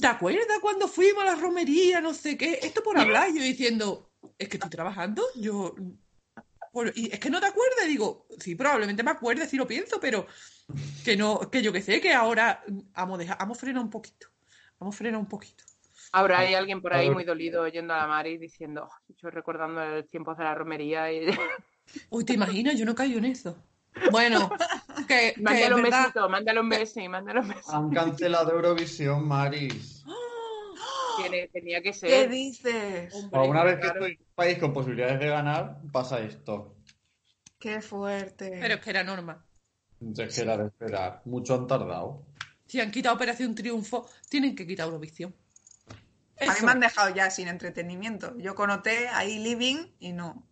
¿te 0.00 0.06
acuerdas 0.06 0.58
cuando 0.60 0.88
fuimos 0.88 1.22
a 1.22 1.26
la 1.26 1.34
romería, 1.34 2.00
no 2.00 2.14
sé 2.14 2.36
qué? 2.36 2.58
Esto 2.62 2.82
por 2.82 2.98
hablar, 2.98 3.30
y 3.30 3.38
yo 3.38 3.42
diciendo, 3.42 4.10
es 4.38 4.48
que 4.48 4.56
estoy 4.56 4.70
trabajando, 4.70 5.22
yo... 5.36 5.74
y 6.94 7.12
es 7.12 7.18
que 7.18 7.30
no 7.30 7.40
te 7.40 7.46
acuerdas, 7.46 7.86
digo, 7.86 8.26
sí, 8.38 8.54
probablemente 8.54 9.02
me 9.02 9.10
acuerde 9.10 9.46
si 9.46 9.56
lo 9.56 9.66
pienso, 9.66 10.00
pero 10.00 10.26
que 11.04 11.16
no, 11.16 11.50
que 11.50 11.62
yo 11.62 11.72
que 11.72 11.82
sé, 11.82 12.00
que 12.00 12.12
ahora 12.12 12.62
mm, 12.66 12.80
vamos, 12.94 13.18
deja, 13.18 13.36
vamos 13.36 13.58
a 13.58 13.60
frenar 13.60 13.82
un 13.82 13.90
poquito, 13.90 14.28
vamos 14.78 14.94
a 14.94 14.98
frenar 14.98 15.20
un 15.20 15.28
poquito. 15.28 15.64
Habrá 16.12 16.38
hay 16.38 16.54
alguien 16.54 16.80
por 16.80 16.94
ahí 16.94 17.10
muy 17.10 17.24
dolido 17.24 17.62
oyendo 17.62 17.92
a 17.92 17.98
la 17.98 18.06
Mari 18.06 18.38
diciendo, 18.38 18.88
"Oh, 18.88 19.14
yo 19.20 19.30
recordando 19.30 19.82
el 19.82 20.08
tiempo 20.08 20.32
de 20.34 20.44
la 20.44 20.54
romería 20.54 21.12
y 21.12 21.26
Uy, 22.10 22.24
¿te 22.24 22.34
imaginas? 22.34 22.78
Yo 22.78 22.84
no 22.84 22.94
caigo 22.94 23.18
en 23.18 23.26
eso. 23.26 23.56
Bueno, 24.10 24.50
que, 25.08 25.34
que 25.36 25.42
mándale 25.42 25.74
un 25.74 25.82
verdad. 25.82 26.00
besito, 26.02 26.28
mándale 26.28 26.60
un 26.60 26.68
beso 26.68 27.00
y 27.00 27.08
mándale 27.08 27.40
un 27.40 27.48
beso. 27.48 27.72
Han 27.76 27.90
cancelado 27.90 28.52
Eurovisión, 28.52 29.26
Maris. 29.26 30.04
Tenía 31.52 31.80
que 31.80 31.90
¿Qué 31.90 31.92
ser. 31.92 32.28
dices? 32.30 33.14
Hombre, 33.14 33.30
Para 33.30 33.44
una 33.44 33.64
vez 33.64 33.78
que 33.80 33.86
estoy 33.86 34.12
en 34.12 34.18
un 34.18 34.34
país 34.34 34.58
con 34.58 34.72
posibilidades 34.72 35.20
de 35.20 35.26
ganar, 35.28 35.80
pasa 35.92 36.20
esto. 36.20 36.74
Qué 37.58 37.80
fuerte. 37.80 38.58
Pero 38.60 38.74
es 38.74 38.80
que 38.80 38.90
era 38.90 39.04
norma. 39.04 39.44
Es 40.18 40.34
que 40.34 40.42
era 40.42 40.56
de 40.56 40.66
esperar. 40.66 41.22
Mucho 41.24 41.54
han 41.54 41.66
tardado. 41.66 42.26
Si 42.66 42.80
han 42.80 42.90
quitado 42.90 43.14
Operación 43.14 43.54
Triunfo, 43.54 44.08
tienen 44.28 44.54
que 44.56 44.66
quitar 44.66 44.86
Eurovisión. 44.86 45.34
A 46.40 46.52
mí 46.52 46.58
me 46.64 46.72
han 46.72 46.80
dejado 46.80 47.14
ya 47.14 47.30
sin 47.30 47.46
entretenimiento. 47.48 48.36
Yo 48.38 48.54
conoté 48.54 49.08
ahí 49.08 49.38
Living 49.38 49.86
y 50.00 50.12
no, 50.12 50.44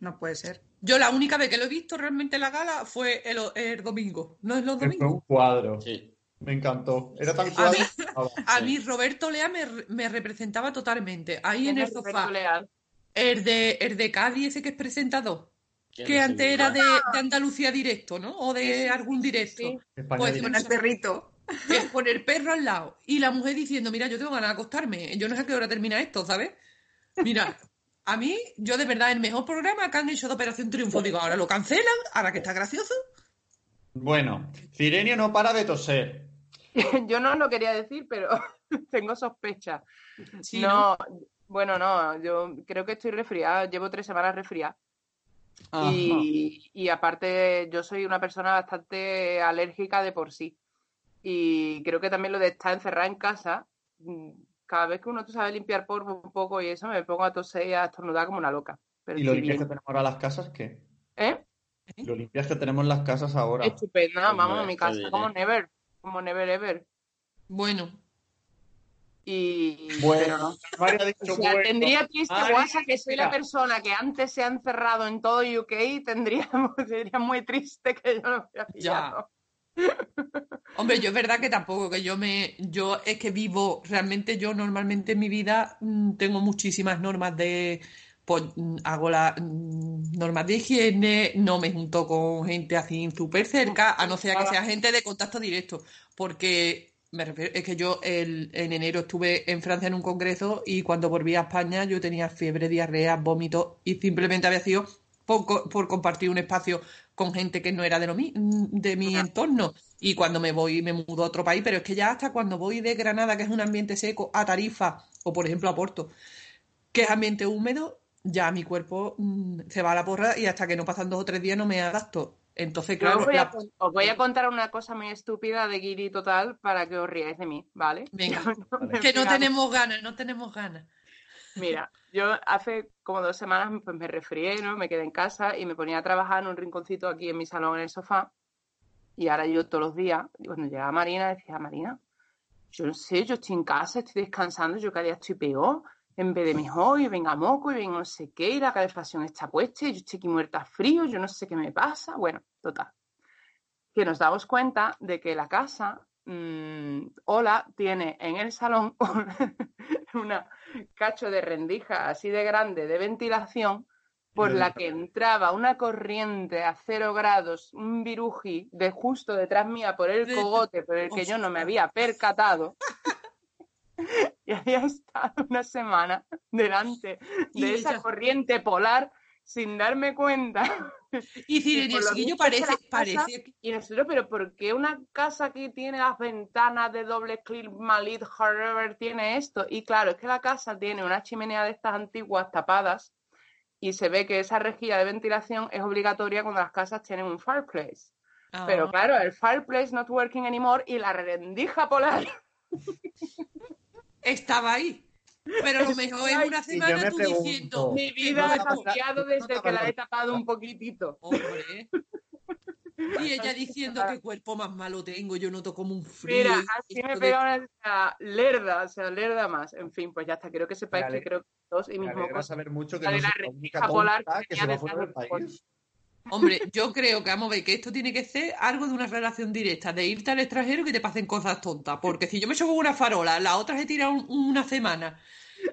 no 0.00 0.18
puede 0.18 0.34
ser. 0.34 0.62
Yo 0.84 0.98
la 0.98 1.08
única 1.10 1.36
vez 1.38 1.48
que 1.48 1.56
lo 1.56 1.64
he 1.64 1.68
visto 1.68 1.96
realmente 1.96 2.36
en 2.36 2.40
la 2.42 2.50
gala 2.50 2.84
fue 2.84 3.22
el, 3.24 3.38
el 3.54 3.82
domingo. 3.82 4.38
¿No 4.42 4.56
es 4.56 4.64
los 4.64 4.74
Que 4.78 4.86
fue 4.86 4.96
domingos? 4.96 5.12
un 5.14 5.20
cuadro. 5.26 5.80
Sí. 5.80 6.10
Me 6.40 6.52
encantó. 6.52 7.14
Era 7.18 7.34
tan 7.34 7.48
A 7.48 7.52
cuadro. 7.54 7.78
mí- 7.78 8.04
A 8.46 8.60
mí 8.60 8.78
Roberto 8.80 9.30
Lea 9.30 9.48
me, 9.48 9.64
me 9.88 10.08
representaba 10.10 10.72
totalmente. 10.72 11.40
Ahí 11.42 11.68
en 11.68 11.76
¿Quién 11.76 11.86
el 11.86 11.92
sofá. 11.92 12.30
Leal? 12.30 12.68
El 13.14 13.44
de, 13.44 13.78
el 13.80 13.96
de 13.96 14.10
Cádiz, 14.10 14.48
ese 14.48 14.60
que 14.62 14.70
es 14.70 14.74
presentador. 14.74 15.50
¿Quién 15.94 16.06
Que 16.06 16.16
es 16.18 16.22
antes 16.22 16.46
era 16.52 16.70
de, 16.70 16.80
de 16.82 17.18
Andalucía 17.18 17.70
directo, 17.72 18.18
¿no? 18.18 18.36
O 18.36 18.52
de 18.52 18.90
algún 18.90 19.22
directo. 19.22 19.62
sí. 19.62 19.78
Pues. 20.08 20.42
Con 20.42 20.54
el 20.54 20.64
perrito. 20.66 21.30
Es 21.70 21.84
con 21.92 22.06
el 22.08 22.24
perro 22.24 22.52
al 22.52 22.64
lado. 22.64 22.98
Y 23.06 23.20
la 23.20 23.30
mujer 23.30 23.54
diciendo, 23.54 23.90
mira, 23.90 24.06
yo 24.08 24.18
tengo 24.18 24.30
ganas 24.32 24.50
de 24.50 24.54
acostarme. 24.54 25.16
Yo 25.16 25.28
no 25.28 25.36
sé 25.36 25.42
a 25.42 25.46
qué 25.46 25.54
hora 25.54 25.68
termina 25.68 26.00
esto, 26.00 26.26
¿sabes? 26.26 26.50
Mira, 27.22 27.56
a 28.06 28.16
mí, 28.16 28.38
yo 28.56 28.76
de 28.76 28.84
verdad, 28.84 29.12
el 29.12 29.20
mejor 29.20 29.44
programa 29.44 29.90
que 29.90 29.98
han 29.98 30.08
hecho 30.08 30.28
de 30.28 30.34
Operación 30.34 30.70
Triunfo, 30.70 31.00
digo, 31.00 31.18
ahora 31.18 31.36
lo 31.36 31.46
cancelan, 31.46 31.84
ahora 32.12 32.32
que 32.32 32.38
está 32.38 32.52
gracioso. 32.52 32.94
Bueno, 33.94 34.50
Cirenio 34.72 35.16
no 35.16 35.32
para 35.32 35.52
de 35.52 35.64
toser. 35.64 36.26
Yo 37.06 37.20
no 37.20 37.36
lo 37.36 37.48
quería 37.48 37.72
decir, 37.72 38.06
pero 38.08 38.28
tengo 38.90 39.14
sospecha. 39.14 39.82
Sí, 40.42 40.60
no, 40.60 40.96
bueno, 41.48 41.78
no, 41.78 42.20
yo 42.22 42.54
creo 42.66 42.84
que 42.84 42.92
estoy 42.92 43.10
resfriada, 43.10 43.66
llevo 43.66 43.90
tres 43.90 44.06
semanas 44.06 44.34
resfriada. 44.34 44.76
Y, 45.90 46.70
y 46.72 46.88
aparte, 46.88 47.68
yo 47.72 47.82
soy 47.82 48.04
una 48.04 48.20
persona 48.20 48.52
bastante 48.52 49.40
alérgica 49.40 50.02
de 50.02 50.12
por 50.12 50.32
sí. 50.32 50.56
Y 51.22 51.82
creo 51.82 52.00
que 52.00 52.10
también 52.10 52.32
lo 52.32 52.38
de 52.38 52.48
estar 52.48 52.74
encerrada 52.74 53.06
en 53.06 53.14
casa, 53.14 53.66
mm, 54.00 54.30
cada 54.66 54.86
vez 54.86 55.00
que 55.00 55.08
uno 55.08 55.24
tú 55.24 55.32
sabe 55.32 55.52
limpiar 55.52 55.86
polvo 55.86 56.20
un 56.22 56.32
poco 56.32 56.60
y 56.60 56.68
eso, 56.68 56.88
me 56.88 57.02
pongo 57.04 57.24
a 57.24 57.32
toser 57.32 57.66
y 57.66 57.74
a 57.74 57.84
estornudar 57.86 58.26
como 58.26 58.38
una 58.38 58.50
loca. 58.50 58.78
Pero 59.04 59.18
¿Y 59.18 59.22
lo 59.22 59.34
limpias 59.34 59.58
que 59.58 59.64
tenemos 59.64 59.84
ahora 59.86 60.02
las 60.02 60.16
casas 60.16 60.50
qué? 60.50 60.78
¿Eh? 61.16 61.44
Lo 61.98 62.14
limpias 62.14 62.46
que 62.46 62.56
tenemos 62.56 62.86
las 62.86 63.00
casas 63.00 63.36
ahora. 63.36 63.66
Estupenda, 63.66 64.30
Hombre, 64.30 64.44
vamos 64.46 64.58
a 64.60 64.66
mi 64.66 64.76
casa 64.76 65.10
como 65.10 65.28
never, 65.28 65.68
como 66.00 66.22
never 66.22 66.48
ever. 66.48 66.86
Bueno, 67.48 67.90
Y 69.26 70.00
Bueno, 70.00 70.38
no. 70.38 70.48
O 70.78 71.36
sea, 71.36 71.52
bueno. 71.52 71.62
tendría 71.62 72.06
triste 72.06 72.34
Ay, 72.36 72.52
guasa 72.52 72.80
que 72.86 72.98
soy 72.98 73.16
la 73.16 73.30
persona 73.30 73.80
que 73.80 73.92
antes 73.92 74.32
se 74.32 74.42
ha 74.42 74.48
encerrado 74.48 75.06
en 75.06 75.20
todo 75.20 75.40
UK 75.40 75.72
y 75.72 76.04
tendría, 76.04 76.48
sería 76.88 77.18
muy 77.18 77.44
triste 77.44 77.94
que 77.94 78.16
yo 78.16 78.22
no 78.22 78.48
hubiera 78.48 78.66
pillado. 78.66 79.30
hombre, 80.76 81.00
yo 81.00 81.08
es 81.08 81.14
verdad 81.14 81.40
que 81.40 81.50
tampoco, 81.50 81.90
que 81.90 82.02
yo 82.02 82.16
me, 82.16 82.54
yo 82.58 83.00
es 83.04 83.18
que 83.18 83.30
vivo, 83.30 83.82
realmente 83.88 84.38
yo 84.38 84.54
normalmente 84.54 85.12
en 85.12 85.18
mi 85.18 85.28
vida 85.28 85.76
mm, 85.80 86.14
tengo 86.16 86.40
muchísimas 86.40 87.00
normas 87.00 87.36
de, 87.36 87.80
pues 88.24 88.44
mm, 88.56 88.76
hago 88.84 89.10
las 89.10 89.34
normas 89.40 90.46
de 90.46 90.54
higiene, 90.56 91.32
no 91.36 91.58
me 91.60 91.72
junto 91.72 92.06
con 92.06 92.44
gente 92.46 92.76
así 92.76 93.08
súper 93.16 93.46
cerca, 93.46 93.94
a 93.94 94.06
no 94.06 94.16
ser 94.16 94.36
que 94.36 94.46
sea 94.46 94.62
gente 94.64 94.92
de 94.92 95.02
contacto 95.02 95.40
directo, 95.40 95.84
porque 96.16 96.94
me 97.10 97.24
refiero, 97.24 97.52
es 97.54 97.62
que 97.62 97.76
yo 97.76 98.00
el- 98.02 98.50
en 98.52 98.72
enero 98.72 99.00
estuve 99.00 99.50
en 99.50 99.62
Francia 99.62 99.86
en 99.88 99.94
un 99.94 100.02
congreso 100.02 100.62
y 100.66 100.82
cuando 100.82 101.08
volví 101.08 101.34
a 101.36 101.42
España 101.42 101.84
yo 101.84 102.00
tenía 102.00 102.28
fiebre, 102.28 102.68
diarrea, 102.68 103.16
vómito 103.16 103.80
y 103.84 103.94
simplemente 103.96 104.46
había 104.48 104.60
sido 104.60 104.86
por, 105.24 105.68
por 105.68 105.88
compartir 105.88 106.30
un 106.30 106.38
espacio 106.38 106.80
con 107.14 107.32
gente 107.34 107.62
que 107.62 107.72
no 107.72 107.84
era 107.84 107.98
de, 107.98 108.06
lo 108.06 108.14
mi, 108.14 108.32
de 108.36 108.96
mi 108.96 109.16
entorno. 109.16 109.74
Y 110.00 110.14
cuando 110.14 110.40
me 110.40 110.52
voy, 110.52 110.82
me 110.82 110.92
mudo 110.92 111.24
a 111.24 111.26
otro 111.28 111.44
país, 111.44 111.62
pero 111.64 111.78
es 111.78 111.82
que 111.82 111.94
ya 111.94 112.10
hasta 112.10 112.32
cuando 112.32 112.58
voy 112.58 112.80
de 112.80 112.94
Granada, 112.94 113.36
que 113.36 113.44
es 113.44 113.48
un 113.48 113.60
ambiente 113.60 113.96
seco, 113.96 114.30
a 114.34 114.44
Tarifa 114.44 115.04
o 115.22 115.32
por 115.32 115.46
ejemplo 115.46 115.68
a 115.70 115.74
Porto, 115.74 116.10
que 116.92 117.02
es 117.02 117.10
ambiente 117.10 117.46
húmedo, 117.46 118.00
ya 118.22 118.50
mi 118.52 118.64
cuerpo 118.64 119.16
mm, 119.18 119.62
se 119.68 119.82
va 119.82 119.92
a 119.92 119.94
la 119.94 120.04
porra 120.04 120.38
y 120.38 120.46
hasta 120.46 120.66
que 120.66 120.76
no 120.76 120.84
pasan 120.84 121.10
dos 121.10 121.20
o 121.20 121.24
tres 121.24 121.42
días 121.42 121.58
no 121.58 121.66
me 121.66 121.80
adapto. 121.82 122.38
Entonces, 122.54 122.96
os, 122.96 123.00
claro, 123.00 123.24
voy 123.24 123.34
la- 123.34 123.50
os 123.78 123.92
voy 123.92 124.08
a 124.08 124.16
contar 124.16 124.48
una 124.48 124.70
cosa 124.70 124.94
muy 124.94 125.08
estúpida 125.08 125.68
de 125.68 125.78
Guiri 125.80 126.10
total 126.10 126.58
para 126.58 126.88
que 126.88 126.98
os 126.98 127.08
riáis 127.08 127.38
de 127.38 127.46
mí, 127.46 127.68
¿vale? 127.74 128.04
Venga. 128.12 128.40
Me 128.80 129.00
que 129.00 129.12
no 129.12 129.26
tenemos 129.26 129.70
ganas, 129.72 130.02
no 130.02 130.14
tenemos 130.14 130.54
ganas. 130.54 130.86
Mira, 131.56 131.90
yo 132.12 132.32
hace 132.46 132.90
como 133.02 133.20
dos 133.20 133.36
semanas 133.36 133.80
pues 133.84 133.96
me 133.96 134.08
resfrié, 134.08 134.60
¿no? 134.62 134.76
Me 134.76 134.88
quedé 134.88 135.02
en 135.02 135.10
casa 135.10 135.56
y 135.56 135.66
me 135.66 135.74
ponía 135.74 135.98
a 135.98 136.02
trabajar 136.02 136.42
en 136.42 136.48
un 136.48 136.56
rinconcito 136.56 137.08
aquí 137.08 137.28
en 137.28 137.36
mi 137.36 137.46
salón 137.46 137.76
en 137.76 137.82
el 137.82 137.88
sofá. 137.88 138.32
Y 139.16 139.28
ahora 139.28 139.46
yo 139.46 139.68
todos 139.68 139.84
los 139.84 139.94
días, 139.94 140.26
cuando 140.44 140.66
llegaba 140.66 140.90
Marina, 140.90 141.28
decía, 141.28 141.58
Marina, 141.58 141.98
yo 142.72 142.86
no 142.86 142.94
sé, 142.94 143.24
yo 143.24 143.34
estoy 143.34 143.54
en 143.54 143.64
casa, 143.64 144.00
estoy 144.00 144.22
descansando, 144.22 144.78
yo 144.78 144.92
cada 144.92 145.04
día 145.04 145.14
estoy 145.14 145.36
peor, 145.36 145.82
en 146.16 146.34
vez 146.34 146.46
de 146.46 146.54
mejor, 146.54 147.00
y 147.00 147.06
venga 147.06 147.36
moco, 147.36 147.70
y 147.70 147.76
venga 147.76 147.98
no 147.98 148.04
sé 148.04 148.32
qué, 148.32 148.50
y 148.50 148.60
la 148.60 148.72
calefacción 148.72 149.22
está 149.22 149.48
puesta, 149.48 149.86
yo 149.86 149.96
estoy 149.96 150.18
aquí 150.18 150.28
muerta 150.28 150.64
frío, 150.64 151.04
yo 151.04 151.20
no 151.20 151.28
sé 151.28 151.46
qué 151.46 151.54
me 151.54 151.70
pasa. 151.70 152.16
Bueno, 152.16 152.42
total. 152.60 152.88
Que 153.94 154.04
nos 154.04 154.18
damos 154.18 154.46
cuenta 154.46 154.96
de 154.98 155.20
que 155.20 155.36
la 155.36 155.46
casa, 155.46 156.00
mm, 156.24 157.06
Ola, 157.26 157.64
tiene 157.76 158.16
en 158.20 158.36
el 158.36 158.50
salón 158.50 158.96
una 160.14 160.48
cacho 160.94 161.30
de 161.30 161.40
rendija 161.40 162.08
así 162.08 162.30
de 162.30 162.44
grande 162.44 162.86
de 162.86 162.98
ventilación 162.98 163.86
por 164.34 164.50
la 164.50 164.72
que 164.72 164.88
entraba 164.88 165.52
una 165.52 165.78
corriente 165.78 166.64
a 166.64 166.74
cero 166.74 167.14
grados, 167.14 167.72
un 167.72 168.02
viruji 168.02 168.68
de 168.72 168.90
justo 168.90 169.34
detrás 169.34 169.66
mía 169.66 169.96
por 169.96 170.10
el 170.10 170.32
cogote, 170.34 170.82
por 170.82 170.98
el 170.98 171.08
que 171.10 171.24
yo 171.24 171.38
no 171.38 171.50
me 171.50 171.60
había 171.60 171.88
percatado. 171.88 172.76
Y 174.46 174.52
había 174.52 174.84
estado 174.84 175.46
una 175.48 175.62
semana 175.62 176.24
delante 176.50 177.18
de 177.54 177.74
esa 177.74 178.02
corriente 178.02 178.60
polar 178.60 179.10
sin 179.44 179.78
darme 179.78 180.14
cuenta. 180.14 180.62
Y 181.46 181.60
visto 181.86 182.36
parece, 182.36 182.74
parece 182.90 183.44
que- 183.44 183.54
Y 183.60 183.70
nosotros, 183.70 184.04
pero 184.08 184.28
¿por 184.28 184.56
qué 184.56 184.74
una 184.74 185.00
casa 185.12 185.52
que 185.52 185.68
tiene 185.68 185.98
las 185.98 186.18
ventanas 186.18 186.92
de 186.92 187.04
doble 187.04 187.40
clip 187.44 187.70
Malit 187.70 188.24
Harvard 188.36 188.96
tiene 188.96 189.36
esto? 189.36 189.64
Y 189.68 189.84
claro, 189.84 190.10
es 190.10 190.16
que 190.16 190.26
la 190.26 190.40
casa 190.40 190.76
tiene 190.76 191.04
una 191.04 191.22
chimenea 191.22 191.62
de 191.62 191.70
estas 191.70 191.94
antiguas 191.94 192.50
tapadas 192.50 193.14
y 193.78 193.92
se 193.92 194.08
ve 194.08 194.26
que 194.26 194.40
esa 194.40 194.58
rejilla 194.58 194.98
de 194.98 195.04
ventilación 195.04 195.68
es 195.70 195.82
obligatoria 195.82 196.42
cuando 196.42 196.60
las 196.62 196.72
casas 196.72 197.02
tienen 197.02 197.26
un 197.26 197.38
fireplace. 197.38 198.10
Pero 198.66 198.86
Ah, 198.86 198.90
claro, 198.90 199.16
el 199.16 199.30
fireplace 199.32 199.92
not 199.94 200.10
working 200.10 200.46
anymore 200.46 200.82
y 200.88 200.98
la 200.98 201.12
rendija 201.12 201.88
polar. 201.88 202.26
estaba 204.22 204.72
ahí. 204.74 205.06
Pero 205.44 205.82
lo 205.82 205.94
mejor 205.94 206.30
en 206.30 206.46
una 206.48 206.62
semana 206.62 206.96
me 206.96 207.10
tú 207.10 207.16
pregunto, 207.16 207.42
diciendo, 207.44 207.92
Mi 207.92 208.12
"Qué 208.14 208.22
vida 208.22 208.52
ha 208.52 208.56
guapo". 208.56 208.82
cambiado 208.84 209.24
desde 209.24 209.60
que 209.62 209.72
la 209.72 209.88
he 209.88 209.92
tapado 209.92 210.34
un 210.34 210.44
poquitito. 210.44 211.18
Hombre. 211.20 211.88
Y 213.20 213.32
ella 213.32 213.52
diciendo 213.52 214.02
qué 214.08 214.20
cuerpo 214.20 214.56
más 214.56 214.70
malo 214.74 215.02
tengo, 215.04 215.36
yo 215.36 215.50
noto 215.50 215.74
como 215.74 215.94
un 215.94 216.04
frío. 216.04 216.36
Mira, 216.38 216.54
así 216.78 216.94
me 216.94 217.00
esto 217.00 217.08
de- 217.14 217.20
pega 217.20 217.40
una 217.42 218.16
lerda, 218.20 218.82
o 218.84 218.88
sea, 218.88 219.10
lerda 219.10 219.48
más. 219.48 219.74
En 219.74 219.92
fin, 219.92 220.14
pues 220.14 220.26
ya 220.26 220.34
está. 220.34 220.48
Quiero 220.48 220.66
que 220.68 220.74
sepáis 220.74 221.04
que 221.10 221.22
creo 221.22 221.40
que 221.42 221.48
todos 221.68 221.88
y 221.88 221.92
Me 221.92 221.98
mis 221.98 222.08
alegra 222.10 222.28
mocos 222.28 222.46
saber 222.46 222.70
mucho 222.70 222.98
que 222.98 223.04
la 223.04 223.10
no 223.10 223.16
de 223.16 223.22
la 223.22 223.86
polar 223.88 224.24
que 224.24 224.48
que 224.48 224.54
se 224.54 224.60
tenía 224.62 224.76
va 224.76 224.80
fuera 224.80 224.96
del 224.96 225.12
país. 225.12 225.64
Hombre, 226.30 226.60
yo 226.72 226.92
creo 226.92 227.22
que 227.22 227.30
vamos 227.30 227.48
a 227.48 227.56
ver 227.56 227.64
que 227.64 227.74
esto 227.74 227.92
tiene 227.92 228.12
que 228.12 228.24
ser 228.24 228.54
algo 228.58 228.86
de 228.86 228.94
una 228.94 229.06
relación 229.06 229.52
directa, 229.52 229.92
de 229.92 230.06
irte 230.06 230.30
al 230.30 230.40
extranjero 230.40 230.82
y 230.82 230.84
que 230.86 230.92
te 230.92 231.00
pasen 231.00 231.26
cosas 231.26 231.60
tontas. 231.60 231.98
Porque 232.00 232.26
si 232.26 232.40
yo 232.40 232.48
me 232.48 232.54
echo 232.54 232.66
con 232.66 232.76
una 232.76 232.94
farola, 232.94 233.38
la 233.40 233.56
otra 233.56 233.76
se 233.76 233.84
tira 233.84 234.08
un- 234.08 234.26
una 234.28 234.64
semana 234.64 235.20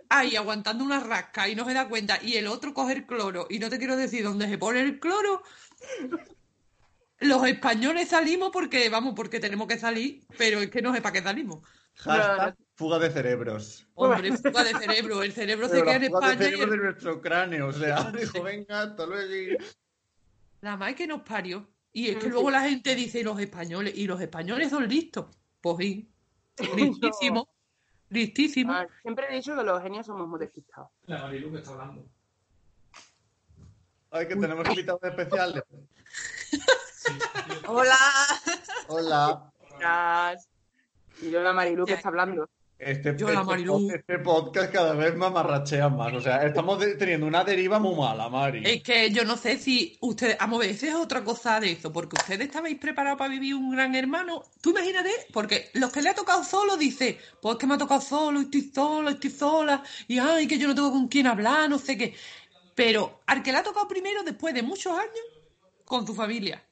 ahí 0.09 0.35
aguantando 0.35 0.83
una 0.83 0.99
rasca 0.99 1.47
y 1.47 1.55
no 1.55 1.65
se 1.65 1.73
da 1.73 1.87
cuenta, 1.87 2.19
y 2.21 2.35
el 2.35 2.47
otro 2.47 2.73
coge 2.73 2.93
el 2.93 3.05
cloro, 3.05 3.47
y 3.49 3.59
no 3.59 3.69
te 3.69 3.77
quiero 3.77 3.95
decir 3.95 4.23
dónde 4.23 4.47
se 4.49 4.57
pone 4.57 4.81
el 4.81 4.99
cloro. 4.99 5.41
Los 7.19 7.45
españoles 7.47 8.09
salimos 8.09 8.49
porque, 8.51 8.89
vamos, 8.89 9.13
porque 9.15 9.39
tenemos 9.39 9.67
que 9.67 9.77
salir, 9.77 10.25
pero 10.37 10.59
es 10.59 10.69
que 10.69 10.81
no 10.81 10.93
sé 10.93 11.01
para 11.01 11.13
qué 11.13 11.21
salimos. 11.21 11.59
Hashtag 11.95 12.55
fuga 12.75 12.99
de 12.99 13.11
cerebros. 13.11 13.87
Hombre, 13.93 14.35
fuga 14.37 14.63
de 14.63 14.73
cerebro, 14.75 15.23
el 15.23 15.31
cerebro 15.31 15.67
se 15.67 15.75
queda 15.75 15.85
la 15.85 15.95
en 15.95 16.03
España 16.03 16.33
y 16.33 16.37
cerebro 16.37 16.63
el- 16.65 16.69
de 16.71 16.77
nuestro 16.77 17.21
cráneo. 17.21 17.67
O 17.67 17.73
sea, 17.73 18.11
dijo, 18.11 18.41
venga, 18.43 18.81
hasta 18.81 19.05
luego. 19.05 19.63
La 20.61 20.77
madre 20.77 20.95
que 20.95 21.07
nos 21.07 21.21
parió. 21.21 21.67
Y 21.93 22.09
es 22.09 22.17
que 22.17 22.29
luego 22.29 22.49
la 22.49 22.61
gente 22.61 22.95
dice 22.95 23.23
los 23.23 23.39
españoles, 23.39 23.93
y 23.95 24.07
los 24.07 24.21
españoles 24.21 24.69
son 24.69 24.87
listos. 24.87 25.25
Pues 25.59 25.77
sí, 25.77 26.09
listísimos, 26.75 27.47
listísimos. 28.09 28.75
Ah, 28.75 28.87
siempre 29.01 29.27
he 29.29 29.35
dicho 29.35 29.55
que 29.55 29.63
los 29.63 29.81
genios 29.81 30.05
somos 30.05 30.27
muy 30.27 30.39
despistados. 30.39 30.89
La 31.05 31.23
Marilu 31.23 31.51
que 31.51 31.57
está 31.57 31.71
hablando. 31.71 32.05
Ay, 34.11 34.27
que 34.27 34.35
tenemos 34.35 34.69
invitados 34.69 35.03
especiales. 35.03 35.63
Sí. 36.95 37.11
Hola. 37.67 37.97
Hola. 38.87 39.51
Gracias. 39.79 40.49
Y 41.21 41.31
yo 41.31 41.41
la 41.41 41.53
Marilu 41.53 41.85
que 41.85 41.93
está 41.93 42.09
hablando. 42.09 42.49
Este, 42.83 43.15
Yo, 43.15 43.27
este- 43.29 43.95
este 43.95 44.17
podcast 44.19 44.73
cada 44.73 44.93
vez 44.93 45.15
más 45.15 45.31
marrachea 45.31 45.87
más. 45.89 46.11
O 46.13 46.19
sea, 46.21 46.43
estamos 46.47 46.79
de- 46.79 46.95
teniendo 46.95 47.27
una 47.27 47.43
deriva 47.43 47.77
muy 47.79 47.95
mala, 47.95 48.27
Mari. 48.27 48.63
Es 48.65 48.81
que 48.81 49.11
yo 49.11 49.23
no 49.23 49.37
sé 49.37 49.59
si 49.59 49.97
ustedes, 50.01 50.35
a 50.39 50.47
ver, 50.47 50.71
esa 50.71 50.87
es 50.87 50.95
otra 50.95 51.23
cosa 51.23 51.59
de 51.59 51.73
eso, 51.73 51.93
porque 51.93 52.15
ustedes 52.19 52.47
estabais 52.47 52.77
preparados 52.79 53.19
para 53.19 53.29
vivir 53.29 53.53
un 53.53 53.71
gran 53.71 53.93
hermano. 53.93 54.43
Tú 54.61 54.71
imagínate, 54.71 55.11
porque 55.31 55.69
los 55.73 55.91
que 55.91 56.01
le 56.01 56.09
ha 56.09 56.15
tocado 56.15 56.43
solo 56.43 56.75
dice, 56.75 57.19
pues 57.39 57.57
que 57.57 57.67
me 57.67 57.75
ha 57.75 57.77
tocado 57.77 58.01
solo, 58.01 58.41
estoy 58.41 58.71
solo, 58.73 59.09
estoy 59.11 59.29
sola, 59.29 59.83
y 60.07 60.17
ay, 60.17 60.47
que 60.47 60.57
yo 60.57 60.67
no 60.67 60.73
tengo 60.73 60.91
con 60.91 61.07
quién 61.07 61.27
hablar, 61.27 61.69
no 61.69 61.77
sé 61.77 61.95
qué. 61.97 62.15
Pero 62.73 63.21
al 63.27 63.43
que 63.43 63.51
le 63.51 63.59
ha 63.59 63.63
tocado 63.63 63.87
primero, 63.87 64.23
después 64.23 64.55
de 64.55 64.63
muchos 64.63 64.97
años, 64.97 65.21
con 65.85 66.03
tu 66.03 66.15
familia. 66.15 66.63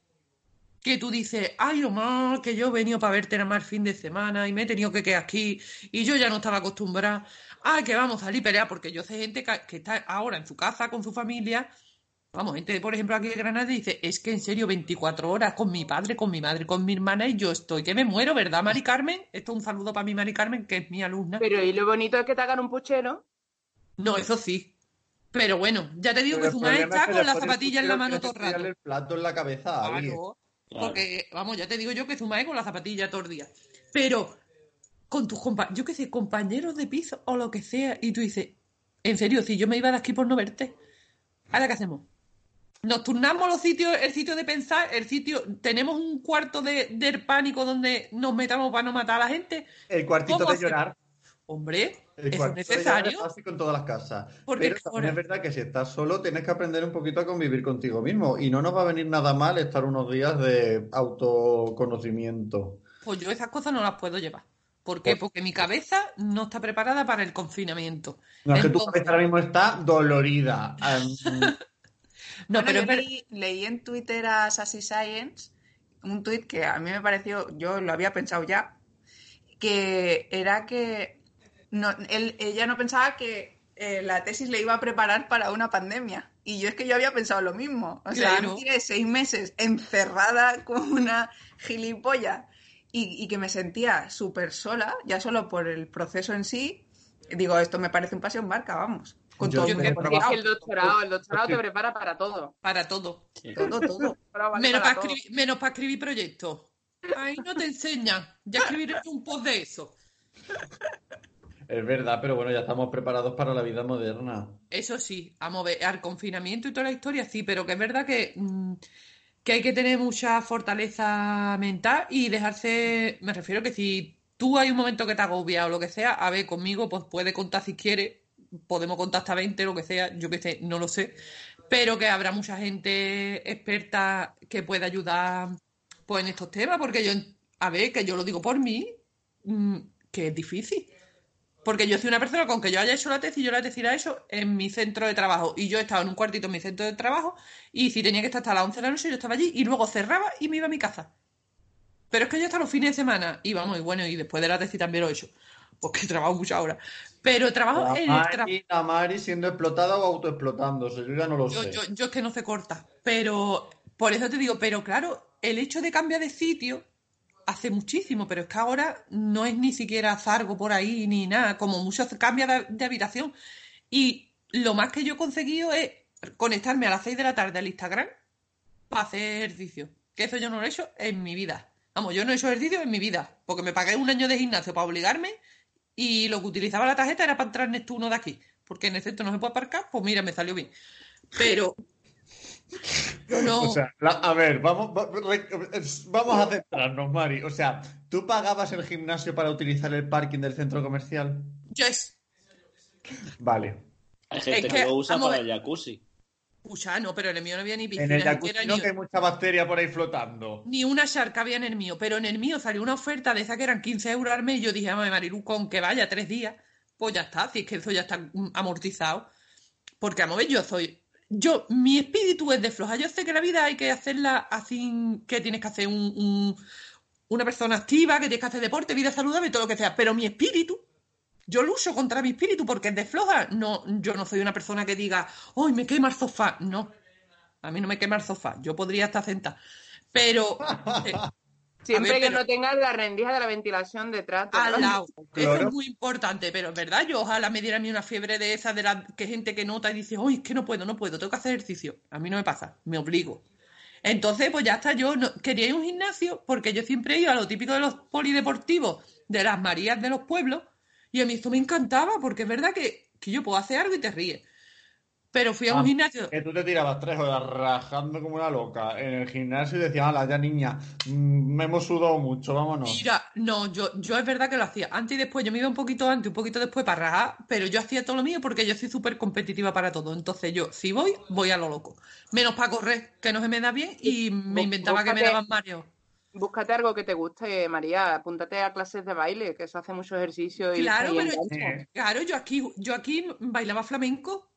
Que 0.81 0.97
tú 0.97 1.11
dices, 1.11 1.51
ay, 1.57 1.83
Omar, 1.83 2.41
que 2.41 2.55
yo 2.55 2.67
he 2.67 2.71
venido 2.71 2.99
para 2.99 3.13
verte 3.13 3.37
nada 3.37 3.49
más 3.49 3.63
el 3.63 3.69
fin 3.69 3.83
de 3.83 3.93
semana 3.93 4.47
y 4.47 4.53
me 4.53 4.63
he 4.63 4.65
tenido 4.65 4.91
que 4.91 5.03
quedar 5.03 5.23
aquí 5.23 5.59
y 5.91 6.05
yo 6.05 6.15
ya 6.15 6.29
no 6.29 6.37
estaba 6.37 6.57
acostumbrada. 6.57 7.25
Ay, 7.61 7.83
que 7.83 7.95
vamos 7.95 8.21
a 8.21 8.25
salir 8.25 8.41
a 8.41 8.43
pelear, 8.43 8.67
porque 8.67 8.91
yo 8.91 9.03
sé 9.03 9.19
gente 9.19 9.43
que, 9.43 9.61
que 9.67 9.77
está 9.77 9.97
ahora 10.07 10.37
en 10.37 10.47
su 10.47 10.55
casa 10.55 10.89
con 10.89 11.03
su 11.03 11.11
familia. 11.11 11.69
Vamos, 12.31 12.53
gente, 12.55 12.79
por 12.79 12.93
ejemplo, 12.93 13.15
aquí 13.15 13.27
de 13.27 13.35
Granada 13.35 13.65
dice, 13.65 13.99
es 14.03 14.19
que 14.19 14.31
en 14.31 14.39
serio, 14.39 14.67
24 14.67 15.29
horas 15.31 15.53
con 15.55 15.71
mi 15.71 15.83
padre, 15.85 16.15
con 16.15 16.29
mi 16.29 16.39
madre, 16.41 16.65
con 16.65 16.85
mi 16.85 16.93
hermana 16.93 17.27
y 17.27 17.35
yo 17.35 17.51
estoy 17.51 17.81
que 17.83 17.95
me 17.95 18.05
muero, 18.05 18.35
¿verdad, 18.35 18.61
Mari 18.63 18.83
Carmen? 18.83 19.19
Esto 19.33 19.51
es 19.51 19.57
un 19.57 19.63
saludo 19.63 19.91
para 19.93 20.03
mi 20.05 20.13
Mari 20.13 20.33
Carmen, 20.33 20.65
que 20.67 20.77
es 20.77 20.91
mi 20.91 21.01
alumna. 21.01 21.39
Pero 21.39 21.63
y 21.63 21.73
lo 21.73 21.85
bonito 21.87 22.17
es 22.19 22.25
que 22.25 22.35
te 22.35 22.41
hagan 22.41 22.59
un 22.59 22.69
puchero. 22.69 23.25
No, 23.97 24.17
eso 24.17 24.37
sí. 24.37 24.75
Pero 25.31 25.57
bueno, 25.57 25.91
ya 25.95 26.13
te 26.13 26.23
digo 26.23 26.37
Pero 26.37 26.49
que 26.49 26.51
su 26.51 26.59
madre 26.59 26.83
está 26.83 27.09
con 27.09 27.25
la 27.25 27.33
después 27.33 27.39
zapatilla 27.43 27.81
en 27.81 27.87
la 27.87 27.97
mano 27.97 28.19
todo 28.19 28.31
el 28.33 28.37
rato. 28.41 28.45
tirarle 28.47 28.69
el 28.69 28.75
plato 28.75 29.15
en 29.15 29.23
la 29.23 29.33
cabeza 29.33 29.75
a 29.83 29.87
alguien. 29.87 30.21
Claro, 30.21 30.37
Claro. 30.69 30.87
porque, 30.87 31.27
vamos, 31.31 31.57
ya 31.57 31.67
te 31.67 31.77
digo 31.77 31.91
yo 31.91 32.05
que 32.05 32.15
Zumae 32.17 32.45
con 32.45 32.55
la 32.55 32.63
zapatilla 32.63 33.09
todo 33.09 33.21
el 33.21 33.29
día. 33.29 33.47
Pero 33.91 34.37
con 35.07 35.27
tus 35.27 35.39
compañeros, 35.39 35.77
yo 35.77 35.83
qué 35.83 35.95
sé, 35.95 36.09
compañeros 36.09 36.75
de 36.75 36.85
piso 36.85 37.21
o 37.25 37.35
lo 37.35 37.49
que 37.49 37.63
sea, 37.63 37.97
y 38.01 38.11
tú 38.11 38.21
dices, 38.21 38.49
en 39.03 39.17
serio, 39.17 39.41
si 39.41 39.57
yo 39.57 39.67
me 39.67 39.77
iba 39.77 39.91
de 39.91 39.97
aquí 39.97 40.13
por 40.13 40.27
no 40.27 40.35
verte, 40.35 40.75
¿ahora 41.51 41.67
qué 41.67 41.73
hacemos? 41.73 42.01
Nos 42.83 43.03
turnamos 43.03 43.47
los 43.49 43.59
sitios, 43.59 43.97
el 44.01 44.13
sitio 44.13 44.35
de 44.35 44.45
pensar, 44.45 44.93
el 44.93 45.05
sitio, 45.07 45.43
tenemos 45.59 45.99
un 45.99 46.21
cuarto 46.21 46.61
de, 46.61 46.87
del 46.91 47.25
pánico 47.25 47.65
donde 47.65 48.07
nos 48.11 48.33
metamos 48.35 48.71
para 48.71 48.83
no 48.83 48.93
matar 48.93 49.17
a 49.21 49.25
la 49.25 49.27
gente. 49.27 49.65
El 49.89 50.05
cuartito 50.05 50.37
¿Cómo 50.37 50.51
de 50.51 50.55
hacemos? 50.55 50.71
llorar. 50.71 50.97
Hombre, 51.51 51.95
El 52.15 52.27
eso 52.27 52.35
es 52.35 52.37
llorar 52.37 52.59
es 52.59 52.69
necesario. 52.69 53.19
básico 53.21 53.49
en 53.49 53.57
todas 53.57 53.73
las 53.73 53.81
casas. 53.83 54.31
Porque 54.45 54.69
Pero 54.69 54.81
también 54.81 55.05
es 55.05 55.15
verdad 55.15 55.41
que 55.41 55.51
si 55.51 55.61
estás 55.61 55.91
solo 55.91 56.21
tienes 56.21 56.43
que 56.43 56.51
aprender 56.51 56.83
un 56.83 56.91
poquito 56.91 57.21
a 57.21 57.25
convivir 57.25 57.63
contigo 57.63 58.03
mismo. 58.03 58.37
Y 58.37 58.51
no 58.51 58.61
nos 58.61 58.75
va 58.75 58.81
a 58.81 58.85
venir 58.85 59.07
nada 59.07 59.33
mal 59.33 59.57
estar 59.57 59.83
unos 59.83 60.11
días 60.11 60.37
de 60.39 60.87
autoconocimiento. 60.91 62.77
Pues 63.03 63.19
yo 63.19 63.31
esas 63.31 63.47
cosas 63.47 63.73
no 63.73 63.81
las 63.81 63.95
puedo 63.95 64.19
llevar. 64.19 64.43
¿Por 64.83 65.01
qué? 65.01 65.11
Pues- 65.11 65.19
Porque 65.21 65.41
mi 65.41 65.51
cabeza 65.53 66.11
no 66.17 66.43
está 66.43 66.59
preparada 66.59 67.03
para 67.05 67.23
el 67.23 67.33
confinamiento. 67.33 68.19
No, 68.45 68.55
es 68.55 68.61
que 68.61 68.69
tu 68.69 68.79
cabeza 68.85 69.09
ahora 69.11 69.23
mismo 69.23 69.37
está 69.39 69.79
dolorida. 69.83 70.75
No, 72.47 72.61
Bueno, 72.63 72.81
pero 72.85 73.01
yo 73.01 73.01
leí, 73.01 73.25
leí 73.31 73.65
en 73.65 73.83
Twitter 73.83 74.25
a 74.25 74.49
Sassy 74.49 74.81
Science 74.81 75.51
un 76.03 76.23
tweet 76.23 76.41
que 76.47 76.63
a 76.63 76.79
mí 76.79 76.89
me 76.89 77.01
pareció, 77.01 77.49
yo 77.57 77.81
lo 77.81 77.91
había 77.91 78.13
pensado 78.13 78.43
ya, 78.43 78.77
que 79.59 80.29
era 80.31 80.65
que 80.65 81.18
no, 81.71 81.91
él- 82.09 82.35
ella 82.39 82.67
no 82.67 82.77
pensaba 82.77 83.15
que 83.15 83.59
eh, 83.75 84.01
la 84.01 84.23
tesis 84.23 84.49
le 84.49 84.59
iba 84.61 84.73
a 84.73 84.79
preparar 84.79 85.27
para 85.29 85.51
una 85.51 85.69
pandemia. 85.69 86.31
Y 86.43 86.59
yo 86.59 86.67
es 86.67 86.75
que 86.75 86.87
yo 86.87 86.95
había 86.95 87.13
pensado 87.13 87.41
lo 87.41 87.53
mismo. 87.53 88.01
O 88.05 88.11
sea, 88.13 88.31
Claro. 88.37 88.49
yo 88.49 88.55
tiré 88.55 88.79
seis 88.79 89.05
meses 89.07 89.53
encerrada 89.57 90.65
con 90.65 90.91
una 90.91 91.29
gilipollas 91.57 92.45
y, 92.91 93.23
y 93.23 93.27
que 93.27 93.37
me 93.37 93.49
sentía 93.49 94.09
súper 94.09 94.51
sola, 94.51 94.95
ya 95.05 95.21
solo 95.21 95.47
por 95.47 95.67
el 95.67 95.87
proceso 95.87 96.33
en 96.33 96.43
sí. 96.43 96.85
Digo, 97.29 97.57
esto 97.59 97.77
me 97.79 97.89
parece 97.91 98.15
un 98.15 98.21
paseo 98.21 98.41
en 98.41 98.49
barca, 98.49 98.75
vamos. 98.75 99.15
Con 99.37 99.49
Yo 99.51 99.61
todo 99.63 99.71
el 99.71 99.77
trabajo- 99.95 100.35
doctorado, 100.43 101.01
el 101.03 101.09
doctorado 101.11 101.47
te 101.47 101.57
prepara 101.57 101.93
para 101.93 102.17
todo. 102.17 102.55
para 102.59 102.87
todo. 102.87 103.29
todo, 103.55 103.79
todo. 103.79 103.99
Menos 103.99 104.17
para 104.31 104.49
para 104.59 104.95
todo. 104.95 105.05
escribir, 105.13 105.31
menos 105.31 105.57
para 105.57 105.69
escribir 105.71 105.99
proyectos. 105.99 106.65
Ahí 107.15 107.37
no 107.45 107.55
te 107.55 107.63
enseñan. 107.65 108.27
Ya 108.43 108.59
escribiré 108.59 108.95
un 109.05 109.23
post 109.23 109.45
de 109.45 109.61
eso. 109.61 109.95
Es 111.69 111.85
verdad, 111.85 112.19
pero 112.19 112.35
bueno, 112.35 112.51
ya 112.51 112.61
estamos 112.61 112.89
preparados 112.89 113.35
para 113.35 113.53
la 113.53 113.61
vida 113.61 113.83
moderna. 113.83 114.47
Eso 114.71 114.97
sí, 114.97 115.35
a 115.39 115.51
mover 115.51 115.85
al 115.85 116.01
confinamiento 116.01 116.67
y 116.67 116.73
toda 116.73 116.85
la 116.85 116.91
historia, 116.91 117.25
sí, 117.25 117.43
pero 117.43 117.63
que 117.63 117.73
es 117.73 117.77
verdad 117.77 118.07
que, 118.07 118.33
mm, 118.35 118.73
que 119.43 119.51
hay 119.51 119.61
que 119.61 119.71
tener 119.71 119.99
mucha 119.99 120.41
fortaleza 120.41 121.55
mental 121.59 122.07
y 122.09 122.29
dejarse. 122.29 123.19
Me 123.21 123.33
refiero 123.33 123.61
que 123.61 123.71
si 123.71 124.17
tú 124.35 124.57
hay 124.57 124.71
un 124.71 124.77
momento 124.77 125.05
que 125.05 125.13
te 125.13 125.21
agobia 125.21 125.67
o 125.67 125.69
lo 125.69 125.79
que 125.79 125.89
sea, 125.89 126.13
a 126.13 126.31
ver, 126.31 126.47
conmigo, 126.47 126.89
pues 126.89 127.03
puede 127.03 127.33
contar 127.33 127.63
si 127.63 127.75
quiere, 127.75 128.23
podemos 128.65 128.97
contar 128.97 129.19
hasta 129.19 129.35
20, 129.35 129.63
lo 129.63 129.75
que 129.75 129.83
sea, 129.83 130.17
yo 130.17 130.27
que 130.27 130.41
sé, 130.41 130.57
no 130.63 130.79
lo 130.79 130.87
sé, 130.87 131.13
pero 131.69 131.99
que 131.99 132.07
habrá 132.07 132.31
mucha 132.31 132.57
gente 132.57 133.47
experta 133.49 134.35
que 134.49 134.63
pueda 134.63 134.87
ayudar 134.87 135.49
pues 136.07 136.23
en 136.23 136.29
estos 136.31 136.49
temas, 136.49 136.79
porque 136.79 137.03
yo, 137.03 137.11
a 137.59 137.69
ver, 137.69 137.91
que 137.91 138.03
yo 138.03 138.15
lo 138.15 138.23
digo 138.23 138.41
por 138.41 138.57
mí, 138.57 138.91
mm, 139.43 139.77
que 140.11 140.27
es 140.27 140.33
difícil. 140.33 140.87
Porque 141.63 141.87
yo 141.87 141.97
soy 141.97 142.07
una 142.07 142.19
persona 142.19 142.47
con 142.47 142.61
que 142.61 142.71
yo 142.71 142.79
haya 142.79 142.93
hecho 142.93 143.09
la 143.09 143.19
tesis, 143.19 143.43
yo 143.43 143.51
la 143.51 143.61
tesis 143.61 143.83
la 143.83 143.93
he 143.93 143.97
hecho 143.97 144.25
en 144.29 144.55
mi 144.55 144.69
centro 144.69 145.05
de 145.05 145.13
trabajo. 145.13 145.53
Y 145.57 145.67
yo 145.67 145.77
he 145.77 145.81
estado 145.81 146.01
en 146.01 146.09
un 146.09 146.15
cuartito 146.15 146.47
en 146.47 146.53
mi 146.53 146.59
centro 146.59 146.85
de 146.85 146.93
trabajo 146.93 147.35
y 147.71 147.91
si 147.91 148.01
tenía 148.01 148.21
que 148.21 148.27
estar 148.27 148.39
hasta 148.41 148.53
las 148.53 148.63
11 148.63 148.77
de 148.77 148.81
la 148.81 148.91
noche, 148.91 149.09
yo 149.09 149.15
estaba 149.15 149.33
allí 149.33 149.51
y 149.53 149.65
luego 149.65 149.85
cerraba 149.87 150.31
y 150.39 150.47
me 150.47 150.57
iba 150.57 150.67
a 150.67 150.69
mi 150.69 150.79
casa. 150.79 151.13
Pero 152.09 152.25
es 152.25 152.31
que 152.31 152.39
yo 152.39 152.45
hasta 152.45 152.57
los 152.59 152.69
fines 152.69 152.91
de 152.91 152.93
semana, 152.95 153.39
y 153.43 153.53
vamos, 153.53 153.77
y 153.77 153.81
bueno, 153.81 154.05
y 154.05 154.15
después 154.15 154.41
de 154.41 154.47
la 154.47 154.57
tesis 154.57 154.79
también 154.79 155.03
lo 155.03 155.09
he 155.09 155.11
hecho, 155.11 155.29
porque 155.79 156.07
trabajo 156.07 156.33
muchas 156.33 156.59
horas. 156.59 156.77
Pero 157.21 157.53
trabajo 157.53 157.83
La 157.83 157.99
en 157.99 158.09
el 158.09 158.29
trabajo. 158.29 158.39
Mari, 158.39 158.65
la 158.67 158.81
Mari 158.83 159.19
siendo 159.19 159.47
explotada 159.47 159.97
o 159.97 160.05
autoexplotándose, 160.05 161.05
yo 161.05 161.13
ya 161.15 161.27
no 161.27 161.37
lo 161.37 161.49
Yo, 161.49 161.61
sé. 161.61 161.71
yo, 161.71 161.81
yo 161.89 162.05
es 162.05 162.11
que 162.11 162.21
no 162.21 162.31
se 162.31 162.41
corta. 162.43 162.87
Pero 163.03 163.69
por 163.97 164.13
eso 164.13 164.29
te 164.29 164.37
digo, 164.37 164.57
pero 164.57 164.83
claro, 164.83 165.35
el 165.41 165.59
hecho 165.59 165.81
de 165.81 165.91
cambiar 165.91 166.21
de 166.21 166.29
sitio 166.29 166.83
hace 167.49 167.71
muchísimo, 167.71 168.27
pero 168.27 168.41
es 168.41 168.47
que 168.47 168.57
ahora 168.57 169.03
no 169.09 169.45
es 169.45 169.57
ni 169.57 169.73
siquiera 169.73 170.15
zargo 170.17 170.55
por 170.55 170.71
ahí 170.71 171.07
ni 171.07 171.25
nada, 171.25 171.57
como 171.57 171.83
mucho 171.83 172.07
cambia 172.17 172.45
de, 172.45 172.65
de 172.69 172.85
habitación. 172.85 173.33
Y 173.89 174.31
lo 174.51 174.73
más 174.73 174.91
que 174.91 175.03
yo 175.03 175.15
he 175.15 175.17
conseguido 175.17 175.73
es 175.73 175.91
conectarme 176.37 176.87
a 176.87 176.91
las 176.91 177.03
6 177.03 177.17
de 177.17 177.23
la 177.23 177.35
tarde 177.35 177.59
al 177.59 177.67
Instagram 177.67 178.07
para 178.87 179.03
hacer 179.03 179.43
ejercicio. 179.43 179.89
Que 180.15 180.25
eso 180.25 180.37
yo 180.37 180.49
no 180.49 180.59
lo 180.59 180.65
he 180.65 180.69
hecho 180.69 180.89
en 180.97 181.23
mi 181.23 181.33
vida. 181.33 181.71
Vamos, 181.95 182.13
yo 182.13 182.23
no 182.23 182.31
he 182.31 182.35
hecho 182.35 182.47
ejercicio 182.47 182.81
en 182.81 182.91
mi 182.91 182.99
vida, 182.99 183.37
porque 183.45 183.63
me 183.63 183.73
pagué 183.73 183.95
un 183.95 184.09
año 184.09 184.27
de 184.27 184.37
gimnasio 184.37 184.73
para 184.73 184.85
obligarme 184.85 185.31
y 185.95 186.27
lo 186.29 186.41
que 186.41 186.47
utilizaba 186.47 186.85
la 186.85 186.95
tarjeta 186.95 187.23
era 187.23 187.35
para 187.35 187.47
entrar 187.47 187.65
en 187.65 187.71
Neptuno 187.71 188.09
de 188.09 188.15
aquí, 188.15 188.39
porque 188.63 188.87
en 188.87 188.95
el 188.95 189.01
centro 189.01 189.25
no 189.25 189.31
se 189.31 189.39
puede 189.39 189.51
aparcar, 189.51 189.89
pues 189.91 190.03
mira, 190.03 190.21
me 190.21 190.33
salió 190.33 190.53
bien. 190.53 190.69
Pero 191.37 191.75
yo 193.27 193.41
no, 193.41 193.61
O 193.63 193.73
sea, 193.73 193.93
la- 193.99 194.11
a 194.11 194.33
ver, 194.33 194.59
vamos, 194.59 194.91
vamos 194.93 196.39
a 196.39 196.47
centrarnos, 196.49 197.11
Mari. 197.11 197.43
O 197.43 197.49
sea, 197.49 197.81
¿tú 198.09 198.25
pagabas 198.27 198.71
el 198.71 198.83
gimnasio 198.83 199.33
para 199.35 199.49
utilizar 199.51 199.93
el 199.93 200.07
parking 200.07 200.39
del 200.39 200.53
centro 200.53 200.81
comercial? 200.83 201.41
yo 201.71 201.85
es, 201.85 202.17
Vale. 203.39 203.77
Hay 204.29 204.41
gente 204.41 204.59
Es 204.67 204.73
que, 204.73 204.79
que, 204.81 204.85
lo 204.85 204.95
usa 204.95 205.17
para 205.19 205.37
el 205.37 205.47
jacuzzi. 205.47 206.03
pucha, 206.61 206.99
no, 206.99 207.15
pero 207.15 207.29
en 207.29 207.37
el 207.37 207.43
mío 207.43 207.55
no 207.55 207.61
había 207.61 207.75
ni 207.77 207.87
piscina, 207.87 208.05
En 208.05 208.11
el 208.11 208.23
jacuzzi 208.23 208.53
no 208.67 208.75
ni, 208.75 208.81
que 208.81 208.87
hay 208.87 208.93
mucha 208.93 209.19
bacteria 209.19 209.67
por 209.67 209.79
ahí 209.79 209.87
flotando. 209.87 210.63
ni 210.67 210.83
una 210.83 211.07
charca 211.07 211.41
había 211.41 211.55
en 211.57 211.63
el 211.63 211.75
mío, 211.75 211.97
pero 211.97 212.17
en 212.17 212.25
el 212.25 212.37
mío 212.37 212.59
salió 212.59 212.83
una 212.83 212.93
oferta 212.93 213.33
de 213.33 213.41
esa 213.41 213.57
que 213.57 213.63
eran 213.63 213.81
15 213.81 214.11
euros 214.11 214.33
al 214.33 214.43
mes 214.43 214.59
y 214.59 214.61
yo 214.61 214.71
dije, 214.73 214.89
"Ay, 214.91 215.09
Marilu, 215.09 215.43
con 215.43 215.69
que 215.69 215.81
vaya 215.81 216.07
tres 216.07 216.27
días, 216.27 216.55
pues 216.97 217.13
ya 217.15 217.21
está, 217.21 217.49
si 217.49 217.59
es 217.59 217.65
que 217.65 217.77
eso 217.77 217.91
ya 217.91 218.01
está 218.01 218.17
mm, 218.19 218.51
amortizado. 218.53 219.29
Porque, 219.97 220.21
vamos 220.21 220.35
a 220.35 220.39
ver, 220.39 220.47
yo 220.49 220.61
soy, 220.63 221.01
yo, 221.29 221.65
mi 221.69 221.99
espíritu 221.99 222.51
es 222.51 222.61
de 222.61 222.71
floja, 222.71 222.95
yo 222.95 223.07
sé 223.09 223.23
que 223.25 223.33
la 223.33 223.41
vida 223.41 223.65
hay 223.65 223.77
que 223.77 223.91
hacerla 223.91 224.37
así, 224.37 225.21
que 225.27 225.41
tienes 225.41 225.61
que 225.61 225.67
hacer 225.67 225.87
un, 225.87 225.95
un- 226.15 226.55
una 227.29 227.45
persona 227.45 227.75
activa, 227.75 228.15
que 228.15 228.21
tienes 228.27 228.39
que 228.39 228.45
hacer 228.47 228.61
deporte, 228.61 228.93
vida 228.95 229.11
saludable, 229.11 229.49
todo 229.51 229.63
lo 229.63 229.67
que 229.67 229.77
sea, 229.77 229.95
pero 229.95 230.13
mi 230.13 230.25
espíritu 230.25 230.79
yo 231.47 231.63
lucho 231.63 231.93
contra 231.95 232.21
mi 232.21 232.29
espíritu 232.29 232.65
porque 232.65 232.89
es 232.89 232.95
de 232.95 233.05
floja. 233.05 233.47
No, 233.51 233.83
yo 234.01 234.13
no 234.13 234.25
soy 234.25 234.39
una 234.39 234.53
persona 234.53 234.85
que 234.85 234.95
diga, 234.95 235.27
¡ay, 235.55 235.73
me 235.73 235.85
quema 235.85 236.07
el 236.09 236.13
sofá! 236.13 236.57
No, 236.59 236.91
a 237.61 237.71
mí 237.71 237.81
no 237.81 237.87
me 237.87 237.99
quema 237.99 238.17
el 238.17 238.21
sofá. 238.21 238.57
Yo 238.61 238.75
podría 238.75 239.05
estar 239.05 239.23
sentada. 239.25 239.57
Pero 240.11 240.57
eh, 241.05 241.13
Siempre 241.83 242.11
ver, 242.11 242.21
que 242.21 242.27
pero- 242.27 242.39
no 242.39 242.45
tengas 242.45 242.75
la 242.75 242.93
rendija 242.93 243.33
de 243.33 243.39
la 243.39 243.47
ventilación 243.47 244.11
detrás. 244.11 244.49
al 244.51 244.81
lado. 244.81 245.05
Eso 245.35 245.55
es 245.55 245.71
muy 245.71 245.85
importante, 245.85 246.51
pero 246.51 246.69
es 246.69 246.75
verdad, 246.75 247.07
yo 247.07 247.21
ojalá 247.21 247.49
me 247.49 247.61
diera 247.61 247.77
a 247.77 247.79
mí 247.79 247.89
una 247.89 248.01
fiebre 248.01 248.37
de 248.37 248.53
esa 248.53 248.73
de 248.73 248.83
la 248.83 249.05
que 249.17 249.27
gente 249.27 249.55
que 249.55 249.65
nota 249.65 249.89
y 249.91 249.95
dice, 249.95 250.15
¡ay, 250.19 250.35
es 250.35 250.41
que 250.41 250.53
no 250.53 250.65
puedo, 250.65 250.85
no 250.85 250.95
puedo, 250.97 251.17
tengo 251.17 251.29
que 251.29 251.37
hacer 251.37 251.53
ejercicio! 251.55 251.97
A 252.09 252.19
mí 252.19 252.29
no 252.29 252.37
me 252.37 252.43
pasa, 252.43 252.77
me 252.85 252.97
obligo. 252.97 253.43
Entonces, 254.03 254.49
pues 254.51 254.63
ya 254.63 254.75
está, 254.75 254.93
yo 254.93 255.15
no, 255.15 255.33
quería 255.41 255.67
ir 255.67 255.73
a 255.73 255.75
un 255.75 255.83
gimnasio 255.83 256.43
porque 256.45 256.73
yo 256.73 256.83
siempre 256.83 257.15
he 257.15 257.19
ido 257.19 257.31
a 257.31 257.35
lo 257.35 257.47
típico 257.47 257.73
de 257.73 257.79
los 257.79 257.95
polideportivos, 258.11 259.03
de 259.27 259.43
las 259.43 259.59
Marías 259.59 260.01
de 260.01 260.09
los 260.09 260.21
pueblos, 260.21 260.63
y 261.11 261.21
a 261.21 261.25
mí 261.25 261.33
esto 261.33 261.49
me 261.49 261.57
encantaba 261.57 262.13
porque 262.21 262.43
es 262.43 262.47
verdad 262.47 262.73
que, 262.73 263.09
que 263.19 263.31
yo 263.31 263.43
puedo 263.43 263.57
hacer 263.57 263.79
algo 263.79 263.95
y 263.95 263.99
te 263.99 264.11
ríes. 264.11 264.41
Pero 265.31 265.53
fui 265.53 265.67
a 265.67 265.75
un 265.75 265.81
Ah, 265.81 265.83
gimnasio. 265.85 266.29
Que 266.29 266.41
tú 266.41 266.51
te 266.51 266.63
tirabas 266.63 266.99
tres 266.99 267.19
horas 267.19 267.43
rajando 267.45 268.19
como 268.21 268.35
una 268.35 268.49
loca 268.49 268.99
en 268.99 269.13
el 269.13 269.29
gimnasio 269.29 269.77
y 269.77 269.81
decías, 269.81 270.07
ala, 270.07 270.27
ya 270.27 270.37
niña, 270.39 270.79
mm, 271.05 271.55
me 271.55 271.65
hemos 271.65 271.85
sudado 271.85 272.17
mucho, 272.17 272.53
vámonos. 272.55 272.89
Mira, 272.97 273.23
no, 273.35 273.71
yo, 273.71 273.91
yo 273.99 274.17
es 274.17 274.25
verdad 274.25 274.49
que 274.49 274.57
lo 274.57 274.63
hacía 274.63 274.87
antes 274.91 275.15
y 275.15 275.19
después, 275.19 275.45
yo 275.45 275.51
me 275.51 275.59
iba 275.59 275.67
un 275.67 275.75
poquito 275.75 276.09
antes, 276.09 276.29
un 276.29 276.33
poquito 276.33 276.59
después 276.59 276.83
para 276.83 277.09
rajar, 277.09 277.35
pero 277.47 277.67
yo 277.67 277.79
hacía 277.79 278.03
todo 278.03 278.15
lo 278.15 278.23
mío 278.23 278.39
porque 278.41 278.65
yo 278.65 278.73
soy 278.73 278.89
súper 278.89 279.19
competitiva 279.19 279.71
para 279.71 279.91
todo. 279.91 280.13
Entonces 280.13 280.51
yo, 280.51 280.71
si 280.71 280.91
voy, 280.91 281.13
voy 281.29 281.51
a 281.51 281.57
lo 281.57 281.69
loco. 281.69 281.95
Menos 282.31 282.55
para 282.55 282.71
correr, 282.71 283.11
que 283.21 283.31
no 283.31 283.39
se 283.39 283.47
me 283.47 283.59
da 283.61 283.71
bien, 283.71 283.95
y 284.01 284.31
me 284.31 284.63
inventaba 284.63 285.03
que 285.03 285.13
me 285.13 285.21
daban 285.21 285.45
Mario. 285.47 285.85
Búscate 286.33 286.73
algo 286.73 286.93
que 286.93 287.03
te 287.03 287.13
guste, 287.13 287.67
María. 287.69 288.15
Apúntate 288.15 288.59
a 288.61 288.71
clases 288.71 289.03
de 289.03 289.13
baile, 289.13 289.55
que 289.55 289.63
eso 289.63 289.79
hace 289.79 289.93
mucho 289.93 290.15
ejercicio 290.15 290.75
y, 290.75 290.81
Claro, 290.81 291.13
pero, 291.15 291.31
claro, 291.91 292.21
yo 292.21 292.35
aquí, 292.35 292.63
yo 292.77 292.93
aquí 292.93 293.25
bailaba 293.39 293.81
flamenco, 293.83 294.47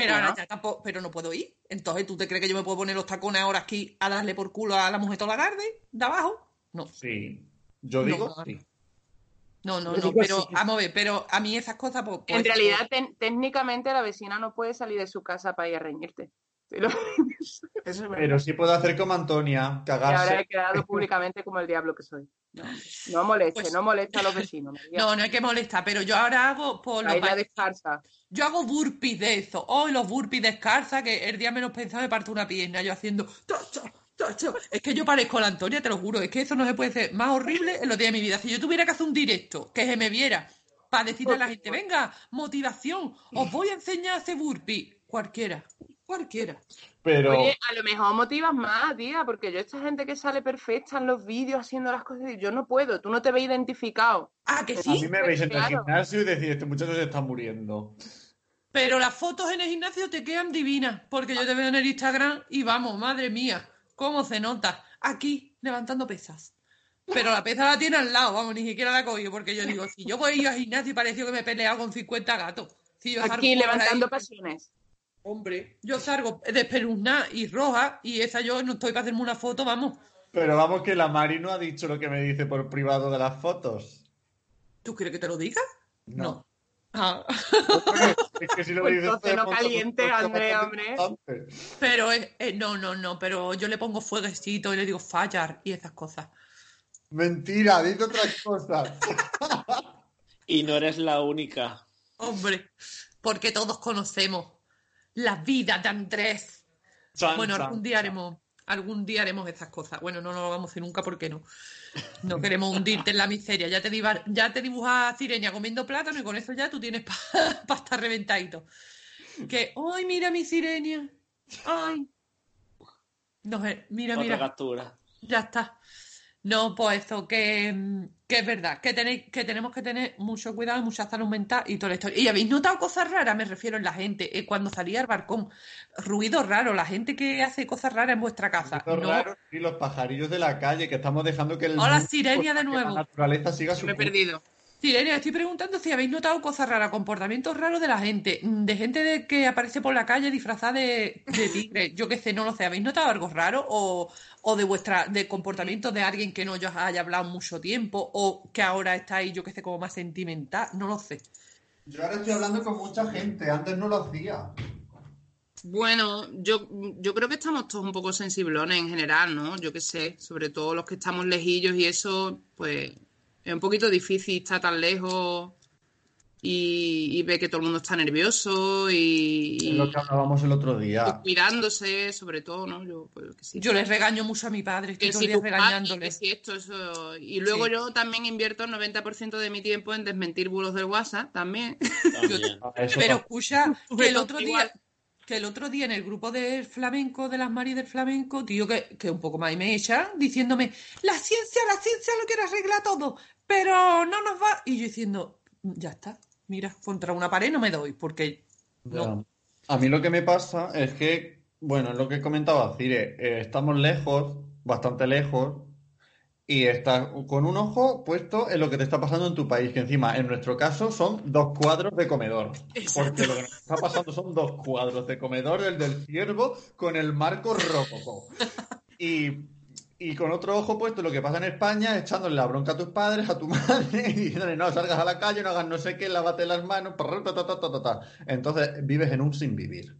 pero 0.00 0.14
ahora 0.14 0.26
Ajá. 0.26 0.36
ya 0.36 0.46
tampoco, 0.46 0.82
pero 0.82 1.00
no 1.00 1.10
puedo 1.10 1.32
ir. 1.32 1.56
Entonces, 1.68 2.06
¿tú 2.06 2.16
te 2.16 2.28
crees 2.28 2.42
que 2.42 2.48
yo 2.48 2.56
me 2.56 2.62
puedo 2.62 2.76
poner 2.78 2.94
los 2.94 3.06
tacones 3.06 3.42
ahora 3.42 3.60
aquí 3.60 3.96
a 4.00 4.08
darle 4.08 4.34
por 4.34 4.52
culo 4.52 4.74
a 4.76 4.90
la 4.90 4.98
mujer 4.98 5.18
toda 5.18 5.36
la 5.36 5.44
tarde 5.44 5.64
de 5.90 6.04
abajo? 6.04 6.40
No. 6.72 6.86
Sí. 6.86 7.44
Yo 7.82 8.04
digo, 8.04 8.32
no. 8.36 8.44
sí. 8.44 8.58
No, 9.64 9.80
no, 9.80 9.96
no, 9.96 10.12
pero 10.12 10.42
sí. 10.42 10.48
vamos 10.52 10.74
a 10.74 10.78
ver, 10.78 10.92
pero 10.94 11.26
a 11.28 11.40
mí 11.40 11.56
esas 11.56 11.74
cosas, 11.74 12.04
pues, 12.04 12.18
En 12.28 12.36
pues, 12.36 12.44
realidad, 12.44 12.86
ten- 12.88 13.16
técnicamente, 13.18 13.92
la 13.92 14.00
vecina 14.02 14.38
no 14.38 14.54
puede 14.54 14.74
salir 14.74 14.98
de 15.00 15.08
su 15.08 15.22
casa 15.22 15.54
para 15.54 15.68
ir 15.68 15.76
a 15.76 15.80
reñirte. 15.80 16.30
Verdad. 16.70 16.90
Pero 18.16 18.38
sí 18.38 18.52
puedo 18.52 18.72
hacer 18.72 18.96
como 18.96 19.14
Antonia, 19.14 19.82
Y 19.86 19.90
ahora 19.90 20.00
cagarse. 20.00 20.40
he 20.40 20.46
quedado 20.46 20.84
públicamente 20.86 21.42
como 21.44 21.58
el 21.60 21.66
diablo 21.66 21.94
que 21.94 22.02
soy. 22.02 22.28
No, 22.56 22.64
no 23.12 23.24
moleste, 23.24 23.60
Pues- 23.60 23.72
no 23.72 23.82
moleste 23.82 24.18
a 24.18 24.22
los 24.22 24.34
vecinos. 24.34 24.72
María. 24.72 24.98
No, 24.98 25.14
no 25.14 25.22
hay 25.22 25.30
que 25.30 25.40
molestar, 25.40 25.84
pero 25.84 26.02
yo 26.02 26.16
ahora 26.16 26.48
hago 26.48 26.80
por 26.80 27.04
los 27.04 27.20
La 27.20 27.36
descalza. 27.36 28.02
Yo 28.30 28.44
hago 28.46 28.64
burpees 28.64 29.18
de 29.18 29.34
eso. 29.38 29.64
Hoy 29.68 29.92
los 29.92 30.08
burpees 30.08 30.42
descalza, 30.42 31.02
que 31.02 31.28
el 31.28 31.38
día 31.38 31.52
menos 31.52 31.70
pensado 31.72 32.02
me 32.02 32.08
parto 32.08 32.32
una 32.32 32.48
pierna, 32.48 32.82
yo 32.82 32.92
haciendo. 32.92 33.28
Es 34.70 34.80
que 34.80 34.94
yo 34.94 35.04
parezco 35.04 35.38
la 35.38 35.48
Antonia, 35.48 35.82
te 35.82 35.90
lo 35.90 35.98
juro. 35.98 36.20
Es 36.20 36.30
que 36.30 36.40
eso 36.40 36.54
no 36.54 36.66
se 36.66 36.74
puede 36.74 36.92
ser 36.92 37.12
más 37.12 37.28
horrible 37.28 37.76
en 37.82 37.88
los 37.88 37.98
días 37.98 38.08
de 38.08 38.18
mi 38.18 38.20
vida. 38.22 38.38
Si 38.38 38.48
yo 38.48 38.58
tuviera 38.58 38.84
que 38.84 38.92
hacer 38.92 39.06
un 39.06 39.12
directo, 39.12 39.70
que 39.72 39.84
se 39.84 39.96
me 39.96 40.08
viera, 40.08 40.48
para 40.88 41.04
decirle 41.04 41.34
a 41.34 41.38
la 41.38 41.48
gente, 41.48 41.70
venga, 41.70 42.14
motivación, 42.30 43.14
os 43.34 43.50
voy 43.50 43.68
a 43.68 43.74
enseñar 43.74 44.14
a 44.14 44.16
hacer 44.18 44.36
burpee. 44.36 45.02
Cualquiera, 45.06 45.64
cualquiera. 46.06 46.58
Pero 47.06 47.38
Oye, 47.38 47.56
a 47.70 47.72
lo 47.72 47.84
mejor 47.84 48.14
motivas 48.14 48.52
más, 48.52 48.96
tía, 48.96 49.22
porque 49.24 49.52
yo 49.52 49.60
esta 49.60 49.80
gente 49.80 50.04
que 50.04 50.16
sale 50.16 50.42
perfecta 50.42 50.98
en 50.98 51.06
los 51.06 51.24
vídeos 51.24 51.60
haciendo 51.60 51.92
las 51.92 52.02
cosas, 52.02 52.32
yo 52.40 52.50
no 52.50 52.66
puedo, 52.66 53.00
tú 53.00 53.10
no 53.10 53.22
te 53.22 53.30
ves 53.30 53.44
identificado. 53.44 54.32
Ah, 54.44 54.64
que 54.66 54.74
a 54.74 54.82
sí, 54.82 54.90
mí 54.90 55.06
me 55.08 55.22
veis 55.22 55.40
en 55.40 55.52
el 55.52 55.62
gimnasio 55.62 56.22
y 56.22 56.24
decís, 56.24 56.48
este 56.48 56.64
muchacho 56.66 56.92
se 56.96 57.04
está 57.04 57.20
muriendo. 57.20 57.94
pero 58.72 58.98
las 58.98 59.14
fotos 59.14 59.52
en 59.52 59.60
el 59.60 59.68
gimnasio 59.68 60.10
te 60.10 60.24
quedan 60.24 60.50
divinas, 60.50 61.02
porque 61.08 61.36
yo 61.36 61.46
te 61.46 61.54
veo 61.54 61.68
en 61.68 61.76
el 61.76 61.86
Instagram 61.86 62.42
y 62.50 62.64
vamos, 62.64 62.98
madre 62.98 63.30
mía, 63.30 63.70
cómo 63.94 64.24
se 64.24 64.40
nota. 64.40 64.84
Aquí, 65.00 65.56
levantando 65.60 66.08
pesas. 66.08 66.54
Pero 67.06 67.30
la 67.30 67.44
pesa 67.44 67.66
la 67.66 67.78
tiene 67.78 67.98
al 67.98 68.12
lado, 68.12 68.32
vamos, 68.32 68.52
ni 68.54 68.66
siquiera 68.66 68.90
la 68.90 69.04
cogido, 69.04 69.30
porque 69.30 69.54
yo 69.54 69.64
digo, 69.64 69.86
si 69.94 70.04
yo 70.04 70.18
voy 70.18 70.32
a 70.32 70.34
ir 70.34 70.48
al 70.48 70.58
gimnasio 70.58 70.90
y 70.90 70.94
pareció 70.94 71.24
que 71.24 71.30
me 71.30 71.38
he 71.38 71.44
peleado 71.44 71.78
con 71.78 71.92
50 71.92 72.36
gatos. 72.36 72.76
Si 72.98 73.14
yo 73.14 73.22
Aquí 73.22 73.54
levantando 73.54 74.06
ahí, 74.06 74.10
pasiones. 74.10 74.72
Hombre, 75.28 75.76
yo 75.82 75.98
salgo 75.98 76.40
despeluznada 76.46 77.26
y 77.32 77.48
roja 77.48 77.98
y 78.04 78.20
esa 78.20 78.40
yo 78.40 78.62
no 78.62 78.74
estoy 78.74 78.92
para 78.92 79.00
hacerme 79.00 79.22
una 79.22 79.34
foto, 79.34 79.64
vamos. 79.64 79.98
Pero 80.30 80.56
vamos 80.56 80.82
que 80.82 80.94
la 80.94 81.08
Mari 81.08 81.40
no 81.40 81.50
ha 81.50 81.58
dicho 81.58 81.88
lo 81.88 81.98
que 81.98 82.08
me 82.08 82.22
dice 82.22 82.46
por 82.46 82.70
privado 82.70 83.10
de 83.10 83.18
las 83.18 83.40
fotos. 83.42 84.04
¿Tú 84.84 84.94
quieres 84.94 85.10
que 85.10 85.18
te 85.18 85.26
lo 85.26 85.36
diga? 85.36 85.60
No. 86.06 86.46
Ah, 86.92 87.24
Es 88.40 88.48
que 88.54 88.62
si 88.62 88.72
lo 88.72 88.82
Pues 88.82 88.94
dices 88.94 89.04
entonces 89.06 89.30
de 89.32 89.36
no 89.36 89.50
caliente, 89.50 90.02
pues, 90.04 90.14
André, 90.14 90.52
bastante 90.52 90.94
hombre. 91.00 91.46
pero 91.80 92.12
es, 92.12 92.28
eh, 92.38 92.52
no, 92.52 92.76
no, 92.78 92.94
no, 92.94 93.18
pero 93.18 93.52
yo 93.54 93.66
le 93.66 93.78
pongo 93.78 94.00
fueguecito 94.00 94.72
y 94.72 94.76
le 94.76 94.86
digo 94.86 95.00
fallar 95.00 95.60
y 95.64 95.72
esas 95.72 95.90
cosas. 95.90 96.28
Mentira, 97.10 97.82
dice 97.82 98.04
otras 98.04 98.42
cosas. 98.44 98.92
Y 100.46 100.62
no 100.62 100.76
eres 100.76 100.98
la 100.98 101.20
única. 101.22 101.84
Hombre, 102.18 102.70
porque 103.20 103.50
todos 103.50 103.78
conocemos 103.78 104.52
la 105.16 105.36
vida 105.36 105.78
de 105.78 105.88
Andrés. 105.88 106.64
Bueno, 107.36 107.54
algún 107.56 107.82
día 107.82 107.98
haremos, 107.98 108.36
algún 108.66 109.04
día 109.06 109.22
haremos 109.22 109.48
esas 109.48 109.70
cosas. 109.70 110.00
Bueno, 110.00 110.20
no, 110.20 110.32
no 110.32 110.42
lo 110.42 110.50
vamos 110.50 110.68
a 110.68 110.72
hacer 110.72 110.82
nunca, 110.82 111.02
¿por 111.02 111.18
qué 111.18 111.28
no? 111.30 111.42
No 112.22 112.40
queremos 112.40 112.76
hundirte 112.76 113.10
en 113.12 113.16
la 113.16 113.26
miseria. 113.26 113.68
Ya 113.68 113.80
te, 113.80 113.90
diva- 113.90 114.22
ya 114.26 114.52
te 114.52 114.60
dibujas 114.60 115.16
Cireña 115.16 115.52
comiendo 115.52 115.86
plátano 115.86 116.18
y 116.18 116.22
con 116.22 116.36
eso 116.36 116.52
ya 116.52 116.68
tú 116.70 116.78
tienes 116.78 117.02
para 117.04 117.64
estar 117.80 118.00
reventadito. 118.00 118.66
Que, 119.48 119.72
¡ay, 119.94 120.04
mira 120.04 120.30
mi 120.30 120.44
Cireña! 120.44 121.08
¡Ay! 121.64 122.06
No, 123.44 123.64
eh, 123.64 123.86
mira, 123.90 124.14
Otra 124.14 124.24
mira, 124.24 124.38
captura. 124.38 124.98
ya 125.22 125.40
está. 125.40 125.78
No, 126.46 126.76
pues 126.76 127.04
eso, 127.04 127.26
que, 127.26 127.74
que 128.28 128.38
es 128.38 128.46
verdad, 128.46 128.80
que, 128.80 128.94
tenéis, 128.94 129.24
que 129.32 129.42
tenemos 129.42 129.72
que 129.72 129.82
tener 129.82 130.14
mucho 130.18 130.54
cuidado, 130.54 130.80
mucha 130.80 131.10
salud 131.10 131.26
mental 131.26 131.64
y 131.66 131.76
toda 131.76 131.88
la 131.88 131.94
historia. 131.94 132.18
¿Y 132.20 132.28
habéis 132.28 132.48
notado 132.48 132.78
cosas 132.78 133.10
raras? 133.10 133.34
Me 133.34 133.44
refiero 133.44 133.76
en 133.76 133.82
la 133.82 133.92
gente, 133.92 134.38
eh, 134.38 134.46
cuando 134.46 134.70
salía 134.70 135.00
al 135.00 135.08
barcón, 135.08 135.48
ruido 135.98 136.44
raro, 136.44 136.72
la 136.72 136.84
gente 136.84 137.16
que 137.16 137.42
hace 137.42 137.66
cosas 137.66 137.92
raras 137.92 138.14
en 138.14 138.20
vuestra 138.20 138.52
casa. 138.52 138.78
Ruidos 138.86 139.02
No, 139.02 139.10
raros 139.10 139.36
y 139.50 139.58
los 139.58 139.74
pajarillos 139.74 140.30
de 140.30 140.38
la 140.38 140.60
calle 140.60 140.88
que 140.88 140.94
estamos 140.94 141.24
dejando 141.24 141.58
que 141.58 141.66
el 141.66 141.80
Hola, 141.80 141.98
Sirenia, 142.00 142.54
de 142.54 142.62
nuevo. 142.62 142.90
La 142.90 143.00
naturaleza 143.00 143.50
siga 143.52 143.74
su 143.74 143.84
Me 143.86 143.92
he 143.92 143.94
curso. 143.96 144.12
perdido. 144.12 144.42
Sirenia, 144.80 145.16
estoy 145.16 145.32
preguntando 145.32 145.78
si 145.78 145.90
habéis 145.90 146.10
notado 146.10 146.40
cosas 146.42 146.68
raras, 146.68 146.90
comportamientos 146.90 147.56
raros 147.56 147.80
de 147.80 147.88
la 147.88 147.98
gente, 147.98 148.40
mm, 148.42 148.64
de 148.66 148.76
gente 148.76 149.02
de 149.02 149.26
que 149.26 149.46
aparece 149.46 149.80
por 149.80 149.94
la 149.94 150.04
calle 150.04 150.30
disfrazada 150.30 150.74
de, 150.74 151.22
de 151.26 151.48
tigre, 151.48 151.94
yo 151.94 152.06
qué 152.08 152.18
sé, 152.18 152.32
no 152.34 152.44
lo 152.44 152.54
sé, 152.54 152.66
¿habéis 152.66 152.82
notado 152.82 153.08
algo 153.08 153.28
raro? 153.28 153.64
O, 153.68 154.12
o 154.42 154.56
de 154.56 154.64
vuestra, 154.64 155.06
de 155.08 155.26
comportamientos 155.26 155.94
de 155.94 156.02
alguien 156.02 156.32
que 156.32 156.44
no 156.44 156.52
os 156.52 156.62
haya 156.62 157.00
hablado 157.00 157.24
mucho 157.24 157.60
tiempo, 157.60 158.10
o 158.12 158.50
que 158.52 158.62
ahora 158.62 158.94
estáis, 158.94 159.32
yo 159.32 159.42
qué 159.42 159.52
sé, 159.52 159.62
como 159.62 159.78
más 159.78 159.94
sentimental, 159.94 160.68
no 160.74 160.86
lo 160.86 160.98
sé. 160.98 161.22
Yo 161.86 162.02
ahora 162.02 162.16
estoy 162.16 162.34
hablando 162.34 162.62
con 162.62 162.76
mucha 162.76 163.10
gente, 163.10 163.50
antes 163.50 163.78
no 163.78 163.88
lo 163.88 163.96
hacía. 163.96 164.50
Bueno, 165.62 166.28
yo, 166.32 166.68
yo 167.00 167.14
creo 167.14 167.28
que 167.28 167.36
estamos 167.36 167.66
todos 167.66 167.84
un 167.84 167.92
poco 167.92 168.12
sensiblones 168.12 168.78
en 168.78 168.88
general, 168.88 169.34
¿no? 169.34 169.56
Yo 169.56 169.72
qué 169.72 169.80
sé, 169.80 170.16
sobre 170.18 170.50
todo 170.50 170.74
los 170.74 170.84
que 170.84 170.94
estamos 170.94 171.24
lejillos 171.26 171.74
y 171.74 171.86
eso, 171.86 172.40
pues 172.54 172.92
es 173.46 173.54
un 173.54 173.60
poquito 173.60 173.88
difícil 173.90 174.38
estar 174.42 174.60
tan 174.60 174.80
lejos 174.80 175.52
y, 176.42 177.08
y 177.18 177.22
ver 177.22 177.40
que 177.40 177.48
todo 177.48 177.58
el 177.60 177.64
mundo 177.64 177.78
está 177.78 177.96
nervioso 177.96 178.90
y, 178.90 179.70
Es 179.70 179.74
lo 179.74 179.90
que 179.90 179.98
hablábamos 179.98 180.42
el 180.42 180.52
otro 180.52 180.80
y 180.82 180.86
día. 180.88 181.20
cuidándose, 181.22 182.12
sobre 182.12 182.42
todo, 182.42 182.66
¿no? 182.66 182.84
Yo, 182.84 183.10
pues, 183.14 183.34
que 183.36 183.44
sí. 183.44 183.60
Yo 183.60 183.72
les 183.72 183.88
regaño 183.88 184.22
mucho 184.24 184.46
a 184.46 184.50
mi 184.50 184.62
padre, 184.62 184.92
estoy 184.92 185.08
Que 185.08 185.12
todo 185.12 185.20
si 185.20 185.24
el 185.24 185.28
día 185.28 185.36
tu 185.36 185.42
papi, 185.50 185.50
que 185.50 185.56
regañándole. 185.56 186.10
si 186.10 186.30
esto, 186.30 186.54
eso. 186.54 187.16
Y 187.16 187.40
luego 187.40 187.66
Sí. 187.66 187.72
yo 187.72 187.92
también 187.92 188.26
invierto 188.26 188.64
el 188.64 188.70
90% 188.70 189.38
de 189.38 189.50
mi 189.50 189.62
tiempo 189.62 189.94
en 189.94 190.04
desmentir 190.04 190.48
bulos 190.48 190.74
del 190.74 190.84
WhatsApp 190.84 191.32
también. 191.32 191.78
Pero 192.96 193.16
escucha, 193.16 193.72
que 193.96 194.08
el 194.08 194.16
otro 194.16 194.38
día, 194.38 194.70
que 195.26 195.36
el 195.38 195.44
otro 195.44 195.68
día 195.68 195.86
en 195.86 195.92
el 195.92 196.04
grupo 196.04 196.30
del 196.30 196.64
flamenco, 196.64 197.28
de 197.28 197.38
las 197.38 197.50
Maris 197.50 197.74
del 197.76 197.86
flamenco, 197.86 198.44
tío, 198.44 198.66
que, 198.68 198.96
que 198.98 199.10
un 199.10 199.18
poco 199.20 199.38
más 199.38 199.56
me 199.56 199.74
echan 199.74 200.08
diciéndome, 200.16 200.72
la 201.02 201.14
ciencia, 201.18 201.62
la 201.66 201.80
ciencia 201.80 202.12
lo 202.20 202.26
quiere 202.26 202.42
arreglar 202.42 202.82
todo, 202.84 203.16
pero 203.46 204.04
no 204.04 204.22
nos 204.22 204.40
va. 204.40 204.62
Y 204.64 204.78
yo 204.78 204.84
diciendo, 204.84 205.40
ya 205.62 205.90
está, 205.90 206.18
mira, 206.48 206.74
contra 206.84 207.12
una 207.12 207.30
pared 207.30 207.52
no 207.52 207.60
me 207.60 207.70
doy, 207.70 207.92
porque 207.92 208.44
no. 208.84 209.26
A 209.68 209.78
mí 209.78 209.88
lo 209.88 210.00
que 210.00 210.10
me 210.10 210.22
pasa 210.22 210.70
es 210.74 210.92
que, 210.94 211.42
bueno, 211.60 211.90
es 211.90 211.96
lo 211.96 212.08
que 212.08 212.20
comentaba 212.20 212.76
Cire, 212.76 213.16
eh, 213.18 213.40
estamos 213.40 213.76
lejos, 213.76 214.36
bastante 214.64 215.06
lejos, 215.06 215.62
y 216.46 216.64
estás 216.64 217.08
con 217.26 217.44
un 217.44 217.56
ojo 217.56 218.04
puesto 218.04 218.48
en 218.48 218.60
lo 218.60 218.70
que 218.70 218.78
te 218.78 218.84
está 218.84 219.00
pasando 219.00 219.26
en 219.26 219.34
tu 219.34 219.48
país, 219.48 219.72
que 219.72 219.80
encima, 219.80 220.16
en 220.16 220.28
nuestro 220.28 220.56
caso, 220.56 220.92
son 220.92 221.20
dos 221.32 221.58
cuadros 221.58 221.96
de 221.96 222.06
comedor. 222.06 222.52
Porque 222.94 223.26
lo 223.26 223.34
que 223.34 223.42
nos 223.42 223.56
está 223.56 223.74
pasando 223.76 224.12
son 224.12 224.32
dos 224.32 224.52
cuadros 224.64 225.06
de 225.08 225.18
comedor, 225.18 225.62
el 225.62 225.78
del 225.78 226.06
ciervo 226.06 226.56
con 226.76 226.94
el 226.96 227.12
marco 227.12 227.54
rococó. 227.54 228.28
Y, 228.98 229.28
y 229.98 230.14
con 230.14 230.30
otro 230.30 230.56
ojo 230.56 230.78
puesto 230.78 231.02
lo 231.02 231.10
que 231.10 231.22
pasa 231.22 231.38
en 231.38 231.44
España, 231.44 231.96
echándole 231.98 232.34
la 232.34 232.46
bronca 232.46 232.72
a 232.72 232.76
tus 232.76 232.88
padres, 232.88 233.28
a 233.30 233.38
tu 233.38 233.48
madre, 233.48 234.10
y 234.10 234.12
diciéndole, 234.12 234.56
no, 234.56 234.70
salgas 234.72 234.98
a 234.98 235.04
la 235.04 235.18
calle, 235.18 235.42
no 235.42 235.50
hagas 235.50 235.66
no 235.66 235.78
sé 235.78 235.96
qué, 235.96 236.08
lávate 236.08 236.46
las 236.46 236.64
manos, 236.64 236.94
parra, 236.94 237.22
ta, 237.22 237.34
ta, 237.34 237.46
ta, 237.46 237.60
ta, 237.60 237.72
ta, 237.72 237.82
ta. 237.82 238.00
Entonces 238.26 238.86
vives 238.86 239.10
en 239.12 239.20
un 239.20 239.32
sin 239.32 239.56
vivir. 239.56 239.96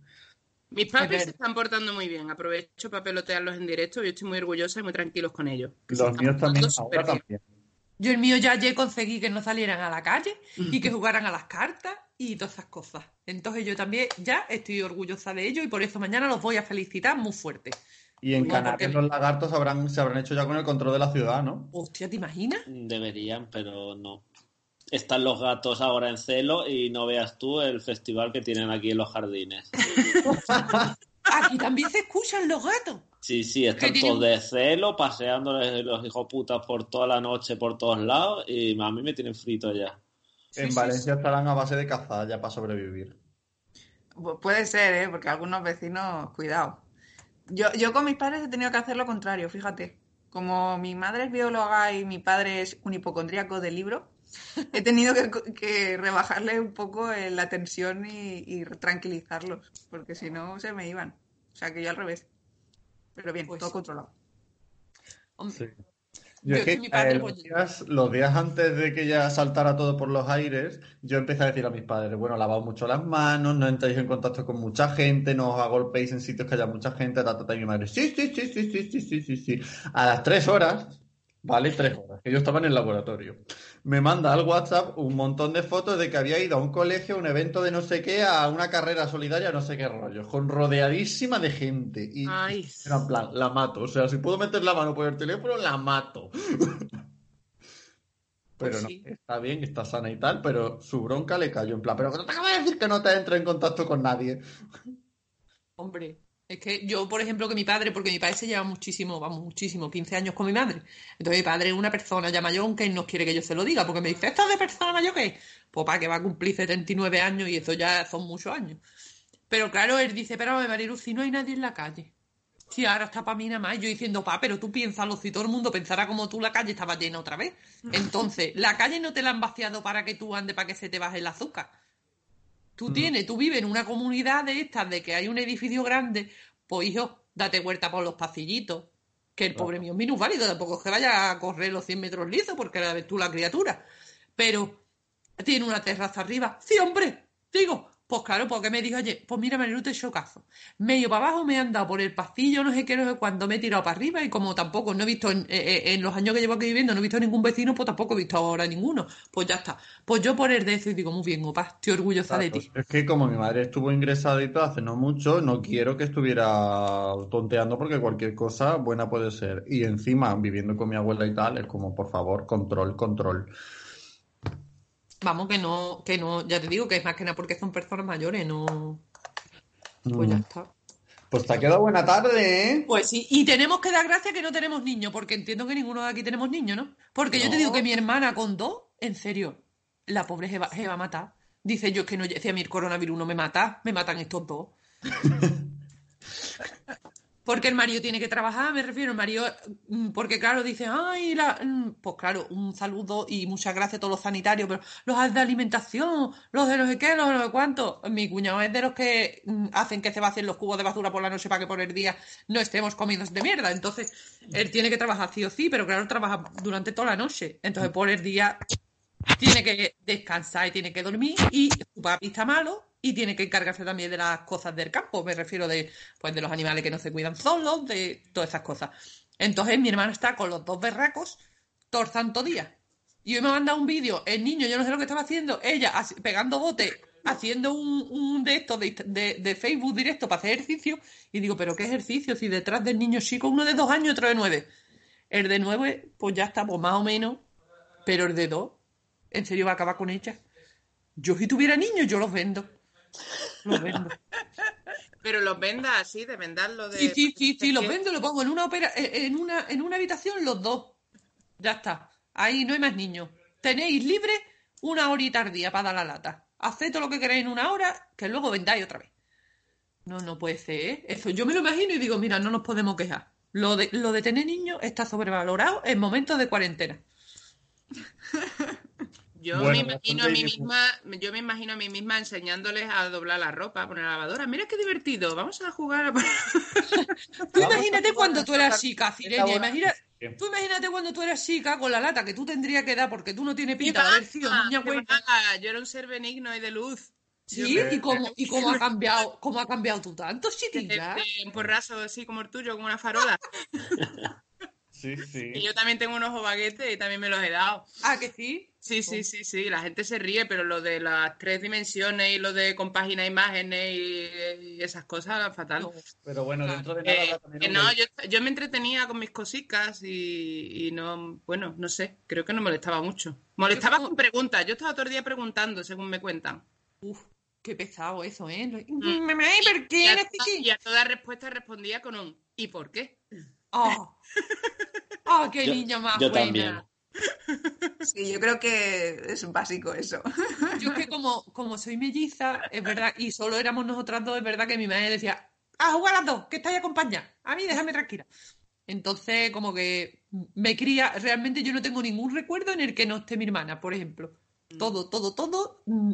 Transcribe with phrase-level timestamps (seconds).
[0.70, 2.30] Mis papis se están portando muy bien.
[2.30, 4.02] Aprovecho para pelotearlos en directo.
[4.02, 5.72] Yo estoy muy orgullosa y muy tranquilos con ellos.
[5.88, 7.40] Los míos también, ahora también.
[7.98, 11.24] Yo el mío ya ayer conseguí que no salieran a la calle y que jugaran
[11.24, 13.04] a las cartas y todas esas cosas.
[13.24, 16.62] Entonces yo también ya estoy orgullosa de ello y por eso mañana los voy a
[16.62, 17.70] felicitar muy fuerte.
[18.26, 20.92] Y en No, Canarias porque- los lagartos habrán, se habrán hecho ya con el control
[20.94, 21.68] de la ciudad, ¿no?
[21.70, 22.60] Hostia, ¿te imaginas?
[22.66, 24.24] Deberían, pero no.
[24.90, 28.90] Están los gatos ahora en celo y no veas tú el festival que tienen aquí
[28.90, 29.70] en los jardines.
[31.22, 33.00] Aquí también se escuchan los gatos.
[33.20, 37.78] Sí, sí, están todos de celo, paseándoles los hijos putas por toda la noche, por
[37.78, 39.98] todos lados, y a mí me tienen frito ya.
[40.56, 43.16] En sí, Valencia estarán a base de cazar ya para sobrevivir.
[44.16, 45.08] Pu- Puede ser, ¿eh?
[45.08, 46.78] Porque algunos vecinos, cuidado.
[47.48, 49.98] Yo, yo con mis padres he tenido que hacer lo contrario, fíjate.
[50.30, 54.10] Como mi madre es bióloga y mi padre es un hipocondríaco del libro,
[54.72, 60.30] he tenido que, que rebajarle un poco eh, la tensión y, y tranquilizarlos, porque si
[60.30, 61.16] no se me iban.
[61.52, 62.26] O sea que yo al revés.
[63.14, 64.12] Pero bien, Pues todo controlado.
[65.36, 65.84] Hombre, Sí.
[66.42, 69.06] Yo Yo que que mi padre, eh, pues- los, días, los días antes de que
[69.06, 72.64] ya saltara todo por los aires, yo empecé a decir a mis padres, bueno, lavaos
[72.64, 76.48] mucho las manos, no entréis en contacto con mucha gente, no os agolpéis en sitios
[76.48, 78.90] que haya mucha gente, ta, ta, ta, y mi madre, sí, sí, sí, sí, sí,
[78.90, 79.60] sí, sí, sí, sí.
[79.92, 80.86] A las tres horas,
[81.46, 83.36] vale, tres horas, que yo estaba en el laboratorio,
[83.84, 87.14] me manda al WhatsApp un montón de fotos de que había ido a un colegio,
[87.14, 90.26] a un evento de no sé qué, a una carrera solidaria, no sé qué rollo,
[90.26, 92.10] con rodeadísima de gente.
[92.12, 92.68] Y Ay.
[92.84, 93.82] era en plan, la mato.
[93.82, 96.30] O sea, si puedo meter la mano por el teléfono, la mato.
[98.58, 101.82] Pero Pues no, está bien, está sana y tal, pero su bronca le cayó en
[101.82, 104.40] plan, pero no te acabo de decir que no te entres en contacto con nadie.
[105.76, 109.18] hombre, es que yo, por ejemplo, que mi padre, porque mi padre se lleva muchísimo,
[109.18, 110.82] vamos, muchísimo, 15 años con mi madre.
[111.18, 113.64] Entonces mi padre es una persona ya mayor, aunque no quiere que yo se lo
[113.64, 115.38] diga, porque me dice, ¿esto es de persona mayor qué?
[115.70, 118.78] Pues para que va a cumplir 79 años y eso ya son muchos años.
[119.48, 122.12] Pero claro, él dice, pero Marilu, si no hay nadie en la calle.
[122.70, 125.44] Si ahora está para mí nada más, yo diciendo, pa, pero tú piénsalo, si todo
[125.44, 127.54] el mundo pensara como tú, la calle estaba llena otra vez.
[127.92, 130.88] Entonces, la calle no te la han vaciado para que tú andes, para que se
[130.88, 131.70] te baje el azúcar.
[132.76, 136.30] Tú tienes, tú vives en una comunidad de estas, de que hay un edificio grande,
[136.66, 138.84] pues hijo, date vuelta por los pasillitos.
[139.34, 142.28] Que el pobre mío es minusválido, tampoco es que vaya a correr los 100 metros
[142.28, 143.84] lisos, porque la ves tú la criatura.
[144.34, 144.84] Pero
[145.44, 146.58] tiene una terraza arriba.
[146.62, 150.10] Sí, hombre, digo, pues claro, porque me dijo, oye, pues mira, Marilu, te he hecho
[150.12, 150.44] caso.
[150.78, 153.08] Me he ido para abajo, me he andado por el pasillo, no sé qué, no
[153.08, 155.82] sé cuándo, me he tirado para arriba y como tampoco no he visto, en, eh,
[155.94, 158.18] en los años que llevo aquí viviendo, no he visto ningún vecino, pues tampoco he
[158.18, 159.06] visto ahora ninguno.
[159.32, 159.76] Pues ya está.
[160.04, 162.70] Pues yo por el de eso y digo, muy bien, opa, estoy orgullosa de ti.
[162.74, 166.04] Es que como mi madre estuvo ingresada y todo hace no mucho, no quiero que
[166.04, 169.64] estuviera tonteando porque cualquier cosa buena puede ser.
[169.66, 173.50] Y encima, viviendo con mi abuela y tal, es como, por favor, control, control.
[175.22, 177.72] Vamos, que no, que no, ya te digo que es más que nada porque son
[177.72, 179.00] personas mayores, no.
[180.02, 180.40] Pues ya Mm.
[180.40, 180.72] está.
[181.28, 182.84] Pues te ha quedado buena tarde, ¿eh?
[182.86, 186.02] Pues sí, y tenemos que dar gracias que no tenemos niños, porque entiendo que ninguno
[186.02, 186.94] de aquí tenemos niños, ¿no?
[187.12, 189.60] Porque yo te digo que mi hermana con dos, en serio,
[190.06, 191.34] la pobre se va, se va a matar.
[191.64, 194.18] Dice yo es que no, si a mí el coronavirus no me mata, me matan
[194.18, 194.68] estos dos.
[197.46, 199.46] Porque el marido tiene que trabajar, me refiero, el marido,
[199.88, 201.60] mm, porque claro, dice, ay, la...
[201.64, 205.40] mm, pues claro, un saludo y muchas gracias a todos los sanitarios, pero los de
[205.40, 208.02] alimentación, los de no sé qué, los de no sé cuánto.
[208.10, 211.12] Mi cuñado es de los que mm, hacen que se vacíen los cubos de basura
[211.12, 212.16] por la noche para que por el día
[212.48, 213.70] no estemos comidos de mierda.
[213.70, 217.60] Entonces, él tiene que trabajar sí o sí, pero claro, trabaja durante toda la noche.
[217.62, 218.58] Entonces, por el día
[219.38, 223.44] tiene que descansar y tiene que dormir y su papi está malo y tiene que
[223.44, 225.90] encargarse también de las cosas del campo, me refiero de
[226.20, 228.90] pues de los animales que no se cuidan solos, de todas esas cosas.
[229.38, 231.38] Entonces mi hermano está con los dos berracos
[231.90, 232.76] todo el santo día.
[233.22, 235.22] Y hoy me ha mandado un vídeo, el niño, yo no sé lo que estaba
[235.22, 235.92] haciendo, ella
[236.22, 241.00] pegando bote, haciendo un, un de estos de, de- Facebook directo para hacer ejercicio,
[241.32, 242.36] y digo, pero ¿qué ejercicio?
[242.36, 244.68] Si detrás del niño chico, uno de dos años otro de nueve.
[245.28, 247.38] El de nueve, pues ya está, pues más o menos,
[248.04, 248.70] pero el de dos,
[249.30, 250.38] ¿en serio va a acabar con ella?
[251.16, 252.64] Yo si tuviera niños, yo los vendo.
[253.64, 254.08] Los vendo.
[255.22, 256.98] Pero los vendas así, de vendarlo de.
[256.98, 259.82] Sí, sí, sí, sí, los vendo, lo pongo en una opera, eh, en una, en
[259.82, 260.92] una habitación los dos.
[261.58, 262.10] Ya está.
[262.34, 263.30] Ahí no hay más niños.
[263.60, 264.32] Tenéis libre
[264.82, 266.46] una horita al día para dar la lata.
[266.58, 269.10] Haced todo lo que queráis en una hora, que luego vendáis otra vez.
[270.04, 271.04] No, no puede ser, ¿eh?
[271.08, 273.32] Eso yo me lo imagino y digo, mira, no nos podemos quejar.
[273.52, 277.02] Lo de, lo de tener niños está sobrevalorado en momentos de cuarentena.
[279.46, 283.08] Yo Bueno, me imagino a mí misma, yo me imagino a mí misma enseñándoles a
[283.10, 284.44] doblar la ropa, a poner la lavadora.
[284.48, 286.12] Mira qué divertido, vamos a jugar a
[287.52, 290.36] Tú Vamos imagínate a cuando tú eras chica, Imagina, noche.
[290.36, 293.34] tú imagínate cuando tú eras chica con la lata que tú tendrías que dar porque
[293.34, 295.06] tú no tienes ¿Qué pinta de haber sido niña ¿Qué buena.
[295.62, 297.12] Yo era un ser benigno y de luz.
[297.46, 301.14] Sí, ¿y cómo, y cómo ha cambiado, cómo ha cambiado tú tanto, chiquilla?
[301.18, 303.38] Este, un porrazo así como el tuyo, como una farola.
[304.96, 305.52] Sí, sí.
[305.54, 307.84] Y yo también tengo un ojo baguete y también me los he dado.
[308.02, 308.70] Ah, que sí.
[308.80, 312.38] Sí, sí, sí, sí, la gente se ríe, pero lo de las tres dimensiones y
[312.38, 315.82] lo de compaginar imágenes y, y esas cosas, fatal.
[315.82, 315.92] No.
[316.24, 320.02] Pero bueno, dentro de nada Eh, también no, yo, yo me entretenía con mis cositas
[320.04, 323.36] y, y no, bueno, no sé, creo que no molestaba mucho.
[323.56, 326.62] Molestaba con preguntas, yo estaba todo el día preguntando, según me cuentan.
[327.00, 327.20] Uf,
[327.62, 328.68] qué pesado eso, ¿eh?
[328.86, 329.26] Mm.
[329.26, 330.64] ¿por Y qué a, eres toda- chiqui?
[330.64, 333.18] y a toda respuesta respondía con un ¿y por qué?
[333.72, 334.16] Oh.
[335.28, 336.44] Oh, qué Yo- niña más yo buena.
[336.46, 336.82] también.
[338.00, 340.22] Sí, yo creo que es básico eso.
[340.80, 344.44] Yo es que como, como soy melliza, es verdad, y solo éramos nosotras dos, es
[344.44, 347.28] verdad que mi madre decía, a jugar a las dos, que estáis acompañadas.
[347.42, 348.26] A mí déjame tranquila.
[348.86, 350.22] Entonces, como que
[350.54, 353.80] me cría, realmente yo no tengo ningún recuerdo en el que no esté mi hermana,
[353.80, 354.32] por ejemplo.
[354.78, 355.82] Todo, todo, todo.
[355.86, 356.12] mm,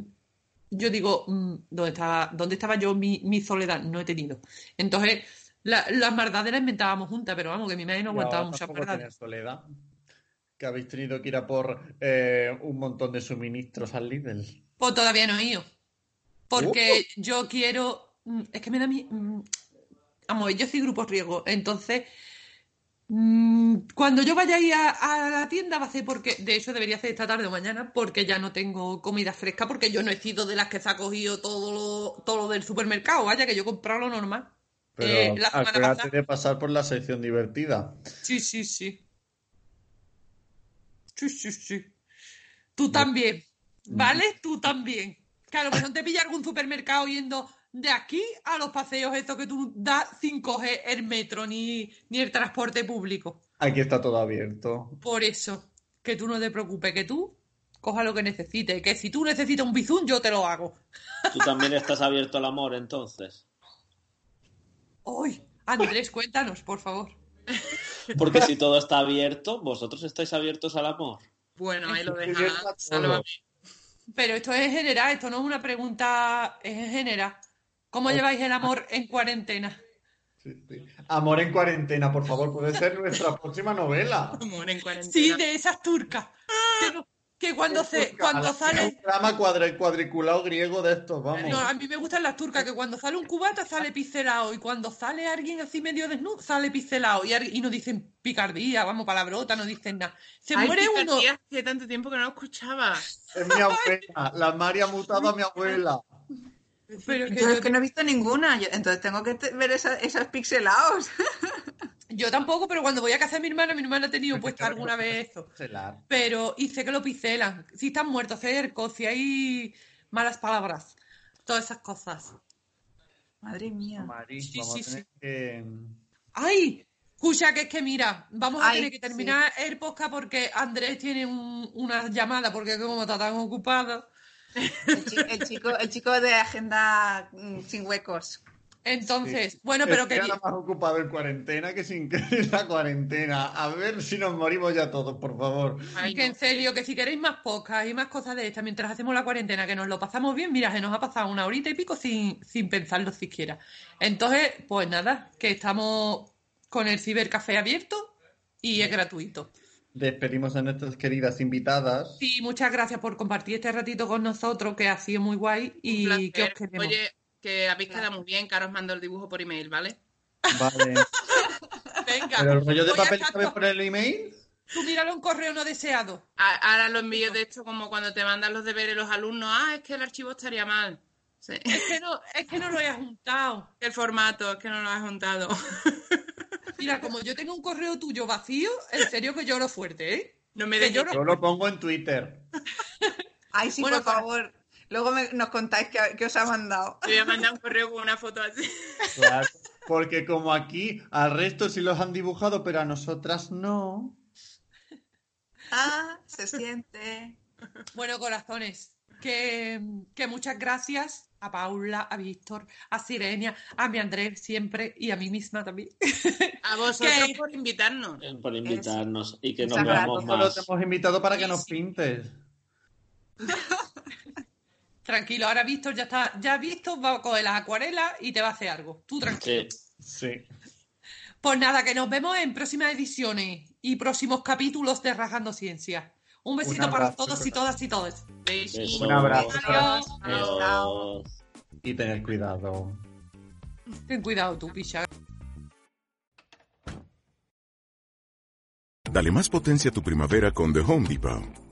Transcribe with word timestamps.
Yo 0.71 0.89
digo, 0.89 1.25
mm, 1.29 1.55
¿dónde 1.71 1.91
estaba, 1.93 2.31
dónde 2.33 2.55
estaba 2.55 2.77
yo 2.77 2.95
mi, 2.95 3.21
mi 3.25 3.41
soledad? 3.43 3.83
No 3.83 4.01
he 4.01 4.05
tenido. 4.07 4.41
Entonces, 4.79 5.25
la- 5.65 5.87
las 5.91 6.15
maldades 6.15 6.53
las 6.53 6.61
inventábamos 6.61 7.09
juntas, 7.09 7.35
pero 7.37 7.51
vamos, 7.51 7.69
que 7.69 7.77
mi 7.77 7.85
madre 7.87 8.03
no 8.03 8.11
aguantaba 8.11 8.45
muchas 8.45 8.69
maldades. 8.69 9.15
soledad. 9.15 9.61
Que 10.59 10.67
habéis 10.67 10.89
tenido 10.89 11.21
que 11.21 11.29
ir 11.29 11.37
a 11.37 11.47
por 11.47 11.81
eh, 12.01 12.57
un 12.63 12.79
montón 12.79 13.11
de 13.13 13.21
suministros 13.21 13.95
al 13.95 14.09
Lidl. 14.09 14.45
Pues 14.79 14.95
todavía 14.95 15.27
no 15.27 15.37
he 15.39 15.45
ido. 15.45 15.65
Porque 16.49 17.07
yo 17.17 17.49
quiero. 17.49 18.17
mm, 18.25 18.43
Es 18.53 18.61
que 18.61 18.71
me 18.71 18.79
da 18.79 18.87
mi. 18.87 19.05
mm, 19.11 19.43
Vamos, 20.29 20.55
yo 20.55 20.67
soy 20.67 20.81
grupo 20.81 21.05
riesgo. 21.05 21.43
Entonces, 21.47 22.05
mm, 23.09 23.77
cuando 23.95 24.23
yo 24.23 24.35
vaya 24.35 24.57
a 24.57 24.61
ir 24.61 24.73
a, 24.75 24.91
a 24.91 25.31
la 25.31 25.49
tienda 25.49 25.79
va 25.79 25.87
a 25.87 25.91
ser 25.91 26.05
porque. 26.05 26.37
De 26.39 26.55
hecho, 26.57 26.73
debería 26.73 26.97
hacer 26.97 27.11
esta 27.11 27.27
tarde 27.27 27.47
o 27.47 27.51
mañana, 27.51 27.93
porque 27.93 28.25
ya 28.27 28.39
no 28.39 28.53
tengo 28.53 29.03
comida 29.03 29.33
fresca, 29.33 29.67
porque 29.67 29.91
yo 29.91 30.03
no 30.03 30.11
he 30.11 30.17
sido 30.17 30.47
de 30.47 30.57
las 30.57 30.69
que 30.69 30.81
se 30.81 30.89
ha 30.89 30.97
cogido 30.97 31.41
todo 31.41 31.73
lo, 31.73 32.23
todo 32.25 32.37
lo 32.37 32.49
del 32.49 32.63
supermercado. 32.63 33.25
Vaya, 33.25 33.47
que 33.47 33.55
yo 33.55 33.63
he 33.63 33.65
comprado 33.67 34.01
lo 34.01 34.09
normal. 34.11 34.49
Pero 34.95 35.09
Eh, 35.09 35.35
la 35.39 35.49
acuérdate 35.49 35.81
pasada. 35.81 36.11
de 36.11 36.23
pasar 36.25 36.59
por 36.59 36.71
la 36.71 36.83
sección 36.85 37.23
divertida. 37.23 37.95
Sí, 38.23 38.41
sí, 38.41 38.65
sí. 38.65 39.01
Sí, 41.15 41.29
sí, 41.29 41.53
sí. 41.53 41.85
Tú 42.75 42.91
también, 42.91 43.43
¿vale? 43.87 44.25
Tú 44.43 44.61
también. 44.61 45.17
Claro, 45.51 45.71
que 45.71 45.81
no 45.81 45.93
te 45.93 46.03
pilla 46.03 46.23
algún 46.23 46.43
supermercado 46.43 47.07
yendo 47.07 47.49
de 47.73 47.91
aquí 47.91 48.23
a 48.45 48.59
los 48.59 48.71
paseos 48.71 49.15
estos 49.15 49.37
que 49.37 49.47
tú 49.47 49.73
das 49.77 50.09
sin 50.21 50.41
coger 50.41 50.81
el 50.87 51.03
metro 51.05 51.47
ni, 51.47 51.91
ni 52.09 52.21
el 52.21 52.31
transporte 52.33 52.85
público. 52.85 53.41
Aquí 53.59 53.81
está 53.81 54.01
todo 54.01 54.17
abierto. 54.19 54.91
Por 55.01 55.23
eso, 55.23 55.71
que 56.03 56.17
tú 56.17 56.27
no 56.27 56.41
te 56.41 56.51
preocupes, 56.51 56.93
que 56.93 57.05
tú 57.05 57.37
coja 57.81 58.03
lo 58.05 58.15
que 58.15 58.23
necesites, 58.23 58.81
que 58.83 58.95
si 58.95 59.11
tú 59.11 59.25
necesitas 59.25 59.67
un 59.67 59.73
bizún, 59.73 60.07
yo 60.07 60.21
te 60.21 60.31
lo 60.31 60.47
hago. 60.47 60.75
Tú 61.33 61.39
también 61.41 61.73
estás 61.75 62.01
abierto 62.01 62.39
al 62.39 62.45
amor, 62.47 62.75
entonces. 62.75 63.47
¡Uy! 65.05 65.43
Andrés, 65.67 66.11
cuéntanos, 66.11 66.63
por 66.63 66.81
favor. 66.81 67.11
Porque 68.19 68.41
si 68.43 68.57
todo 68.57 68.79
está 68.79 68.99
abierto, 68.99 69.61
vosotros 69.63 70.03
estáis 70.03 70.33
abiertos 70.33 70.77
al 70.77 70.87
amor. 70.87 71.19
Bueno, 71.57 71.93
ahí 71.93 72.05
lo. 72.05 72.15
Sálvame. 72.77 73.23
Pero 74.15 74.35
esto 74.35 74.53
es 74.53 74.61
en 74.67 74.73
general, 74.73 75.13
esto 75.13 75.31
no 75.31 75.39
es 75.39 75.45
una 75.45 75.63
pregunta, 75.63 76.59
es 76.63 76.77
en 76.77 76.91
general. 76.91 77.37
¿Cómo 77.91 78.11
lleváis 78.11 78.41
el 78.41 78.53
amor 78.53 78.87
en 78.91 79.07
cuarentena? 79.07 79.81
Sí, 80.39 80.55
sí. 80.69 80.85
Amor 81.09 81.41
en 81.41 81.53
cuarentena, 81.53 82.13
por 82.13 82.27
favor, 82.27 82.53
puede 82.53 82.75
ser 82.75 82.99
nuestra 82.99 83.37
próxima 83.37 83.73
novela. 83.75 84.33
Amor 84.41 84.69
en 84.71 84.81
cuarentena. 84.81 85.13
Sí, 85.13 85.33
de 85.35 85.55
esas 85.55 85.81
turcas. 85.83 86.27
Que, 86.81 86.93
no- 86.93 87.07
que 87.43 87.57
cuando 87.57 87.83
se, 87.83 88.17
cuando 88.17 88.51
Un 88.51 88.55
sale. 88.57 88.99
drama 89.03 89.37
cuadra- 89.37 89.77
cuadriculado 89.77 90.45
griego 90.45 90.81
de 90.81 90.93
estos, 90.93 91.21
vamos. 91.25 91.51
No, 91.51 91.59
a 91.59 91.75
mí 91.75 91.89
me 91.89 91.97
gustan 91.97 92.23
las 92.23 92.37
turcas, 92.37 92.63
que 92.63 92.73
cuando 92.73 92.97
sale 93.01 93.17
un 93.17 93.27
cubata 93.27 93.67
sale 93.67 93.91
pixelado 93.91 94.55
y 94.55 94.59
cuando 94.59 94.93
sale 94.93 95.27
alguien 95.27 95.61
así 95.61 95.81
medio 95.81 96.07
desnudo 96.07 96.41
sale 96.41 96.71
pixelado 96.71 97.25
y, 97.25 97.35
y 97.35 97.61
no 97.61 97.69
dicen 97.69 98.15
picardía, 98.23 98.85
vamos, 98.85 99.05
palabrota, 99.05 99.57
no 99.57 99.65
dicen 99.65 99.99
nada. 99.99 100.15
Se 100.41 100.55
Ay, 100.57 100.69
muere 100.69 100.89
uno. 100.89 101.17
Hacía 101.17 101.65
tanto 101.65 101.89
tiempo 101.89 102.11
que 102.11 102.17
no 102.17 102.23
lo 102.23 102.29
escuchaba. 102.29 102.97
Es 103.35 103.47
mi 103.49 103.61
abuela. 103.61 104.33
La 104.35 104.53
María 104.53 104.85
ha 104.85 104.87
mutado 104.87 105.29
a 105.29 105.35
mi 105.35 105.43
abuela. 105.43 105.99
Pero 107.07 107.27
que 107.27 107.35
Yo 107.35 107.49
yo, 107.49 107.55
es 107.55 107.61
que 107.61 107.71
no 107.71 107.79
he 107.79 107.81
visto 107.81 108.05
ninguna, 108.05 108.61
yo- 108.61 108.69
entonces 108.71 109.01
tengo 109.01 109.25
que 109.25 109.35
ver 109.55 109.73
esa- 109.73 109.97
esas 109.97 110.29
pixelados. 110.29 111.09
yo 112.17 112.31
tampoco, 112.31 112.67
pero 112.69 112.83
cuando 112.83 113.01
voy 113.01 113.13
a 113.13 113.19
casa 113.19 113.37
de 113.37 113.41
mi 113.43 113.49
hermana, 113.49 113.75
mi 113.75 113.83
hermana 113.83 114.07
ha 114.07 114.11
tenido 114.11 114.41
puesta 114.41 114.67
alguna 114.67 114.97
vez 114.97 115.29
eso. 115.31 115.49
Pero, 116.09 116.55
y 116.59 116.69
sé 116.69 116.85
que 116.85 116.93
lo 116.93 117.03
picelan. 117.03 117.67
Si 117.75 117.89
están 117.89 118.09
muertos 118.09 118.41
cercos, 118.41 118.95
si 118.95 119.07
hay 119.07 119.75
malas 120.11 120.39
palabras, 120.39 120.97
todas 121.45 121.65
esas 121.65 121.79
cosas. 121.79 122.35
Madre 123.41 123.71
mía. 123.71 124.05
Sí, 124.29 124.61
sí, 124.65 124.83
sí. 124.83 125.05
que... 125.21 125.65
¡Ay! 126.35 126.87
Escucha, 127.17 127.55
que 127.55 127.63
es 127.63 127.69
que 127.69 127.83
mira, 127.83 128.27
vamos 128.33 128.63
a 128.63 128.71
Ay, 128.71 128.77
tener 128.77 128.91
que 128.91 128.99
terminar 128.99 129.53
el 129.59 129.79
podcast 129.79 130.11
porque 130.11 130.51
Andrés 130.53 130.99
tiene 130.99 131.25
un- 131.25 131.71
una 131.75 132.09
llamada 132.09 132.53
porque 132.53 132.77
como 132.81 133.03
está 133.03 133.17
tan 133.17 133.35
ocupado. 133.37 134.09
El, 134.87 135.05
chi- 135.05 135.17
el 135.29 135.43
chico, 135.47 135.71
el 135.71 135.89
chico 135.89 136.21
de 136.21 136.35
agenda 136.35 137.29
mm, 137.33 137.61
sin 137.61 137.87
huecos. 137.87 138.43
Entonces, 138.85 139.61
bueno, 139.63 139.85
pero 139.87 140.03
Estoy 140.03 140.17
que 140.17 140.23
ahora 140.23 140.41
más 140.43 140.53
ocupado 140.55 140.99
en 140.99 141.09
cuarentena 141.09 141.73
que 141.73 141.85
sin 141.85 142.09
que 142.09 142.17
en 142.17 142.51
la 142.51 142.67
cuarentena. 142.67 143.47
A 143.47 143.69
ver 143.69 144.03
si 144.03 144.19
nos 144.19 144.35
morimos 144.35 144.75
ya 144.75 144.91
todos, 144.91 145.19
por 145.19 145.39
favor. 145.39 145.79
Ay, 145.97 146.15
que 146.15 146.25
en 146.25 146.35
serio, 146.35 146.75
que 146.75 146.85
si 146.85 146.95
queréis 146.97 147.19
más 147.19 147.37
podcasts 147.45 147.89
y 147.89 147.95
más 147.95 148.09
cosas 148.09 148.35
de 148.35 148.47
estas 148.47 148.65
mientras 148.65 148.91
hacemos 148.91 149.15
la 149.15 149.25
cuarentena, 149.25 149.67
que 149.67 149.77
nos 149.77 149.87
lo 149.87 149.99
pasamos 149.99 150.35
bien, 150.35 150.53
mira, 150.53 150.73
se 150.73 150.81
nos 150.81 150.93
ha 150.93 151.01
pasado 151.01 151.31
una 151.31 151.47
horita 151.47 151.71
y 151.71 151.75
pico 151.75 151.95
sin, 151.95 152.43
sin 152.45 152.69
pensarlo 152.69 153.13
siquiera. 153.13 153.59
Entonces, 154.01 154.53
pues 154.67 154.89
nada, 154.89 155.31
que 155.39 155.51
estamos 155.51 156.33
con 156.69 156.89
el 156.89 156.99
cibercafé 156.99 157.59
abierto 157.59 158.17
y 158.61 158.81
es 158.81 158.91
gratuito. 158.91 159.53
Despedimos 159.95 160.57
a 160.57 160.63
nuestras 160.63 160.97
queridas 160.97 161.41
invitadas. 161.41 162.17
Sí, 162.19 162.41
muchas 162.41 162.73
gracias 162.73 162.99
por 162.99 163.17
compartir 163.17 163.57
este 163.57 163.71
ratito 163.71 164.09
con 164.09 164.23
nosotros, 164.23 164.75
que 164.75 164.89
ha 164.89 164.97
sido 164.97 165.21
muy 165.21 165.37
guay 165.37 165.75
y 165.83 166.33
que 166.33 166.45
os 166.45 166.51
queremos. 166.51 166.87
Oye, 166.87 167.11
que 167.43 167.69
habéis 167.69 167.91
quedado 167.91 168.13
muy 168.13 168.25
bien, 168.25 168.49
que 168.49 168.55
ahora 168.55 168.67
os 168.67 168.73
mando 168.73 168.93
el 168.95 169.01
dibujo 169.01 169.29
por 169.29 169.43
email, 169.43 169.69
¿vale? 169.69 169.97
Vale. 170.59 170.95
Venga, 172.07 172.37
Pero 172.39 172.53
el 172.53 172.67
rollo 172.67 172.85
de 172.85 172.95
papel 172.95 173.15
estar 173.21 173.33
sabe 173.33 173.45
co- 173.45 173.55
por 173.55 173.65
el 173.65 173.81
email. 173.81 174.35
tú 174.73 174.83
míralo 174.83 175.13
en 175.13 175.21
correo 175.21 175.53
no 175.53 175.65
deseado. 175.65 176.23
A- 176.37 176.55
Ahora 176.73 176.89
lo 176.89 176.99
envío 177.01 177.31
de 177.33 177.43
esto 177.43 177.65
como 177.65 177.89
cuando 177.89 178.13
te 178.13 178.25
mandan 178.25 178.53
los 178.53 178.65
deberes 178.65 178.97
los 178.97 179.11
alumnos. 179.11 179.49
Ah, 179.53 179.75
es 179.77 179.83
que 179.83 179.95
el 179.95 180.03
archivo 180.03 180.31
estaría 180.33 180.65
mal. 180.67 180.99
Sí. 181.41 181.55
Es 181.65 181.83
que 181.89 182.01
no, 182.01 182.21
es 182.35 182.47
que 182.47 182.59
no 182.59 182.71
lo 182.71 182.79
he 182.81 182.93
juntado. 182.93 183.69
El 183.81 183.93
formato, 183.93 184.53
es 184.53 184.59
que 184.59 184.69
no 184.69 184.81
lo 184.83 184.89
has 184.89 185.01
juntado. 185.03 185.49
Mira, 186.79 187.01
como 187.01 187.21
yo 187.21 187.35
tengo 187.35 187.55
un 187.55 187.63
correo 187.63 187.99
tuyo 187.99 188.27
vacío, 188.27 188.71
en 188.93 189.09
serio 189.11 189.35
que 189.35 189.45
lloro 189.45 189.69
fuerte, 189.69 190.15
¿eh? 190.15 190.37
No 190.55 190.67
me 190.67 190.79
dejes. 190.79 190.95
yo 191.13 191.25
lo 191.25 191.41
pongo 191.41 191.67
en 191.69 191.79
Twitter. 191.81 192.41
Ay, 193.53 193.71
sí, 193.71 193.81
Bueno, 193.83 193.99
por 193.99 194.05
para- 194.05 194.19
favor. 194.19 194.53
Luego 194.93 195.11
me- 195.11 195.33
nos 195.33 195.49
contáis 195.49 195.89
qué, 195.89 195.99
qué 196.17 196.27
os 196.27 196.37
ha 196.37 196.45
mandado. 196.45 196.99
Te 197.03 197.09
voy 197.09 197.19
a 197.19 197.25
mandar 197.25 197.53
un 197.53 197.59
correo 197.59 197.91
con 197.91 198.03
una 198.03 198.17
foto 198.17 198.43
así. 198.43 198.63
Claro. 199.17 199.49
Porque 199.89 200.25
como 200.25 200.53
aquí 200.53 201.03
al 201.11 201.33
resto 201.33 201.69
sí 201.69 201.81
los 201.81 201.99
han 201.99 202.13
dibujado, 202.13 202.63
pero 202.63 202.81
a 202.81 202.85
nosotras 202.85 203.51
no. 203.51 204.15
Ah, 205.73 206.19
se 206.27 206.47
siente. 206.47 207.35
Bueno, 207.95 208.19
corazones, 208.19 208.93
que, 209.21 209.81
que 210.15 210.27
muchas 210.27 210.59
gracias 210.59 211.29
a 211.41 211.51
Paula, 211.51 212.03
a 212.03 212.17
Víctor, 212.17 212.67
a 212.91 212.99
Sirenia, 213.01 213.57
a 213.77 213.89
mi 213.89 213.99
Andrés 213.99 214.41
siempre 214.41 214.95
y 214.97 215.11
a 215.11 215.17
mí 215.17 215.31
misma 215.31 215.65
también. 215.65 215.89
A 216.63 216.77
vosotros 216.77 217.13
¿Qué? 217.27 217.35
por 217.37 217.53
invitarnos. 217.53 218.19
Por 218.41 218.55
invitarnos 218.55 219.39
y 219.43 219.55
que 219.55 219.67
nos 219.67 219.83
veamos 219.83 220.23
Solo 220.25 220.37
más. 220.45 220.55
te 220.55 220.61
hemos 220.61 220.83
invitado 220.83 221.21
para 221.23 221.37
que 221.39 221.49
nos 221.49 221.65
pintes. 221.65 222.27
Tranquilo, 225.03 225.49
ahora 225.49 225.65
Víctor 225.65 225.95
ya 225.95 226.05
está, 226.05 226.33
ya 226.41 226.57
Víctor 226.59 227.05
va 227.05 227.17
a 227.17 227.23
coger 227.23 227.45
las 227.45 227.61
acuarelas 227.61 228.15
y 228.21 228.33
te 228.33 228.41
va 228.41 228.49
a 228.49 228.53
hacer 228.53 228.69
algo. 228.69 229.03
Tú 229.07 229.19
tranquilo. 229.19 229.69
Sí. 229.71 229.79
Sí. 229.99 230.47
Pues 231.41 231.59
nada, 231.59 231.83
que 231.83 231.95
nos 231.95 232.09
vemos 232.09 232.37
en 232.39 232.55
próximas 232.55 232.93
ediciones 232.95 233.75
y 233.81 233.97
próximos 233.97 234.43
capítulos 234.43 235.03
de 235.03 235.13
Rajando 235.13 235.53
Ciencia. 235.53 236.15
Un 236.45 236.57
besito 236.57 236.89
para 236.89 237.13
todos 237.13 237.45
y 237.47 237.51
todas 237.51 237.83
y 237.83 237.89
todos. 237.89 238.25
Un 239.01 239.13
abrazo. 239.13 239.51
Adiós. 239.65 240.07
Adiós. 240.23 241.45
Y 241.83 241.95
tener 241.95 242.23
cuidado. 242.23 242.97
Ten 244.07 244.23
cuidado 244.23 244.57
tú, 244.57 244.73
picha. 244.73 245.05
Dale 249.11 249.31
más 249.31 249.49
potencia 249.49 249.91
a 249.91 249.95
tu 249.95 250.03
primavera 250.03 250.53
con 250.53 250.73
The 250.73 250.81
Home 250.81 251.09
Depot. 251.09 251.72